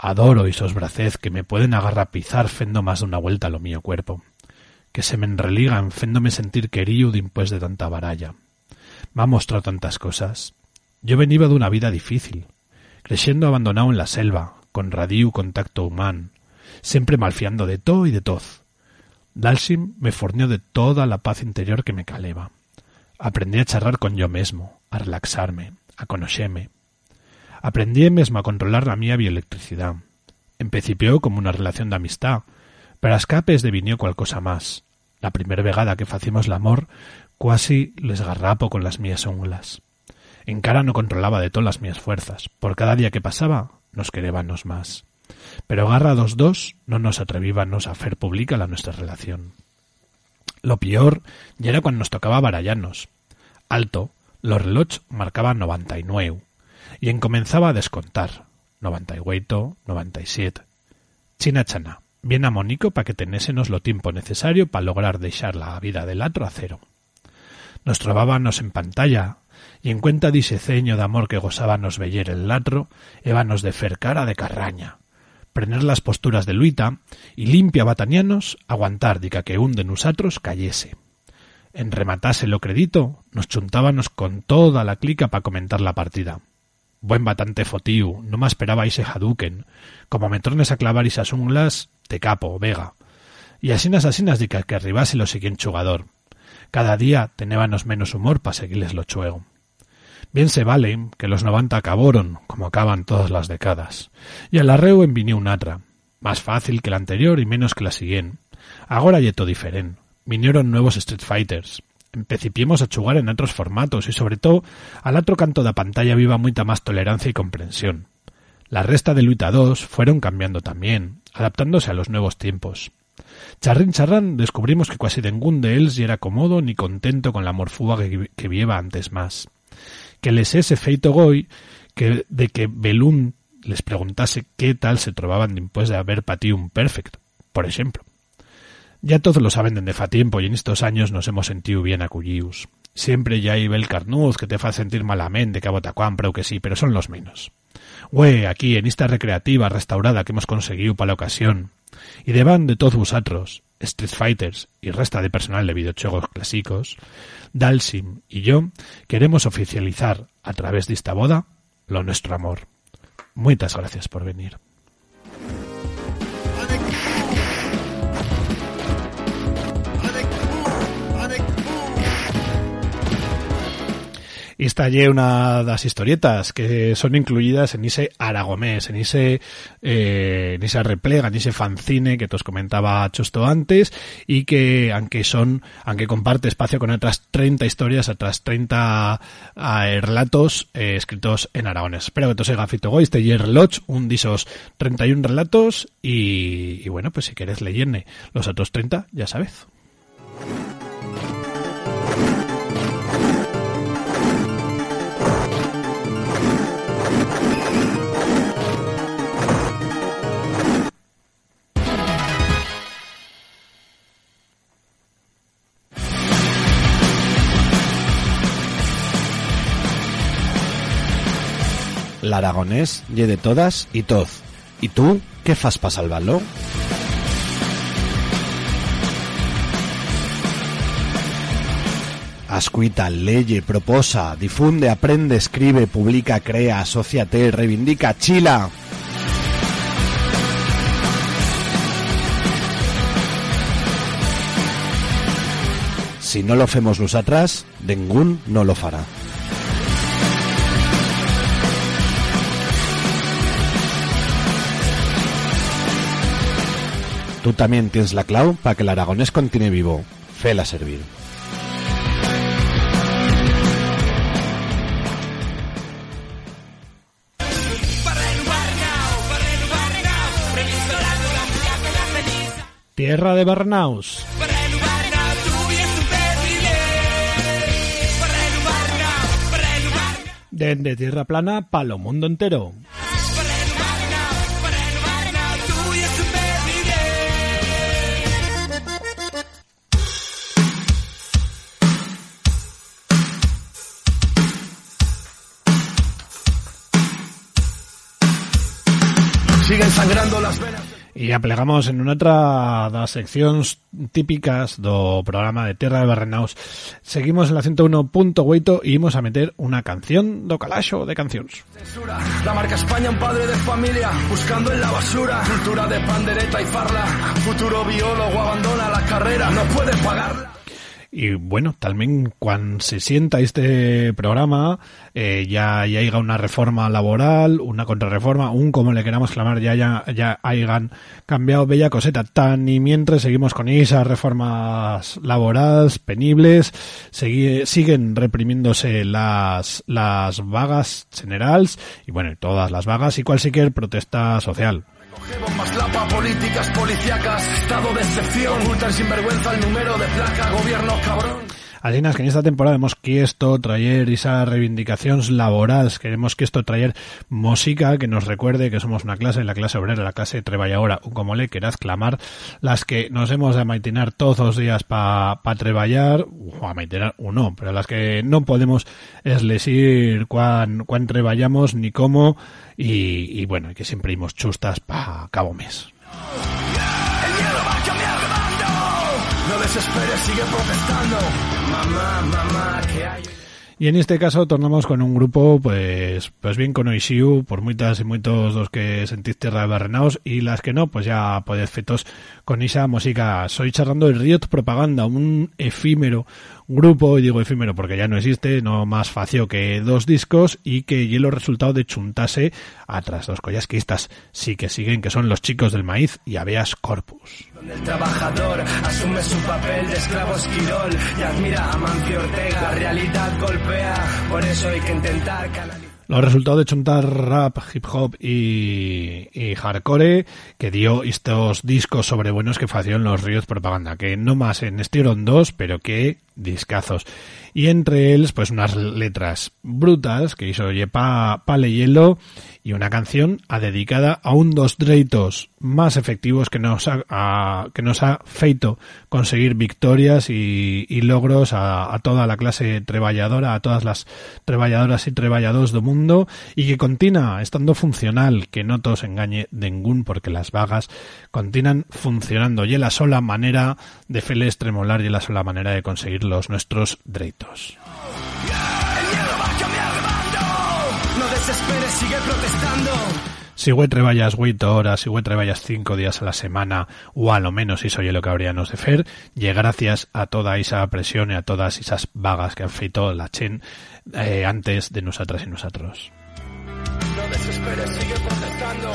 Adoro 0.01 0.47
isos 0.47 0.73
bracez 0.73 1.17
que 1.17 1.29
me 1.29 1.43
pueden 1.43 1.73
agarrapizar 1.73 2.47
fendo 2.47 2.81
más 2.81 3.01
de 3.01 3.05
una 3.05 3.17
vuelta 3.17 3.49
lo 3.49 3.59
mío 3.59 3.81
cuerpo, 3.81 4.23
que 4.93 5.03
se 5.03 5.17
me 5.17 5.25
enreligan 5.25 5.91
féndome 5.91 6.31
sentir 6.31 6.69
querío 6.69 7.11
dimpués 7.11 7.49
de 7.49 7.59
tanta 7.59 7.89
baralla. 7.89 8.33
M'ha 9.13 9.25
mostrado 9.25 9.63
tantas 9.63 9.99
cosas. 9.99 10.53
Yo 11.01 11.17
veniva 11.17 11.47
d'una 11.47 11.67
vida 11.67 11.91
difícil, 11.91 12.47
creciendo 13.03 13.45
abandonado 13.47 13.91
en 13.91 13.97
la 13.97 14.07
selva, 14.07 14.55
con 14.71 14.91
radiu 14.91 15.31
contacto 15.31 15.83
humano, 15.83 16.29
siempre 16.81 17.17
malfiando 17.17 17.65
de 17.65 17.77
todo 17.77 18.05
y 18.05 18.11
de 18.11 18.21
toz. 18.21 18.63
Dalsim 19.33 19.95
me 19.99 20.13
fornió 20.13 20.47
de 20.47 20.59
toda 20.59 21.07
la 21.07 21.17
paz 21.17 21.43
interior 21.43 21.83
que 21.83 21.91
me 21.91 22.05
caleba. 22.05 22.51
Aprendí 23.17 23.59
a 23.59 23.65
charrar 23.65 23.99
con 23.99 24.15
yo 24.15 24.29
mesmo, 24.29 24.79
a 24.91 24.99
relaxarme, 24.99 25.73
a 25.97 26.05
conocerme. 26.05 26.69
Aprendí 27.61 28.09
mesmo 28.09 28.39
a 28.39 28.43
controlar 28.43 28.87
la 28.87 28.95
mía 28.95 29.17
bioelectricidad. 29.17 29.95
Empecipió 30.59 31.19
como 31.19 31.39
una 31.39 31.51
relación 31.51 31.89
de 31.89 31.97
amistad, 31.97 32.43
pero 32.99 33.13
a 33.13 33.17
escape 33.17 33.57
devinió 33.57 33.97
cual 33.97 34.15
cosa 34.15 34.41
más. 34.41 34.83
La 35.21 35.31
primer 35.31 35.63
vegada 35.63 35.95
que 35.95 36.05
facimos 36.05 36.47
l'amor, 36.47 36.87
cuasi 37.37 37.93
les 37.97 38.21
garrapo 38.21 38.69
con 38.69 38.83
las 38.83 38.99
mías 38.99 39.25
unglas. 39.25 39.81
Encara 40.45 40.83
no 40.83 40.93
controlaba 40.93 41.41
de 41.41 41.49
todas 41.49 41.65
las 41.65 41.81
mías 41.81 41.99
fuerzas. 41.99 42.49
Por 42.59 42.75
cada 42.75 42.95
día 42.95 43.11
que 43.11 43.21
pasaba, 43.21 43.71
nos 43.91 44.11
querébanos 44.11 44.65
más. 44.65 45.03
Pero 45.67 45.87
garra 45.87 46.15
dos 46.15 46.37
dos 46.37 46.75
no 46.87 46.99
nos 46.99 47.19
atrevíbanos 47.19 47.87
a 47.87 47.91
hacer 47.91 48.17
pública 48.17 48.57
la 48.57 48.67
nuestra 48.67 48.93
relación. 48.93 49.53
Lo 50.61 50.77
peor 50.77 51.21
ya 51.57 51.69
era 51.69 51.81
cuando 51.81 51.99
nos 51.99 52.09
tocaba 52.09 52.39
barallarnos. 52.39 53.09
Alto, 53.67 54.11
los 54.41 54.61
relojes 54.61 55.01
marcaban 55.09 55.59
99 55.59 56.41
y 56.99 57.09
encomenzaba 57.09 57.69
a 57.69 57.73
descontar. 57.73 58.45
98, 58.81 59.77
97. 59.85 60.61
China 61.37 61.63
chana, 61.65 62.01
bien 62.21 62.45
amónico 62.45 62.91
para 62.91 63.05
que 63.05 63.13
tenésenos 63.13 63.69
lo 63.69 63.81
tiempo 63.81 64.11
necesario 64.11 64.67
para 64.67 64.85
lograr 64.85 65.19
deixar 65.19 65.55
la 65.55 65.79
vida 65.79 66.05
del 66.05 66.21
atro 66.21 66.45
a 66.45 66.49
cero. 66.49 66.79
Nos 67.85 67.99
trobábanos 67.99 68.59
en 68.59 68.71
pantalla 68.71 69.37
y 69.81 69.91
en 69.91 69.99
cuenta 69.99 70.31
d'ise 70.31 70.59
ceño 70.59 70.97
de 70.97 71.03
amor 71.03 71.27
que 71.27 71.37
gozábanos 71.37 71.97
veyer 71.97 72.29
el 72.29 72.47
latro, 72.47 72.87
ébanos 73.23 73.61
de 73.61 73.71
fer 73.71 73.99
cara 73.99 74.25
de 74.25 74.35
carraña, 74.35 74.97
prener 75.53 75.83
las 75.83 76.01
posturas 76.01 76.45
de 76.45 76.53
Luita 76.53 76.99
y 77.35 77.47
limpia 77.47 77.83
batanianos 77.83 78.57
aguantar 78.67 79.19
dica 79.19 79.43
que 79.43 79.57
un 79.57 79.73
de 79.73 79.83
nusatros 79.83 80.39
cayese. 80.39 80.95
En 81.73 81.91
rematase 81.91 82.47
lo 82.47 82.59
credito, 82.59 83.23
nos 83.31 83.47
chuntábanos 83.47 84.09
con 84.09 84.41
toda 84.41 84.83
la 84.83 84.95
clica 84.95 85.27
pa 85.27 85.41
comentar 85.41 85.81
la 85.81 85.93
partida. 85.93 86.41
Buen 87.01 87.23
batante 87.23 87.63
fotiu, 87.63 88.21
no 88.23 88.37
me 88.37 88.47
esperaba 88.47 88.85
ese 88.85 89.03
Hadouken, 89.03 89.65
como 90.09 90.27
me 90.27 90.39
tornes 90.39 90.71
a 90.71 90.77
clavar 90.77 91.07
esas 91.07 91.31
unglas, 91.31 91.89
te 92.07 92.19
capo, 92.19 92.59
vega. 92.59 92.93
Y 93.61 93.71
asinas 93.71 94.05
asinas 94.05 94.39
dica 94.39 94.63
que 94.63 94.75
arribase 94.75 95.15
lo 95.15 95.25
siguiente 95.25 95.65
jugador. 95.65 96.05
Cada 96.71 96.97
día 96.97 97.31
tenébanos 97.35 97.85
menos 97.85 98.13
humor 98.13 98.41
pa 98.41 98.53
seguirles 98.53 98.93
lo 98.93 99.03
chuego. 99.03 99.45
Bien 100.31 100.49
se 100.49 100.63
vale 100.63 101.09
que 101.17 101.27
los 101.27 101.43
noventa 101.43 101.77
acabaron, 101.77 102.39
como 102.47 102.67
acaban 102.67 103.05
todas 103.05 103.31
las 103.31 103.47
décadas, 103.47 104.11
y 104.51 104.59
al 104.59 104.69
arreo 104.69 105.03
envinió 105.03 105.37
un 105.37 105.47
atra, 105.47 105.81
más 106.19 106.41
fácil 106.41 106.81
que 106.81 106.91
la 106.91 106.97
anterior 106.97 107.39
y 107.39 107.45
menos 107.45 107.73
que 107.73 107.83
la 107.83 107.91
siguiente. 107.91 108.37
Agora 108.87 109.19
yeto 109.19 109.45
diferent. 109.45 109.97
Vinieron 110.25 110.69
nuevos 110.69 110.97
Street 110.97 111.21
Fighters. 111.21 111.81
Empecipiemos 112.13 112.81
a 112.81 112.87
chugar 112.87 113.17
en 113.17 113.29
otros 113.29 113.53
formatos 113.53 114.09
y 114.09 114.11
sobre 114.11 114.37
todo 114.37 114.63
al 115.03 115.15
otro 115.15 115.35
canto 115.35 115.63
da 115.63 115.73
pantalla 115.73 116.15
viva 116.15 116.37
muita 116.37 116.63
más 116.63 116.83
tolerancia 116.83 117.29
y 117.29 117.33
comprensión. 117.33 118.07
La 118.69 118.83
resta 118.83 119.13
de 119.13 119.23
Luita 119.23 119.51
2 119.51 119.85
fueron 119.85 120.19
cambiando 120.19 120.61
también, 120.61 121.21
adaptándose 121.33 121.91
a 121.91 121.93
los 121.93 122.09
nuevos 122.09 122.37
tiempos. 122.37 122.91
Charrín 123.61 123.91
charrán 123.91 124.37
descubrimos 124.37 124.89
que 124.89 124.97
casi 124.97 125.21
ningún 125.21 125.61
de 125.61 125.75
ellos 125.75 125.97
era 125.99 126.17
cómodo 126.17 126.61
ni 126.61 126.75
contento 126.75 127.33
con 127.33 127.45
la 127.45 127.53
morfúa 127.53 127.97
que, 127.97 128.29
que 128.35 128.47
vieva 128.47 128.77
antes 128.77 129.11
más. 129.11 129.49
Que 130.21 130.31
les 130.31 130.55
ese 130.55 130.75
feito 130.75 131.11
goy 131.11 131.47
que 131.95 132.25
de 132.29 132.47
que 132.47 132.67
Belún 132.67 133.35
les 133.63 133.81
preguntase 133.81 134.45
qué 134.55 134.75
tal 134.75 134.99
se 134.99 135.11
trobaban 135.11 135.55
después 135.55 135.89
de 135.89 135.97
haber 135.97 136.23
patido 136.23 136.55
un 136.55 136.69
perfect, 136.69 137.17
por 137.51 137.65
ejemplo. 137.65 138.03
Ya 139.01 139.19
todos 139.19 139.41
lo 139.41 139.49
saben 139.49 139.75
desde 139.75 139.93
fa 139.93 140.07
tiempo 140.07 140.41
y 140.41 140.45
en 140.45 140.53
estos 140.53 140.83
años 140.83 141.11
nos 141.11 141.27
hemos 141.27 141.47
sentido 141.47 141.81
bien 141.81 142.01
acullius. 142.01 142.67
Siempre 142.93 143.39
ya 143.39 143.53
hay 143.53 143.65
el 143.65 143.87
carnuz 143.87 144.35
que 144.35 144.47
te 144.47 144.57
fa 144.57 144.73
sentir 144.73 145.03
malamente 145.03 145.61
que 145.61 145.67
a 145.69 145.71
botacuán, 145.71 146.17
pero 146.17 146.33
que 146.33 146.43
sí, 146.43 146.59
pero 146.59 146.75
son 146.75 146.93
los 146.93 147.09
menos. 147.09 147.51
Güey, 148.11 148.45
aquí, 148.45 148.75
en 148.75 148.87
esta 148.87 149.07
recreativa 149.07 149.69
restaurada 149.69 150.23
que 150.23 150.33
hemos 150.33 150.45
conseguido 150.45 150.95
para 150.95 151.07
la 151.07 151.13
ocasión, 151.13 151.71
y 152.25 152.33
deban 152.33 152.67
de 152.67 152.75
todos 152.75 152.95
vosotros, 152.95 153.63
Street 153.79 154.11
Fighters 154.11 154.67
y 154.81 154.91
resta 154.91 155.21
de 155.21 155.29
personal 155.29 155.65
de 155.65 155.73
videojuegos 155.73 156.27
clásicos, 156.29 156.97
Dalsim 157.53 158.21
y 158.27 158.41
yo 158.41 158.69
queremos 159.07 159.45
oficializar 159.45 160.27
a 160.43 160.53
través 160.53 160.87
de 160.87 160.93
esta 160.93 161.13
boda 161.13 161.45
lo 161.87 162.03
nuestro 162.03 162.35
amor. 162.35 162.67
Muchas 163.33 163.75
gracias 163.75 164.07
por 164.07 164.23
venir. 164.25 164.57
Y 174.59 174.65
esta 174.65 174.83
allí 174.83 175.07
una 175.07 175.59
de 175.59 175.63
las 175.63 175.85
historietas 175.85 176.51
que 176.51 176.93
son 176.93 177.15
incluidas 177.15 177.75
en 177.75 177.85
ese 177.85 178.11
Aragomés, 178.17 178.89
en 178.89 178.97
ese, 178.97 179.39
eh, 179.81 180.55
en 180.55 180.63
esa 180.63 180.83
replega, 180.83 181.29
en 181.29 181.35
ese 181.35 181.53
fanzine 181.53 182.17
que 182.17 182.27
os 182.29 182.43
comentaba 182.43 183.09
Chusto 183.09 183.45
antes 183.45 183.93
y 184.27 184.43
que, 184.43 184.91
aunque 184.91 185.23
son, 185.23 185.63
aunque 185.85 186.07
comparte 186.07 186.49
espacio 186.49 186.77
con 186.77 186.89
otras 186.89 187.23
30 187.31 187.65
historias, 187.65 188.09
otras 188.09 188.43
30 188.43 189.21
eh, 189.55 190.01
relatos 190.01 190.67
eh, 190.73 190.97
escritos 190.97 191.49
en 191.53 191.65
aragonés. 191.65 192.03
Espero 192.03 192.27
que 192.27 192.35
te 192.35 192.41
os 192.41 192.49
haya 192.49 192.67
fito 192.67 192.89
goy, 192.89 193.03
este 193.03 193.23
Yer 193.23 193.47
Lodge, 193.47 193.79
un 193.87 194.09
de 194.09 194.15
esos 194.15 194.45
31 194.75 195.25
relatos 195.25 195.87
y, 196.01 196.85
bueno, 196.89 197.11
pues 197.11 197.27
si 197.27 197.33
quieres 197.33 197.61
leerme 197.61 198.05
los 198.33 198.49
otros 198.49 198.73
30, 198.73 199.07
ya 199.13 199.25
sabes. 199.25 199.67
L'aragonés 222.29 223.01
ye 223.09 223.25
de 223.25 223.37
todas 223.37 223.87
y 223.91 224.03
toz. 224.03 224.29
¿Y 224.81 224.89
tú 224.89 225.19
qué 225.43 225.55
fas 225.55 225.77
pa 225.77 225.89
salvarlo? 225.89 226.41
Ascuita, 232.49 233.09
leye, 233.09 233.61
proposa, 233.61 234.35
difunde, 234.35 234.89
aprende, 234.89 235.35
escribe, 235.35 235.87
publica, 235.87 236.39
crea, 236.39 236.81
asociate, 236.81 237.51
reivindica, 237.51 238.17
chila. 238.17 238.69
Si 246.19 246.43
no 246.43 246.55
lo 246.55 246.65
hacemos 246.65 246.99
los 246.99 247.15
atrás, 247.15 247.65
ningún 247.85 248.39
no 248.45 248.63
lo 248.63 248.75
fará. 248.75 249.03
Tú 257.43 257.53
también 257.53 257.89
tienes 257.89 258.13
la 258.13 258.25
clau 258.25 258.55
para 258.55 258.75
que 258.75 258.83
el 258.83 258.89
aragonés 258.89 259.31
continúe 259.31 259.69
vivo. 259.69 260.03
Fela 260.35 260.65
servir. 260.65 260.99
Tierra 272.95 273.33
de 273.33 273.45
Barnaus. 273.45 274.25
Desde 280.51 280.97
Tierra 280.97 281.23
Plana 281.23 281.69
para 281.69 281.93
el 281.93 281.97
mundo 281.97 282.27
entero. 282.27 282.73
Van 299.89 300.07
sangrando 300.07 300.39
las 300.39 300.59
venas. 300.59 300.81
E 301.17 301.33
aplegamos 301.33 301.89
en 301.89 301.97
unha 301.97 302.13
outra 302.13 302.93
das 302.93 303.09
seccións 303.09 303.81
típicas 304.13 304.77
do 304.77 305.25
programa 305.25 305.65
de 305.65 305.73
Terra 305.73 306.05
de 306.05 306.07
Barrenaus. 306.07 306.53
Seguimos 307.01 307.49
en 307.49 307.57
la 307.57 307.65
101.8 307.65 308.85
e 308.85 308.93
imos 308.93 309.17
a 309.17 309.25
meter 309.25 309.57
unha 309.57 309.81
canción 309.81 310.45
do 310.45 310.61
calaxo 310.61 311.09
de 311.09 311.17
cancións. 311.17 311.65
Censura, 311.73 312.21
la 312.45 312.53
marca 312.53 312.77
España 312.77 313.09
un 313.09 313.17
padre 313.17 313.49
de 313.49 313.57
familia 313.65 314.13
buscando 314.29 314.69
en 314.69 314.79
la 314.79 314.93
basura 314.93 315.41
cultura 315.41 315.89
de 315.89 315.97
pandereta 316.05 316.57
y 316.61 316.65
farla 316.69 317.05
futuro 317.41 317.81
biólogo 317.89 318.37
abandona 318.37 318.93
la 318.93 319.01
carrera 319.09 319.49
no 319.49 319.63
puede 319.73 319.93
pagarla 320.05 320.58
Y 321.11 321.33
bueno, 321.33 321.73
también 321.79 322.31
cuando 322.37 322.81
se 322.81 322.99
sienta 322.99 323.39
este 323.39 324.13
programa, 324.13 324.77
eh, 325.15 325.47
ya, 325.49 325.87
ya 325.87 326.01
haya 326.01 326.17
una 326.19 326.37
reforma 326.37 326.87
laboral, 326.87 327.61
una 327.61 327.85
contrarreforma, 327.85 328.51
un 328.51 328.71
como 328.71 328.93
le 328.93 329.03
queramos 329.03 329.31
clamar, 329.31 329.59
ya, 329.59 329.73
ya, 329.73 330.03
ya 330.13 330.39
hayan 330.43 330.91
cambiado 331.25 331.65
bella 331.65 331.89
coseta. 331.89 332.23
Tan 332.23 332.69
y 332.69 332.79
mientras 332.79 333.23
seguimos 333.23 333.55
con 333.55 333.69
esas 333.69 334.05
reformas 334.05 335.19
laborales 335.23 335.97
penibles, 335.97 336.73
segui- 337.11 337.65
siguen 337.65 338.15
reprimiéndose 338.15 339.03
las, 339.03 339.83
las 339.87 340.47
vagas 340.47 341.07
generales, 341.11 341.79
y 342.05 342.11
bueno, 342.11 342.35
todas 342.39 342.69
las 342.69 342.85
vagas 342.85 343.17
y 343.17 343.23
cualquier 343.23 343.71
protesta 343.71 344.39
social. 344.41 344.83
Coge 345.11 345.39
bombas, 345.39 345.75
lapa, 345.75 346.07
políticas 346.07 346.69
policíacas, 346.69 347.47
estado 347.61 347.93
de 347.93 348.01
excepción. 348.01 348.61
Ocultan 348.61 348.93
sin 348.93 349.09
vergüenza 349.09 349.53
el 349.55 349.61
número 349.61 349.97
de 349.97 350.05
placa, 350.07 350.51
gobierno 350.51 350.93
cabrón. 351.03 351.58
Es 351.81 352.15
que 352.15 352.21
en 352.23 352.27
esta 352.27 352.43
temporada 352.43 352.75
hemos 352.75 352.95
quiesto 352.95 353.57
traer 353.59 354.09
esas 354.09 354.47
reivindicaciones 354.47 355.29
laborales, 355.29 355.97
queremos 355.97 356.35
que 356.35 356.43
esto 356.43 356.63
traer 356.63 356.93
música 357.29 357.97
que 357.97 358.07
nos 358.07 358.25
recuerde 358.25 358.69
que 358.69 358.81
somos 358.81 359.05
una 359.05 359.15
clase, 359.15 359.43
la 359.45 359.53
clase 359.53 359.77
obrera, 359.77 360.03
la 360.03 360.11
clase 360.11 360.41
treballadora, 360.41 360.99
o 361.03 361.11
como 361.11 361.35
le 361.35 361.47
queráis 361.47 361.77
clamar, 361.77 362.19
las 362.59 362.83
que 362.83 363.09
nos 363.09 363.31
hemos 363.31 363.55
de 363.55 363.61
amaitinar 363.61 364.11
todos 364.11 364.39
los 364.39 364.57
días 364.57 364.83
para 364.83 365.41
pa 365.41 365.55
treballar, 365.55 366.25
o 366.29 366.67
amaitinar 366.67 367.15
o 367.17 367.31
no, 367.31 367.55
pero 367.55 367.71
las 367.71 367.87
que 367.87 368.23
no 368.23 368.41
podemos 368.41 368.85
es 369.23 369.47
decir 369.47 370.27
cuán, 370.27 370.85
cuán 370.85 371.07
treballamos 371.07 371.75
ni 371.75 371.91
cómo, 371.91 372.35
y, 372.75 373.39
y 373.39 373.45
bueno, 373.45 373.73
que 373.73 373.85
siempre 373.85 374.13
imos 374.13 374.35
chustas 374.35 374.81
pa 374.81 375.29
cabo 375.31 375.53
mes. 375.53 375.87
El 377.23 377.33
miedo 377.33 377.59
va 377.65 377.77
a 377.77 377.83
cambiar 377.85 378.19
de 378.19 378.27
bando. 378.27 378.69
No 379.49 379.61
desesperes, 379.61 380.19
sigue 380.21 380.43
protestando. 380.43 381.48
Y 383.81 383.87
en 383.87 383.95
este 383.95 384.19
caso 384.19 384.45
tornamos 384.45 384.85
con 384.85 385.01
un 385.01 385.15
grupo 385.15 385.57
pues 385.63 386.33
pues 386.41 386.57
bien 386.57 386.73
conocido 386.73 387.43
por 387.43 387.61
muchas 387.61 388.01
y 388.01 388.03
muchos 388.03 388.53
los 388.53 388.69
que 388.69 389.05
de 389.07 389.49
barrenaos 389.49 390.19
y 390.25 390.41
las 390.41 390.61
que 390.61 390.73
no 390.73 390.87
pues 390.87 391.05
ya 391.05 391.41
podéis 391.45 391.69
fetos 391.69 392.05
con 392.43 392.61
esa 392.61 392.87
música. 392.87 393.47
Soy 393.47 393.71
charlando 393.71 394.07
de 394.07 394.15
Riot 394.15 394.49
Propaganda, 394.49 395.05
un 395.05 395.51
efímero 395.57 396.25
grupo, 396.69 397.17
y 397.17 397.23
digo 397.23 397.41
efímero 397.41 397.75
porque 397.75 397.97
ya 397.97 398.07
no 398.07 398.17
existe, 398.17 398.61
no 398.61 398.85
más 398.85 399.09
facio 399.09 399.47
que 399.47 399.81
dos 399.81 400.05
discos 400.05 400.59
y 400.63 400.83
que 400.83 401.05
los 401.19 401.33
resultado 401.33 401.73
de 401.73 401.85
chuntase 401.85 402.53
a 402.87 403.01
tras 403.01 403.27
dos 403.27 403.41
collas 403.41 403.67
que 403.67 403.77
estas 403.77 404.09
sí 404.31 404.55
que 404.55 404.69
siguen 404.69 405.01
que 405.01 405.09
son 405.09 405.27
los 405.27 405.41
chicos 405.41 405.73
del 405.73 405.83
maíz 405.83 406.19
y 406.25 406.37
Aveas 406.37 406.75
Corpus. 406.75 407.49
Donde 407.53 407.73
el 407.73 407.81
trabajador 407.81 408.61
asume 408.61 409.23
su 409.23 409.37
papel 409.39 409.87
de 409.87 409.97
esclavo 409.97 410.35
esquirol 410.35 410.91
y 411.17 411.21
admira 411.23 411.71
a 411.71 411.77
Mancio 411.77 412.19
Ortega. 412.19 412.61
La 412.61 412.71
realidad 412.75 413.39
golpea, 413.41 414.27
por 414.29 414.45
eso 414.45 414.69
hay 414.69 414.79
que 414.79 414.91
intentar 414.93 415.51
canalizar. 415.51 415.89
Los 416.07 416.23
resultados 416.23 416.57
de 416.57 416.65
chuntar 416.65 417.05
rap, 417.05 417.59
hip 417.71 417.85
hop 417.91 418.15
y, 418.19 419.27
y 419.31 419.53
hardcore 419.53 420.25
que 420.57 420.71
dio 420.71 421.03
estos 421.03 421.61
discos 421.61 422.07
sobre 422.07 422.31
buenos 422.31 422.57
que 422.57 422.67
facieron 422.67 423.03
los 423.03 423.21
ríos 423.21 423.45
propaganda, 423.45 423.95
que 423.95 424.17
no 424.17 424.33
más 424.33 424.63
en 424.63 424.79
estieron 424.79 425.23
dos, 425.23 425.51
pero 425.51 425.77
que 425.77 426.17
discazos. 426.39 427.05
Y 427.53 427.67
entre 427.67 428.13
ellos, 428.13 428.31
pues 428.31 428.51
unas 428.51 428.75
letras 428.75 429.51
brutas 429.63 430.35
que 430.35 430.47
hizo 430.47 430.71
Yepa 430.71 431.43
Pale 431.45 431.71
Hielo 431.71 432.17
y 432.63 432.73
una 432.73 432.89
canción 432.89 433.39
a 433.47 433.59
dedicada 433.59 434.19
a 434.23 434.33
un 434.33 434.51
dos 434.51 434.77
dreitos 434.77 435.49
más 435.59 435.97
efectivos 435.97 436.49
que 436.49 436.59
nos 436.59 436.87
ha, 436.87 437.67
que 437.73 437.81
nos 437.81 438.03
ha 438.03 438.19
feito 438.25 438.77
conseguir 439.09 439.55
victorias 439.55 440.29
y, 440.29 440.85
logros 441.01 441.53
a, 441.53 441.93
a 441.93 441.99
toda 441.99 442.27
la 442.27 442.37
clase 442.37 442.81
treballadora, 442.81 443.55
a 443.55 443.59
todas 443.61 443.83
las 443.83 444.05
treballadoras 444.45 445.07
y 445.07 445.11
treballadores 445.11 445.71
del 445.71 445.81
mundo 445.81 446.27
y 446.55 446.67
que 446.67 446.77
continúa 446.77 447.41
estando 447.41 447.73
funcional, 447.73 448.47
que 448.49 448.63
no 448.63 448.79
todos 448.79 449.03
engañe 449.03 449.47
ningún 449.51 450.03
porque 450.03 450.29
las 450.29 450.51
vagas 450.51 450.89
continúan 451.31 451.85
funcionando 451.89 452.65
y 452.65 452.75
es 452.75 452.79
la 452.79 452.91
sola 452.91 453.21
manera 453.21 453.77
de 454.07 454.21
feles 454.21 454.57
tremolar 454.57 455.01
y 455.01 455.07
es 455.07 455.11
la 455.11 455.21
sola 455.21 455.43
manera 455.43 455.71
de 455.71 455.81
conseguir 455.81 456.23
los 456.29 456.49
nuestros 456.49 456.99
dreitos. 457.03 457.77
El 458.43 459.15
miedo 459.15 459.31
va 459.39 459.45
a 459.45 459.59
cambiar 459.59 459.93
de 459.93 460.01
bando. 460.01 461.19
No 461.19 461.27
desesperes, 461.27 461.91
sigue 461.91 462.15
protestando. 462.25 462.91
Si 463.59 463.71
güey 463.71 463.89
treballas 463.89 464.35
8 464.37 464.73
horas, 464.73 465.01
si 465.01 465.09
güey 465.09 465.21
treballas 465.21 465.61
5 465.61 465.97
días 465.97 466.21
a 466.21 466.25
la 466.25 466.31
semana, 466.31 466.87
o 467.13 467.33
a 467.33 467.41
lo 467.41 467.51
menos 467.51 467.83
eso 467.83 468.01
es 468.01 468.13
lo 468.13 468.21
que 468.21 468.29
habríamos 468.29 468.71
de 468.71 468.77
fer, 468.77 469.05
y 469.35 469.47
gracias 469.47 470.07
a 470.13 470.27
toda 470.27 470.57
esa 470.57 470.87
presión 470.87 471.31
y 471.31 471.33
a 471.33 471.41
todas 471.41 471.77
esas 471.77 472.07
vagas 472.13 472.55
que 472.55 472.63
han 472.63 472.69
feito 472.69 473.13
la 473.13 473.27
chen 473.27 473.61
eh, 474.13 474.45
antes 474.45 474.93
de 474.93 475.01
nosotras 475.01 475.43
y 475.45 475.49
nosotros. 475.49 476.09
No 477.17 477.27
desesperes, 477.27 477.89
sigue 477.97 478.13
protestando. 478.13 478.91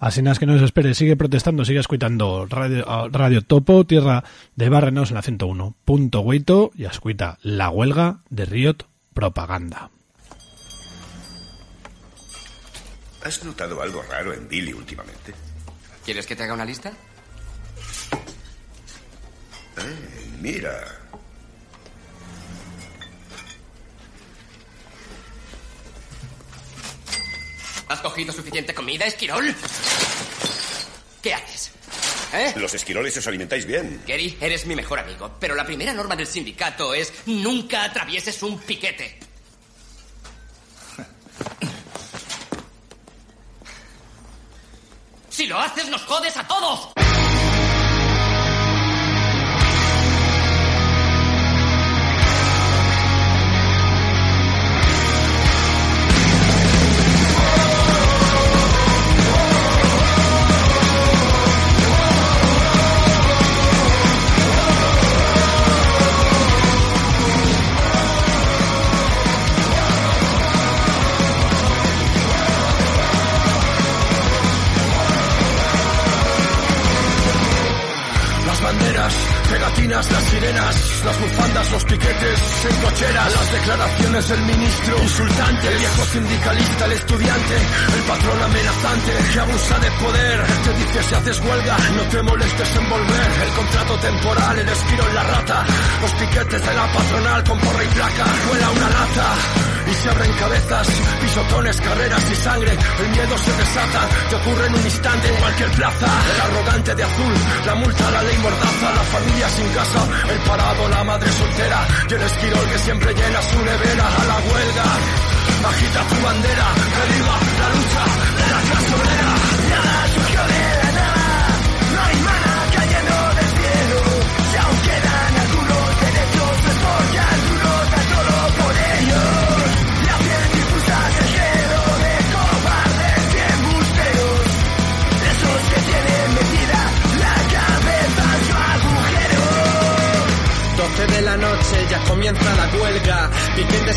Así 0.00 0.22
que 0.22 0.46
no 0.46 0.58
se 0.58 0.64
espere, 0.64 0.94
sigue 0.94 1.14
protestando, 1.14 1.62
sigue 1.66 1.78
escuitando 1.78 2.46
Radio, 2.48 2.84
ah, 2.88 3.08
Radio 3.12 3.42
Topo, 3.42 3.84
Tierra 3.84 4.24
de 4.56 4.70
Barrenos 4.70 5.10
en 5.10 5.16
la 5.16 5.22
101.8 5.22 6.70
y 6.74 6.86
escuita 6.86 7.38
La 7.42 7.68
Huelga 7.68 8.20
de 8.30 8.46
Riot 8.46 8.86
Propaganda. 9.12 9.90
¿Has 13.22 13.44
notado 13.44 13.82
algo 13.82 14.02
raro 14.08 14.32
en 14.32 14.48
Billy 14.48 14.72
últimamente? 14.72 15.34
¿Quieres 16.02 16.26
que 16.26 16.34
te 16.34 16.44
haga 16.44 16.54
una 16.54 16.64
lista? 16.64 16.92
Eh, 19.76 20.30
mira. 20.40 20.72
¿Has 27.90 28.00
cogido 28.02 28.32
suficiente 28.32 28.72
comida, 28.72 29.04
Esquirol? 29.04 29.52
¿Qué 31.20 31.34
haces? 31.34 31.72
¿Eh? 32.32 32.52
Los 32.54 32.72
esquiroles 32.72 33.16
os 33.16 33.26
alimentáis 33.26 33.66
bien. 33.66 34.00
Gary, 34.06 34.38
eres 34.40 34.64
mi 34.64 34.76
mejor 34.76 35.00
amigo, 35.00 35.32
pero 35.40 35.56
la 35.56 35.66
primera 35.66 35.92
norma 35.92 36.14
del 36.14 36.28
sindicato 36.28 36.94
es 36.94 37.12
nunca 37.26 37.82
atravieses 37.82 38.44
un 38.44 38.60
piquete. 38.60 39.18
Si 45.28 45.46
lo 45.46 45.58
haces, 45.58 45.88
nos 45.88 46.02
jodes 46.02 46.36
a 46.36 46.46
todos. 46.46 46.99
Las 80.52 81.20
bufandas, 81.20 81.70
los 81.70 81.84
piquetes, 81.84 82.40
en 82.68 82.76
cocheras, 82.82 83.34
las 83.34 83.52
declaraciones 83.52 84.28
del 84.28 84.40
ministro, 84.42 85.02
insultante, 85.02 85.68
el 85.68 85.78
viejo 85.78 86.04
sindicalista, 86.06 86.84
el 86.86 86.92
estudiante, 86.92 87.56
el 87.94 88.02
patrón 88.02 88.42
amenazante 88.42 89.12
que 89.32 89.40
abusa 89.40 89.78
de 89.78 89.90
poder, 89.92 90.40
te 90.64 90.72
dice 90.74 91.02
si 91.08 91.14
haces 91.14 91.40
huelga, 91.40 91.76
no 91.96 92.02
te 92.02 92.22
molestes 92.22 92.76
en 92.76 92.90
volver, 92.90 93.30
el 93.44 93.52
contrato 93.54 93.96
temporal, 93.98 94.58
el 94.58 94.68
esquiro 94.68 95.08
en 95.08 95.14
la 95.14 95.22
rata, 95.22 95.66
los 96.02 96.12
piquetes 96.12 96.66
de 96.66 96.74
la 96.74 96.92
patronal 96.92 97.44
con 97.44 97.58
porra 97.60 97.84
y 97.84 97.88
placa, 97.88 98.24
vuela 98.48 98.70
una 98.70 98.90
lata 98.90 99.70
y 99.90 99.94
se 99.94 100.08
abren 100.08 100.32
cabezas, 100.34 100.88
pisotones, 101.20 101.80
carreras 101.80 102.30
y 102.30 102.34
sangre, 102.36 102.78
el 103.00 103.08
miedo 103.10 103.38
se 103.38 103.52
desata, 103.52 104.08
te 104.28 104.36
ocurre 104.36 104.66
en 104.66 104.74
un 104.74 104.84
instante 104.84 105.28
en 105.28 105.36
cualquier 105.36 105.70
plaza, 105.72 106.06
el 106.34 106.40
arrogante 106.40 106.94
de 106.94 107.02
azul, 107.02 107.34
la 107.66 107.74
multa, 107.74 108.10
la 108.10 108.22
ley 108.22 108.38
mordaza, 108.38 108.94
la 108.94 109.04
familia 109.04 109.48
sin 109.48 109.68
casa, 109.70 110.02
el 110.30 110.38
parado, 110.40 110.88
la 110.88 111.04
madre 111.04 111.30
soltera, 111.32 111.88
y 112.08 112.14
el 112.14 112.22
esquirol 112.22 112.70
que 112.70 112.78
siempre 112.78 113.14
llena 113.14 113.42
su 113.42 113.58
nevera. 113.64 114.06
A 114.20 114.24
la 114.24 114.36
huelga, 114.36 114.84
agita 115.68 116.00
tu 116.08 116.22
bandera, 116.22 116.66
que 116.94 117.18
la 117.60 117.68
lucha 117.74 118.04
de 118.36 118.50
la 118.52 118.60
clase 118.60 119.29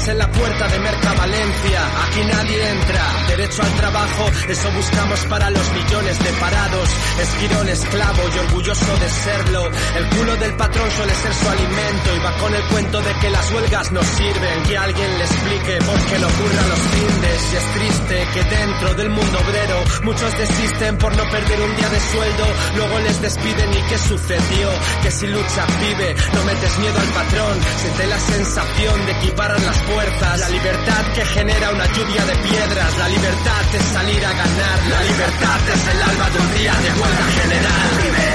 en 0.07 0.17
la 0.17 0.29
puerta 0.29 0.67
de 0.67 0.79
Merca 0.79 1.13
Valencia, 1.13 1.81
aquí 2.05 2.21
nadie 2.25 2.69
entra, 2.69 3.03
derecho 3.27 3.61
al 3.61 3.73
trabajo, 3.75 4.25
eso 4.49 4.71
buscamos 4.71 5.19
para 5.25 5.49
los 5.49 5.71
millones 5.71 6.19
de 6.19 6.29
parados, 6.39 6.89
esquirón 7.21 7.69
esclavo 7.69 8.21
y 8.35 8.39
orgulloso 8.39 8.97
de 8.97 9.09
serlo, 9.09 9.69
el 9.95 10.09
culo 10.09 10.35
del 10.37 10.53
patrón 10.55 10.91
suele 10.91 11.13
ser 11.15 11.33
su 11.33 11.47
alimento 11.47 12.15
y 12.15 12.19
va 12.19 12.37
con 12.37 12.53
el 12.53 12.63
cuento 12.63 13.01
de 13.01 13.13
que 13.21 13.29
las 13.29 13.51
huelgas 13.53 13.91
no 13.91 14.03
sirven, 14.03 14.63
que 14.63 14.77
alguien 14.77 15.17
le 15.17 15.23
explique 15.23 15.77
por 15.85 15.99
qué 16.05 16.19
no 16.19 16.27
ocurre 16.27 16.59
a 16.59 16.67
los 16.67 16.79
findes, 16.79 17.53
y 17.53 17.55
es 17.55 17.73
triste 17.73 18.27
que 18.33 18.43
dentro 18.43 18.93
del 18.95 19.09
mundo 19.09 19.39
obrero 19.39 19.83
muchos 20.03 20.37
desisten 20.37 20.97
por 20.97 21.15
no 21.15 21.23
perder 21.29 21.61
un 21.61 21.75
día 21.77 21.89
de 21.89 21.99
sueldo, 21.99 22.45
luego 22.75 22.99
les 22.99 23.21
despiden 23.21 23.73
y 23.73 23.81
qué 23.87 23.97
sucedió, 23.97 24.69
que 25.01 25.11
si 25.11 25.27
lucha 25.27 25.65
vive, 25.79 26.15
no 26.33 26.43
metes 26.43 26.77
miedo 26.79 26.99
al 26.99 27.23
patrón, 27.23 27.59
siente 27.77 28.07
la 28.07 28.19
sensación 28.19 29.05
de 29.05 29.11
equiparar 29.13 29.61
las 29.61 29.77
la 29.95 30.49
libertad 30.49 31.05
que 31.13 31.23
genera 31.23 31.69
una 31.71 31.85
lluvia 31.85 32.25
de 32.25 32.35
piedras, 32.37 32.97
la 32.97 33.07
libertad 33.09 33.75
es 33.75 33.83
salir 33.83 34.25
a 34.25 34.33
ganar, 34.33 34.87
la 34.89 35.01
libertad 35.03 35.69
es 35.71 35.87
el 35.87 36.01
alma 36.01 36.29
de 36.31 36.39
un 36.39 36.53
día 36.55 36.73
de 36.73 36.89
huelga 36.99 37.25
general. 37.41 38.32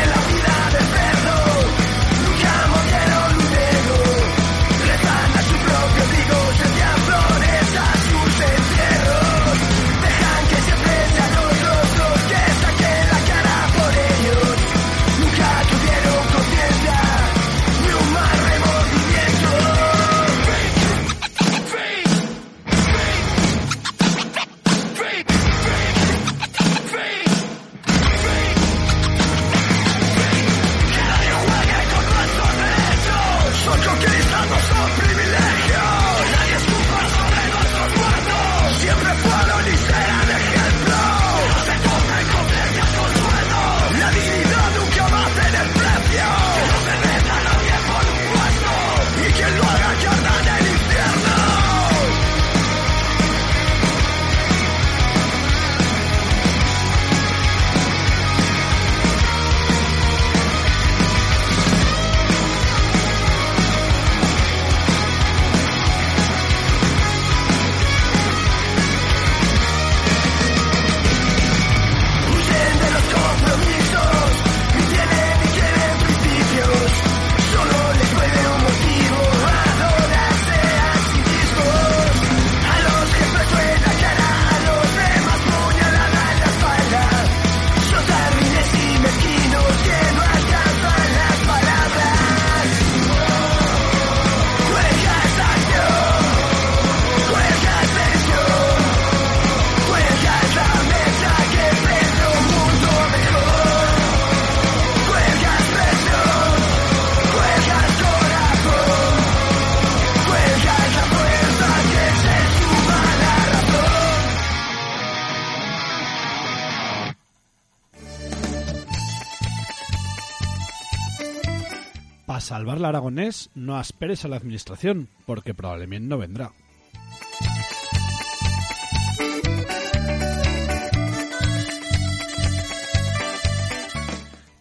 No 123.55 123.81
esperes 123.81 124.25
a 124.25 124.29
la 124.29 124.37
administración, 124.37 125.09
porque 125.27 125.55
probablemente 125.55 126.09
no 126.09 126.19
vendrá. 126.19 126.53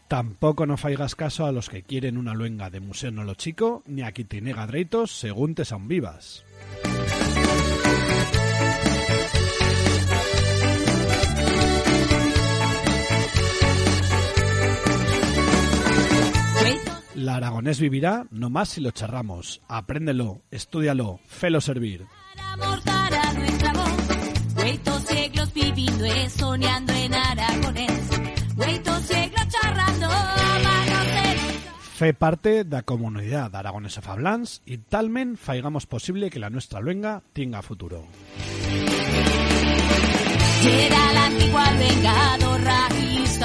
Tampoco 0.08 0.66
no 0.66 0.78
faigas 0.78 1.16
caso 1.16 1.46
a 1.46 1.52
los 1.52 1.70
que 1.70 1.84
quieren 1.84 2.18
una 2.18 2.34
luenga 2.34 2.70
de 2.70 2.80
Museo 2.80 3.12
Nolo 3.12 3.34
Chico, 3.36 3.84
ni 3.86 4.04
a 4.04 4.14
quien 4.14 4.28
tiene 4.28 4.54
gadreitos 4.54 5.12
según 5.12 5.54
te 5.54 5.66
son 5.66 5.88
vivas. 5.88 6.46
La 17.18 17.38
aragonés 17.38 17.80
vivirá 17.80 18.28
no 18.30 18.52
más 18.52 18.70
si 18.70 18.80
lo 18.80 18.92
charramos. 18.92 19.60
Apréndelo, 19.68 20.44
estúdialo, 20.52 21.20
felo 21.26 21.60
servir. 21.62 22.06
Mortar 22.60 23.12
a 23.12 23.34
nuestra 23.34 23.74
voz. 23.74 24.56
Hueitos 24.56 25.02
siglos 25.02 25.52
viviendo 25.52 26.06
es 26.06 26.34
soñando 26.34 26.94
en 26.94 27.16
aragonés. 27.16 28.10
Hueitos 28.56 29.02
siglos 29.02 29.48
charrando 29.50 30.08
manos 30.08 31.08
en 31.24 31.40
Fe 31.96 32.14
parte 32.14 32.64
da 32.66 32.84
comunidad 32.84 33.56
aragonesa 33.56 34.04
fablans 34.04 34.62
y 34.68 34.78
talmen 34.78 35.38
faigamos 35.38 35.88
posible 35.88 36.30
que 36.30 36.38
la 36.38 36.52
nuestra 36.52 36.82
luenga 36.82 37.24
tenga 37.34 37.64
futuro. 37.64 38.06
Era 40.64 41.14
la 41.14 41.26
antigua 41.26 41.66
vengado 41.80 42.58
raíz 42.60 43.40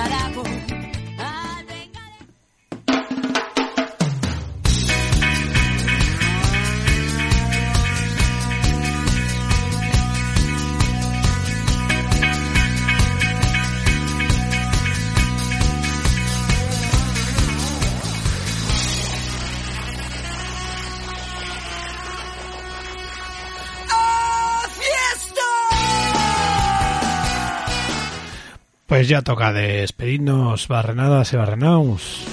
Pues 29.03 29.09
ya 29.09 29.23
toca 29.23 29.53
despedirnos, 29.53 30.69
barrenadas 30.69 31.33
y 31.33 31.37
barrenaus. 31.37 32.25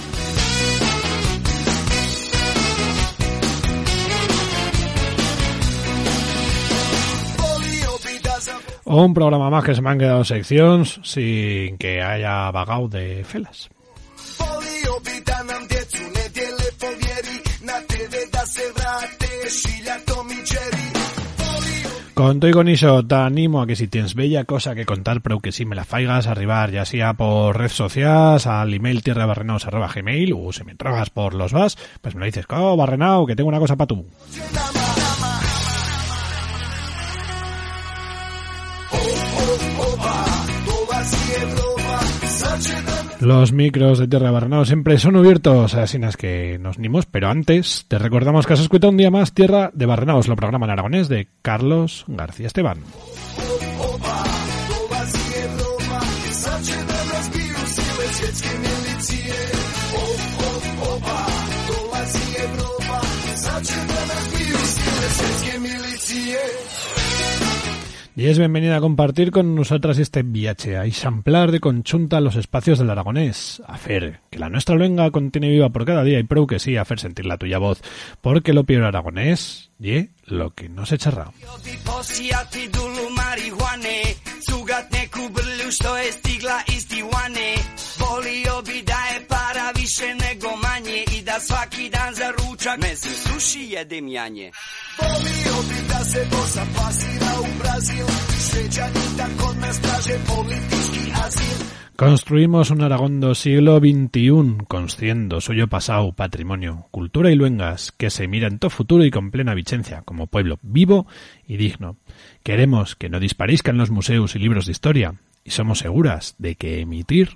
Un 8.85 9.15
programa 9.15 9.49
más 9.49 9.63
que 9.63 9.73
se 9.73 9.81
me 9.81 9.89
han 9.89 9.97
quedado 9.97 10.23
secciones 10.23 10.99
sin 11.01 11.79
que 11.79 12.03
haya 12.03 12.51
vagado 12.51 12.87
de 12.87 13.23
felas. 13.23 13.71
Con 22.19 22.41
todo 22.41 22.51
y 22.51 22.53
con 22.53 22.67
eso, 22.67 23.01
te 23.05 23.15
animo 23.15 23.61
a 23.61 23.65
que 23.65 23.77
si 23.77 23.87
tienes 23.87 24.13
bella 24.13 24.43
cosa 24.43 24.75
que 24.75 24.85
contar, 24.85 25.21
pero 25.21 25.39
que 25.39 25.53
si 25.53 25.63
me 25.63 25.73
la 25.73 25.85
faigas 25.85 26.27
arribar, 26.27 26.69
ya 26.69 26.83
sea 26.83 27.13
por 27.13 27.57
redes 27.57 27.71
sociales, 27.71 28.45
al 28.45 28.73
email 28.73 29.01
tierrabarrenaos 29.01 29.65
arroba 29.65 29.89
o 30.35 30.51
si 30.51 30.65
me 30.65 30.75
tragas 30.75 31.11
por 31.11 31.33
los 31.33 31.53
vas, 31.53 31.77
pues 32.01 32.15
me 32.15 32.19
lo 32.19 32.25
dices, 32.25 32.45
oh, 32.49 32.75
barrenao, 32.75 33.25
que 33.25 33.37
tengo 33.37 33.47
una 33.47 33.59
cosa 33.59 33.77
para 33.77 33.87
tú. 33.87 34.05
Los 43.19 43.51
micros 43.51 43.99
de 43.99 44.07
Tierra 44.07 44.31
Barrenao 44.31 44.63
siempre 44.63 44.97
son 44.97 45.17
abiertos, 45.17 45.75
así 45.75 45.99
es 46.01 46.15
que 46.15 46.57
nos 46.57 46.79
nimos, 46.79 47.05
pero 47.05 47.27
antes 47.27 47.85
te 47.89 47.99
recordamos 47.99 48.47
que 48.47 48.53
has 48.53 48.61
escuchado 48.61 48.91
un 48.91 48.97
día 48.97 49.11
más 49.11 49.33
Tierra 49.33 49.71
de 49.73 49.85
Barrenaos, 49.85 50.29
lo 50.29 50.37
programa 50.37 50.65
en 50.65 50.71
aragonés 50.71 51.09
de 51.09 51.27
Carlos 51.41 52.05
García 52.07 52.47
Esteban. 52.47 52.77
Y 68.19 68.27
es 68.27 68.37
bienvenida 68.37 68.75
a 68.75 68.81
compartir 68.81 69.31
con 69.31 69.55
nosotras 69.55 69.97
este 69.97 70.23
viaje, 70.23 70.75
a 70.75 70.83
ejemplar 70.83 71.53
de 71.53 71.61
conchunta 71.61 72.19
los 72.19 72.35
espacios 72.35 72.77
del 72.77 72.89
aragonés, 72.89 73.61
a 73.65 73.75
hacer 73.75 74.19
que 74.29 74.39
la 74.39 74.49
nuestra 74.49 74.75
lengua 74.75 75.09
contiene 75.09 75.47
viva 75.47 75.69
por 75.69 75.85
cada 75.85 76.03
día 76.03 76.19
y 76.19 76.23
prou 76.23 76.45
que 76.45 76.59
sí, 76.59 76.75
a 76.75 76.81
hacer 76.81 76.99
sentir 76.99 77.25
la 77.25 77.37
tuya 77.37 77.59
voz, 77.59 77.79
porque 78.19 78.51
lo 78.51 78.65
peor 78.65 78.83
aragonés, 78.83 79.71
y 79.79 80.09
lo 80.25 80.53
que 80.53 80.67
no 80.67 80.85
se 80.85 80.97
charra. 80.97 81.31
Manje 91.39 91.83
I 91.85 91.89
da 91.89 91.89
svaki 91.89 91.89
dan 91.89 92.15
za 92.15 92.31
ručak 92.31 92.79
meso 92.81 93.09
suši 93.09 93.59
jedem 93.59 94.07
janje 94.07 94.51
Volio 95.01 95.61
bi 95.69 95.87
da 95.87 96.03
se 96.03 96.25
Bosa 96.31 96.65
plasira 96.75 97.33
u 97.41 97.59
Brazil 97.59 98.05
Šveđani 98.45 99.17
da 99.17 99.25
kod 99.43 99.57
nas 99.61 99.81
traže 99.81 100.13
politički 100.27 101.11
azil 101.25 101.65
Construimos 101.95 102.69
un 102.71 102.81
Aragón 102.81 103.19
do 103.19 103.35
siglo 103.35 103.79
XXI, 103.79 104.63
consciendo 104.69 105.41
suyo 105.41 105.67
pasado, 105.67 106.13
patrimonio, 106.13 106.87
cultura 106.91 107.29
y 107.29 107.35
luengas, 107.35 107.91
que 107.91 108.09
se 108.09 108.25
mira 108.29 108.47
en 108.47 108.57
todo 108.57 108.69
futuro 108.69 109.03
y 109.03 109.11
con 109.11 109.31
plena 109.31 109.53
vigencia, 109.53 110.03
como 110.05 110.27
pueblo 110.27 110.59
vivo 110.61 111.07
y 111.45 111.57
digno. 111.57 111.97
Queremos 112.41 112.95
que 112.95 113.09
no 113.09 113.19
dispariscan 113.19 113.77
los 113.77 113.91
museos 113.91 114.33
y 114.33 114.39
libros 114.39 114.65
de 114.65 114.71
historia, 114.71 115.15
y 115.43 115.51
somos 115.51 115.79
seguras 115.79 116.35
de 116.37 116.55
que 116.55 116.79
emitir 116.79 117.35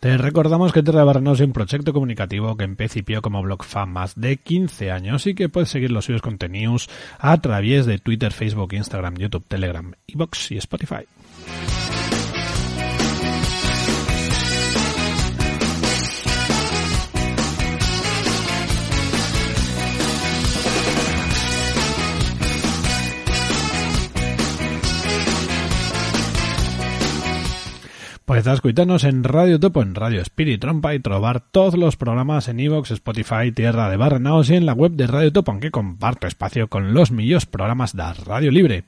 Te 0.00 0.16
recordamos 0.16 0.72
que 0.72 0.82
Tierra 0.82 1.04
de 1.04 1.32
es 1.32 1.40
un 1.40 1.52
proyecto 1.52 1.92
comunicativo 1.92 2.56
que 2.56 2.64
empecipió 2.64 3.20
como 3.20 3.42
blog 3.42 3.64
fan 3.64 3.92
más 3.92 4.18
de 4.18 4.38
15 4.38 4.90
años 4.90 5.26
y 5.26 5.34
que 5.34 5.50
puedes 5.50 5.68
seguir 5.68 5.90
los 5.90 6.06
suyos 6.06 6.22
contenidos 6.22 6.88
a 7.18 7.38
través 7.42 7.84
de 7.84 7.98
Twitter, 7.98 8.32
Facebook, 8.32 8.72
Instagram, 8.72 9.16
YouTube, 9.16 9.44
Telegram, 9.46 9.92
iVoox 10.06 10.52
y 10.52 10.56
Spotify. 10.56 11.04
Pues 28.30 28.46
escucharnos 28.46 29.02
en 29.02 29.24
Radio 29.24 29.58
Topo, 29.58 29.82
en 29.82 29.96
Radio 29.96 30.20
Spirit 30.20 30.60
Trompa 30.60 30.94
y 30.94 31.00
trobar 31.00 31.40
todos 31.40 31.74
los 31.76 31.96
programas 31.96 32.46
en 32.46 32.60
iVoox, 32.60 32.92
Spotify, 32.92 33.50
Tierra 33.52 33.90
de 33.90 33.96
Barrenaos 33.96 34.48
y 34.50 34.54
en 34.54 34.66
la 34.66 34.72
web 34.72 34.92
de 34.92 35.08
Radio 35.08 35.32
Topo, 35.32 35.50
aunque 35.50 35.72
comparto 35.72 36.28
espacio 36.28 36.68
con 36.68 36.94
los 36.94 37.10
millos 37.10 37.46
programas 37.46 37.96
de 37.96 38.04
Radio 38.24 38.52
Libre. 38.52 38.84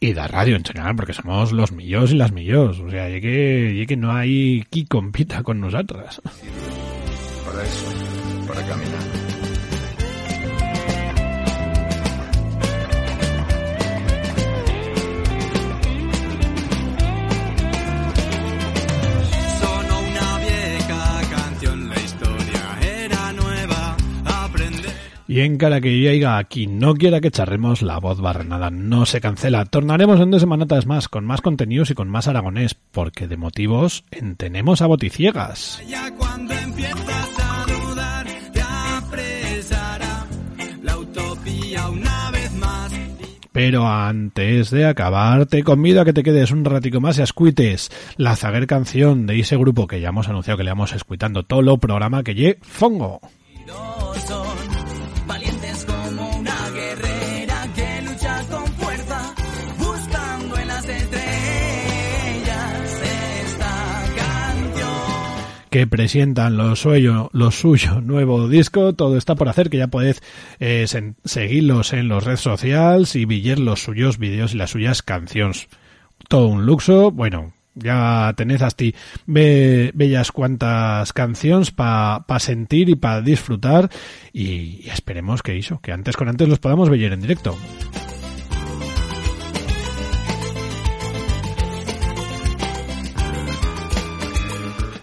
Y 0.00 0.12
da 0.12 0.28
radio 0.28 0.56
en 0.56 0.64
general, 0.64 0.96
porque 0.96 1.14
somos 1.14 1.52
los 1.52 1.72
millos 1.72 2.12
y 2.12 2.16
las 2.16 2.30
millos. 2.30 2.78
O 2.80 2.90
sea, 2.90 3.08
y 3.08 3.22
que, 3.22 3.72
y 3.74 3.86
que 3.86 3.96
no 3.96 4.12
hay 4.12 4.66
quien 4.68 4.84
compita 4.84 5.42
con 5.42 5.62
nosotras. 5.62 6.20
Para 7.42 7.64
eso, 7.64 8.46
para 8.46 8.60
caminar. 8.66 9.25
Aprender 25.36 25.42
Y 25.42 25.42
en 25.42 25.58
cara 25.58 25.82
que 25.82 25.98
llega 25.98 26.38
aquí 26.38 26.66
no 26.66 26.94
quiera 26.94 27.20
que 27.20 27.30
charremos, 27.30 27.82
la 27.82 27.98
voz 27.98 28.22
barrenada 28.22 28.70
no 28.70 29.04
se 29.04 29.20
cancela. 29.20 29.66
Tornaremos 29.66 30.18
en 30.18 30.30
dos 30.30 30.40
semanatas 30.40 30.86
más, 30.86 31.10
con 31.10 31.26
más 31.26 31.42
contenidos 31.42 31.90
y 31.90 31.94
con 31.94 32.08
más 32.08 32.26
aragonés, 32.26 32.74
porque 32.74 33.28
de 33.28 33.36
motivos 33.36 34.04
en 34.10 34.36
tenemos 34.36 34.80
a 34.80 34.86
boticiegas. 34.86 35.82
Ya 35.86 36.10
cuando 36.14 36.54
empiezas 36.54 37.38
a 37.38 37.66
dudar 37.70 38.26
Te 38.50 38.62
apresará 38.62 40.26
la 40.82 40.96
utopía 40.96 41.86
una 41.90 42.30
vez 42.30 42.52
más 42.54 42.92
Pero 43.52 43.86
antes 43.86 44.70
de 44.70 44.86
acabar, 44.86 45.44
te 45.44 45.62
convido 45.62 46.00
a 46.00 46.06
que 46.06 46.14
te 46.14 46.22
quedes 46.22 46.50
un 46.50 46.64
ratico 46.64 47.02
más 47.02 47.18
y 47.18 47.22
escuites 47.22 47.90
la 48.16 48.36
zaguer 48.36 48.66
canción 48.66 49.26
de 49.26 49.38
ese 49.38 49.58
grupo 49.58 49.86
que 49.86 50.00
ya 50.00 50.08
hemos 50.08 50.30
anunciado 50.30 50.56
que 50.56 50.64
le 50.64 50.70
vamos 50.70 50.94
escuchando 50.94 51.42
todo 51.42 51.60
lo 51.60 51.76
programa 51.76 52.22
que 52.22 52.34
lle 52.34 52.58
Fongo. 52.62 53.20
Que 65.76 65.86
presentan 65.86 66.56
lo 66.56 66.74
suyo, 66.74 67.28
lo 67.34 67.50
suyo 67.50 68.00
nuevo 68.00 68.48
disco. 68.48 68.94
Todo 68.94 69.18
está 69.18 69.34
por 69.34 69.50
hacer, 69.50 69.68
que 69.68 69.76
ya 69.76 69.88
podéis 69.88 70.22
eh, 70.58 70.86
seguirlos 71.22 71.92
en 71.92 72.08
los 72.08 72.24
redes 72.24 72.40
sociales 72.40 73.14
y 73.14 73.26
ver 73.26 73.58
los 73.58 73.82
suyos 73.82 74.16
vídeos 74.16 74.54
y 74.54 74.56
las 74.56 74.70
suyas 74.70 75.02
canciones. 75.02 75.68
Todo 76.28 76.46
un 76.46 76.64
luxo, 76.64 77.10
bueno, 77.10 77.52
ya 77.74 78.32
tenéis 78.38 78.62
hasta 78.62 78.86
be, 79.26 79.90
bellas 79.92 80.32
cuantas 80.32 81.12
canciones 81.12 81.72
para 81.72 82.24
pa 82.26 82.40
sentir 82.40 82.88
y 82.88 82.94
para 82.94 83.20
disfrutar 83.20 83.90
y, 84.32 84.80
y 84.82 84.88
esperemos 84.88 85.42
que 85.42 85.58
eso, 85.58 85.78
que 85.82 85.92
antes 85.92 86.16
con 86.16 86.30
antes 86.30 86.48
los 86.48 86.58
podamos 86.58 86.88
ver 86.88 87.12
en 87.12 87.20
directo. 87.20 87.54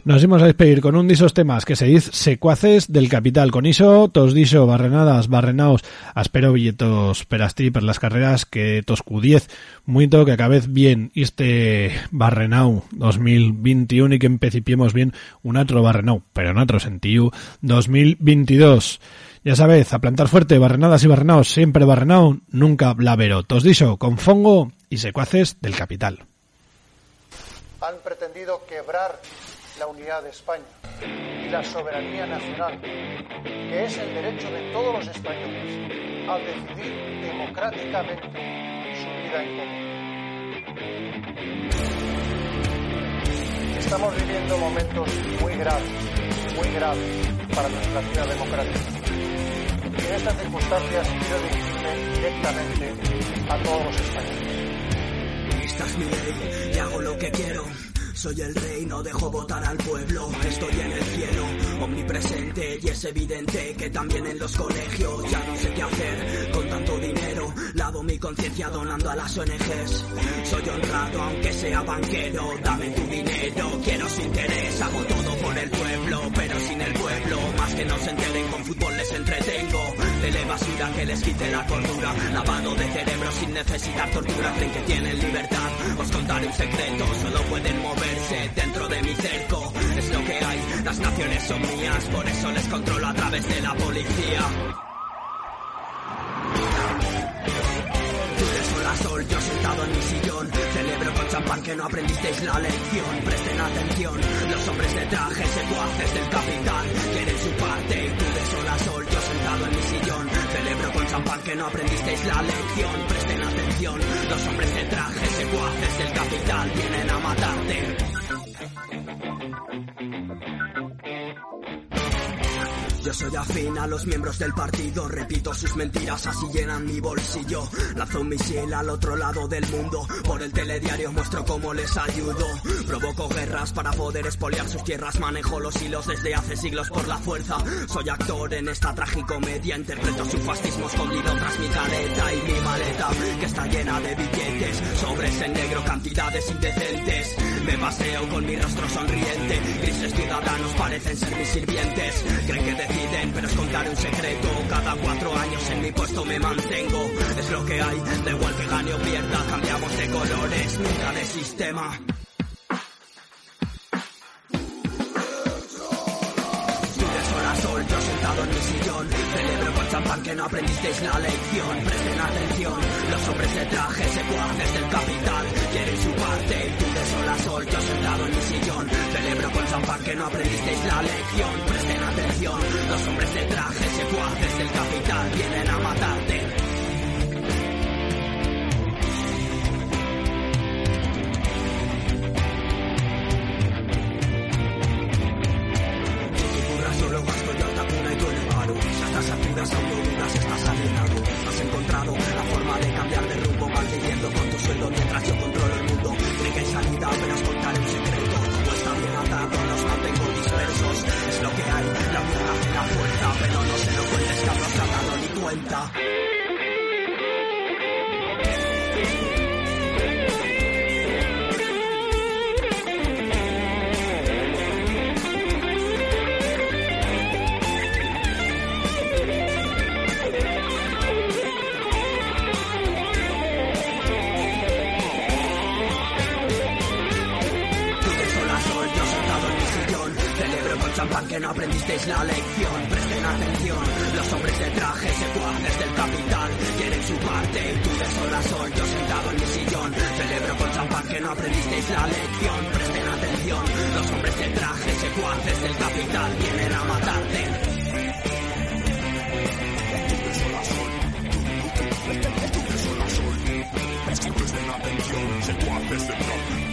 Nos 0.06 0.22
íbamos 0.22 0.41
a 0.41 0.47
despedir 0.47 0.82
con 0.82 0.97
un 0.97 1.08
disos 1.08 1.34
temas 1.34 1.64
que 1.64 1.78
se 1.78 1.86
dice 1.86 2.12
secuaces 2.12 2.91
del 2.91 3.08
capital. 3.08 3.51
Con 3.51 3.66
iso, 3.66 4.10
tos 4.12 4.34
dixo 4.36 4.68
barrenadas, 4.68 5.32
barrenaos, 5.32 5.80
aspero 6.12 6.51
billetos 6.51 7.24
perasti 7.24 7.72
per 7.72 7.88
las 7.88 8.04
carreras 8.04 8.43
que 8.43 8.84
tos 8.84 8.99
Q10. 8.99 9.47
Muito 9.88 10.26
que 10.28 10.36
acabez 10.36 10.68
bien 10.68 11.16
este 11.16 11.95
barrenau 12.12 12.84
2021 12.91 14.16
y 14.16 14.20
que 14.20 14.28
empecipiemos 14.28 14.91
bien 14.91 15.14
un 15.41 15.56
otro 15.56 15.82
barrenau, 15.82 16.20
pero 16.34 16.51
en 16.51 16.58
otro 16.58 16.84
sentido 16.84 17.32
2022. 17.62 18.99
Ya 19.45 19.56
sabéis, 19.56 19.93
a 19.93 19.99
plantar 19.99 20.28
fuerte, 20.28 20.60
barrenadas 20.60 21.06
y 21.06 21.08
barrenaos, 21.08 21.47
siempre 21.47 21.86
barrenao, 21.86 22.39
nunca 22.51 22.91
blavero. 22.91 23.43
Tos 23.43 23.64
dixo, 23.64 23.95
con 23.95 24.18
fongo 24.18 24.74
y 24.89 24.97
secuaces 24.97 25.62
del 25.62 25.78
capital. 25.78 26.28
han 27.84 27.97
pretendido 27.99 28.66
quebrar 28.66 29.20
la 29.84 29.88
unidad 29.88 30.23
de 30.23 30.29
España 30.29 30.63
y 31.45 31.49
la 31.49 31.61
soberanía 31.61 32.25
nacional, 32.25 32.79
que 32.79 33.84
es 33.84 33.97
el 33.97 34.13
derecho 34.13 34.49
de 34.49 34.71
todos 34.71 34.93
los 34.93 35.07
españoles 35.13 36.29
a 36.29 36.38
decidir 36.38 37.21
democráticamente 37.21 38.29
su 38.95 39.07
vida 39.09 39.43
en 39.43 39.57
común. 39.57 39.84
Estamos 43.77 44.15
viviendo 44.15 44.57
momentos 44.57 45.09
muy 45.41 45.53
graves, 45.55 45.91
muy 46.55 46.69
graves 46.75 47.27
para 47.53 47.67
nuestra 47.67 47.99
vida 47.99 48.25
democrática. 48.25 48.79
Y 49.97 50.05
en 50.05 50.13
estas 50.13 50.38
circunstancias 50.38 51.09
quiero 51.09 51.39
dirigirme 51.41 51.93
directamente 52.15 52.93
a 53.49 53.63
todos 53.63 53.84
los 53.84 53.99
españoles. 53.99 54.47
Esta 55.65 55.86
es 55.88 55.97
mi 55.97 56.05
ley 56.05 56.71
y 56.73 56.79
hago 56.79 57.01
lo 57.01 57.17
que 57.17 57.31
quiero. 57.31 57.93
Soy 58.14 58.39
el 58.41 58.53
rey, 58.53 58.86
no 58.86 59.01
dejo 59.01 59.30
votar 59.30 59.64
al 59.64 59.78
pueblo. 59.78 60.30
Estoy 60.47 60.80
en 60.80 60.91
el 60.91 61.03
cielo, 61.03 61.45
omnipresente. 61.82 62.80
Y 62.82 62.88
es 62.88 63.03
evidente 63.05 63.76
que 63.76 63.89
también 63.89 64.26
en 64.28 64.39
los 64.39 64.55
colegios 64.55 65.32
ya 65.32 65.43
no 65.45 65.57
sé 65.57 65.74
qué 65.74 65.82
hacer 65.82 66.51
con 66.51 66.70
tanto 66.70 66.97
dinero. 66.99 67.53
Lavo 67.84 68.01
mi 68.01 68.17
conciencia 68.17 68.69
donando 68.69 69.09
a 69.09 69.15
las 69.17 69.38
ONGs. 69.38 70.05
Soy 70.45 70.69
honrado 70.69 71.21
aunque 71.21 71.51
sea 71.51 71.81
banquero. 71.81 72.49
Dame 72.63 72.89
tu 72.91 73.01
dinero, 73.07 73.81
quiero 73.84 74.07
su 74.07 74.21
interés. 74.21 74.81
Hago 74.81 74.99
todo 75.03 75.36
por 75.39 75.57
el 75.57 75.69
pueblo, 75.69 76.21
pero 76.34 76.59
sin 76.61 76.81
el 76.81 76.93
pueblo. 76.93 77.38
Más 77.57 77.75
que 77.75 77.84
no 77.84 77.97
se 77.97 78.09
enteren 78.09 78.47
con 78.47 78.63
fútbol 78.63 78.95
les 78.95 79.11
entretengo. 79.11 79.84
Tele 80.21 80.45
basura 80.45 80.91
que 80.95 81.05
les 81.05 81.23
quite 81.23 81.51
la 81.51 81.67
cordura. 81.67 82.13
Lavado 82.31 82.73
de 82.73 82.88
cerebro 82.88 83.31
sin 83.34 83.53
necesitar 83.53 84.09
tortura. 84.11 84.53
Creen 84.55 84.71
que 84.71 84.81
tienen 84.84 85.19
libertad. 85.19 85.71
Os 85.99 86.09
contaré 86.09 86.47
un 86.47 86.53
secreto, 86.53 87.05
solo 87.21 87.41
pueden 87.49 87.81
moverse 87.81 88.51
dentro 88.55 88.88
de 88.88 89.01
mi 89.01 89.13
cerco. 89.15 89.73
Es 89.97 90.09
lo 90.09 90.23
que 90.23 90.38
hay, 90.45 90.59
las 90.86 90.99
naciones 90.99 91.43
son 91.43 91.61
mías, 91.61 92.05
por 92.05 92.25
eso 92.29 92.49
les 92.49 92.67
controlo 92.69 93.07
a 93.07 93.13
través 93.13 93.45
de 93.45 93.59
la 93.59 93.73
policía. 93.75 94.73
De 98.84 98.89
sol 98.89 98.91
a 98.91 98.97
sol, 98.97 99.27
yo 99.27 99.41
sentado 99.41 99.84
en 99.84 99.91
mi 99.91 100.01
sillón. 100.01 100.49
Celebro 100.73 101.13
con 101.13 101.27
champán 101.27 101.61
que 101.61 101.75
no 101.75 101.86
aprendisteis 101.86 102.43
la 102.43 102.59
lección. 102.59 103.15
Presten 103.25 103.61
atención, 103.61 104.21
los 104.51 104.67
hombres 104.67 104.95
de 104.95 105.05
traje 105.05 105.45
secuaces 105.45 106.13
del 106.13 106.29
capital 106.29 106.86
Quieren 107.13 107.38
su 107.38 107.49
parte 107.51 108.15
tú 108.17 108.25
de 108.25 108.45
sol 108.51 108.67
a 108.67 108.79
sol, 108.79 109.05
yo 109.09 109.21
sentado 109.21 109.65
en 109.65 109.75
mi 109.75 109.81
sillón. 109.84 110.29
Celebro 110.53 110.91
con 110.93 111.07
champán 111.07 111.41
que 111.41 111.55
no 111.55 111.65
aprendisteis 111.67 112.25
la 112.25 112.41
lección. 112.41 113.07
Presten 113.07 113.43
atención, 113.43 113.99
los 114.29 114.47
hombres 114.47 114.75
de 114.75 114.84
traje 114.84 115.25
secuaces 115.27 115.97
del 115.97 116.13
capital 116.13 116.71
Vienen 116.75 117.09
a 117.09 117.19
matarte 117.19 118.03
Yo 123.04 123.14
soy 123.14 123.36
afín 123.36 123.78
a 123.78 123.86
los 123.86 124.06
miembros 124.06 124.39
del 124.39 124.54
partido, 124.54 125.10
repito 125.10 125.54
sus 125.54 125.76
mentiras, 125.76 126.26
así 126.26 126.47
llenan 126.54 126.86
mi 126.86 127.01
bolsillo. 127.01 127.68
Lanzo 127.97 128.22
un 128.22 128.30
misil 128.30 128.74
al 128.74 128.89
otro 128.89 129.18
lado 129.18 129.45
del 129.49 129.68
mundo, 129.68 130.08
por 130.24 130.41
el 130.41 130.54
telediario 130.54 131.12
muestro 131.12 131.43
cómo 131.43 131.74
les 131.74 131.97
ayudo. 131.97 132.45
Provoco 132.88 133.28
guerras 133.28 133.74
para 133.74 133.91
poder 133.91 134.26
expoliar 134.26 134.70
sus 134.70 134.86
tierras, 134.86 135.20
manejo 135.20 135.60
los 135.60 135.82
hilos 135.82 136.08
desde 136.08 136.34
hace 136.34 136.56
siglos 136.56 136.89
por 136.89 137.06
la 137.06 137.18
fuerza. 137.18 137.58
Soy 137.89 138.08
actor 138.08 138.54
en 138.54 138.70
esta 138.70 138.95
tragicomedia, 138.95 139.76
interpreto 139.76 140.24
su 140.24 140.38
fascismo 140.38 140.88
escondido 140.88 141.36
tras 141.36 141.60
mi 141.60 141.68
careta 141.68 142.34
y 142.34 142.51
mi 142.51 142.60
maleta, 142.62 143.10
que 143.38 143.45
está 143.45 143.68
llena 143.68 143.99
de 143.99 144.16
billetes, 144.16 144.82
sobres 145.01 145.41
en 145.41 145.54
negro, 145.54 145.84
cantidades 145.84 146.49
indecentes. 146.49 147.36
Me 147.66 147.78
paseo 147.78 148.28
con 148.30 148.45
mi 148.45 148.55
rostro 148.57 148.89
sonriente, 148.89 149.61
grises 149.82 150.14
ciudadanos 150.14 150.72
parecen 150.74 151.16
ser 151.16 151.36
mis 151.38 151.47
sirvientes. 151.47 152.26
Creen 152.45 152.66
que 152.66 152.74
deciden, 152.74 153.32
pero 153.34 153.47
es 153.47 153.53
contar 153.53 153.89
un 153.89 153.95
secreto. 153.95 154.49
Cada 154.70 154.95
cuatro 154.95 155.34
años 155.38 155.70
en 155.70 155.82
mi 155.82 155.91
puesto 155.91 156.26
me 156.26 156.39
mantengo. 156.39 157.09
Es 157.39 157.49
lo 157.51 157.66
que 157.66 157.82
hay, 157.82 157.97
da 158.26 158.32
igual 158.32 158.55
que 158.55 158.68
gane 158.68 158.93
o 158.93 158.97
pierda. 158.97 159.45
Cambiamos 159.49 159.97
de 159.97 160.07
colores, 160.07 160.80
nunca 160.80 161.11
de 161.14 161.26
sistema. 161.26 161.99
Yo 167.89 168.01
sentado 168.01 168.43
en 168.43 168.49
mi 168.49 168.61
sillón. 168.61 169.09
Celebro 169.09 169.74
con 169.74 169.89
champán 169.89 170.24
que 170.24 170.36
no 170.36 170.45
aprendisteis 170.45 171.01
la 171.01 171.20
lección. 171.20 171.78
Presten 171.84 172.20
atención, 172.20 172.80
los 173.11 173.28
hombres 173.28 173.55
de 173.55 173.66
traje 173.66 174.03
secuaces 174.03 174.74
del 174.74 174.89
capital 174.89 175.45
quieren 175.72 175.97
su 175.97 176.11
parte. 176.11 176.68
Y 176.68 176.84
tú 176.84 176.93
sol 177.38 177.65
yo 177.65 177.81
sentado 177.81 178.25
en 178.25 178.36
mi 178.36 178.41
sillón. 178.41 178.89
Celebro 178.89 179.51
con 179.51 179.65
champán 179.65 180.03
que 180.03 180.15
no 180.15 180.25
aprendisteis 180.25 180.86
la 180.86 181.01
lección. 181.01 181.51
Presten 181.67 182.03
atención, 182.03 182.59
los 182.89 183.07
hombres 183.07 183.34
de 183.34 183.43
traje 183.45 183.86
secuaces 183.89 184.57
del 184.57 184.71
capital 184.71 185.31
vienen 185.36 185.69
a 185.69 185.79
matarte. 185.79 186.63
Solo 196.99 197.21
gasto 197.23 197.53
yo 197.59 197.65
alta 197.65 197.84
cuna 197.88 198.13
y 198.13 198.15
tú 198.15 198.25
en 198.29 198.38
dudas 200.05 200.36
estás 200.36 200.69
alienado 200.69 201.15
Has 201.49 201.61
encontrado 201.61 202.13
la 202.13 202.53
no 213.68 213.78
se 213.78 213.91
lo 213.97 214.03
cuentes 214.05 214.49
ha 214.49 214.86
dado 214.88 215.18
ni 215.18 215.41
cuenta 215.41 215.91
que 241.34 241.39
no 241.39 241.49
aprendisteis 241.49 242.07
la 242.07 242.23
lección. 242.25 242.77
Presten 242.91 243.25
atención, 243.25 243.84
los 244.15 244.34
hombres 244.34 244.59
de 244.59 244.69
traje 244.69 245.09
secuaces 245.09 245.79
del 245.79 245.93
capital. 245.95 246.49
Quieren 246.77 247.03
su 247.03 247.15
parte 247.25 247.59
y 247.73 247.77
tú 247.84 247.89
de 247.89 248.05
sol 248.05 248.34
a 248.36 248.43
sol, 248.43 248.71
yo 248.77 248.86
sentado 248.86 249.31
en 249.31 249.36
mi 249.41 249.47
sillón 249.47 249.93
Celebro 249.93 250.57
con 250.57 250.71
champán 250.73 251.07
que 251.07 251.19
no 251.21 251.31
aprendisteis 251.31 251.89
la 251.89 252.05
lección. 252.05 252.59
Presten 252.73 253.07
atención, 253.17 253.63
los 253.95 254.11
hombres 254.11 254.38
de 254.38 254.47
traje 254.49 254.91
secuaces 255.05 255.61
del 255.63 255.75
capital. 255.77 256.29
Vienen 256.38 256.73
a 256.73 256.84
matarte. 256.84 257.41
Presten 264.38 264.69
atención, 264.69 265.43
secuaces 265.43 266.07
del 266.07 266.17
Presten 266.17 266.72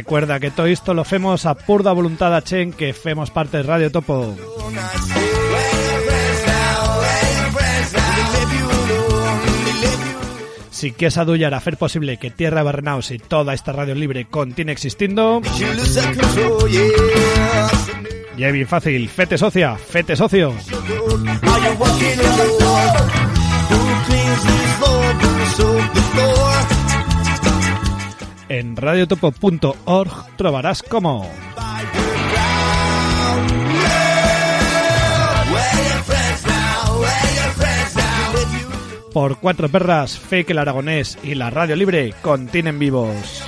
Recuerda 0.00 0.40
que 0.40 0.50
todo 0.50 0.64
esto 0.64 0.94
lo 0.94 1.02
hacemos 1.02 1.44
a 1.44 1.54
pura 1.54 1.92
voluntad 1.92 2.34
a 2.34 2.40
Chen 2.40 2.72
que 2.72 2.88
hacemos 2.88 3.30
parte 3.30 3.58
de 3.58 3.64
Radio 3.64 3.92
Topo. 3.92 4.34
Si 10.70 10.92
quieres 10.92 11.18
adullar 11.18 11.52
a 11.52 11.58
hacer 11.58 11.76
posible 11.76 12.16
que 12.16 12.30
Tierra 12.30 12.62
Barrenaus 12.62 13.10
y 13.10 13.18
toda 13.18 13.52
esta 13.52 13.72
radio 13.72 13.94
libre 13.94 14.24
continúe 14.24 14.72
existiendo, 14.72 15.42
ya 18.38 18.50
bien 18.50 18.66
fácil, 18.66 19.06
fete 19.10 19.36
socia, 19.36 19.76
fete 19.76 20.16
socio. 20.16 20.54
En 28.50 28.74
radiotopo.org 28.74 30.36
trobarás 30.36 30.82
como 30.82 31.24
por 39.12 39.38
cuatro 39.38 39.68
perras, 39.68 40.18
que 40.44 40.52
el 40.52 40.58
aragonés 40.58 41.16
y 41.22 41.36
la 41.36 41.50
radio 41.50 41.76
libre 41.76 42.12
continen 42.22 42.80
vivos. 42.80 43.44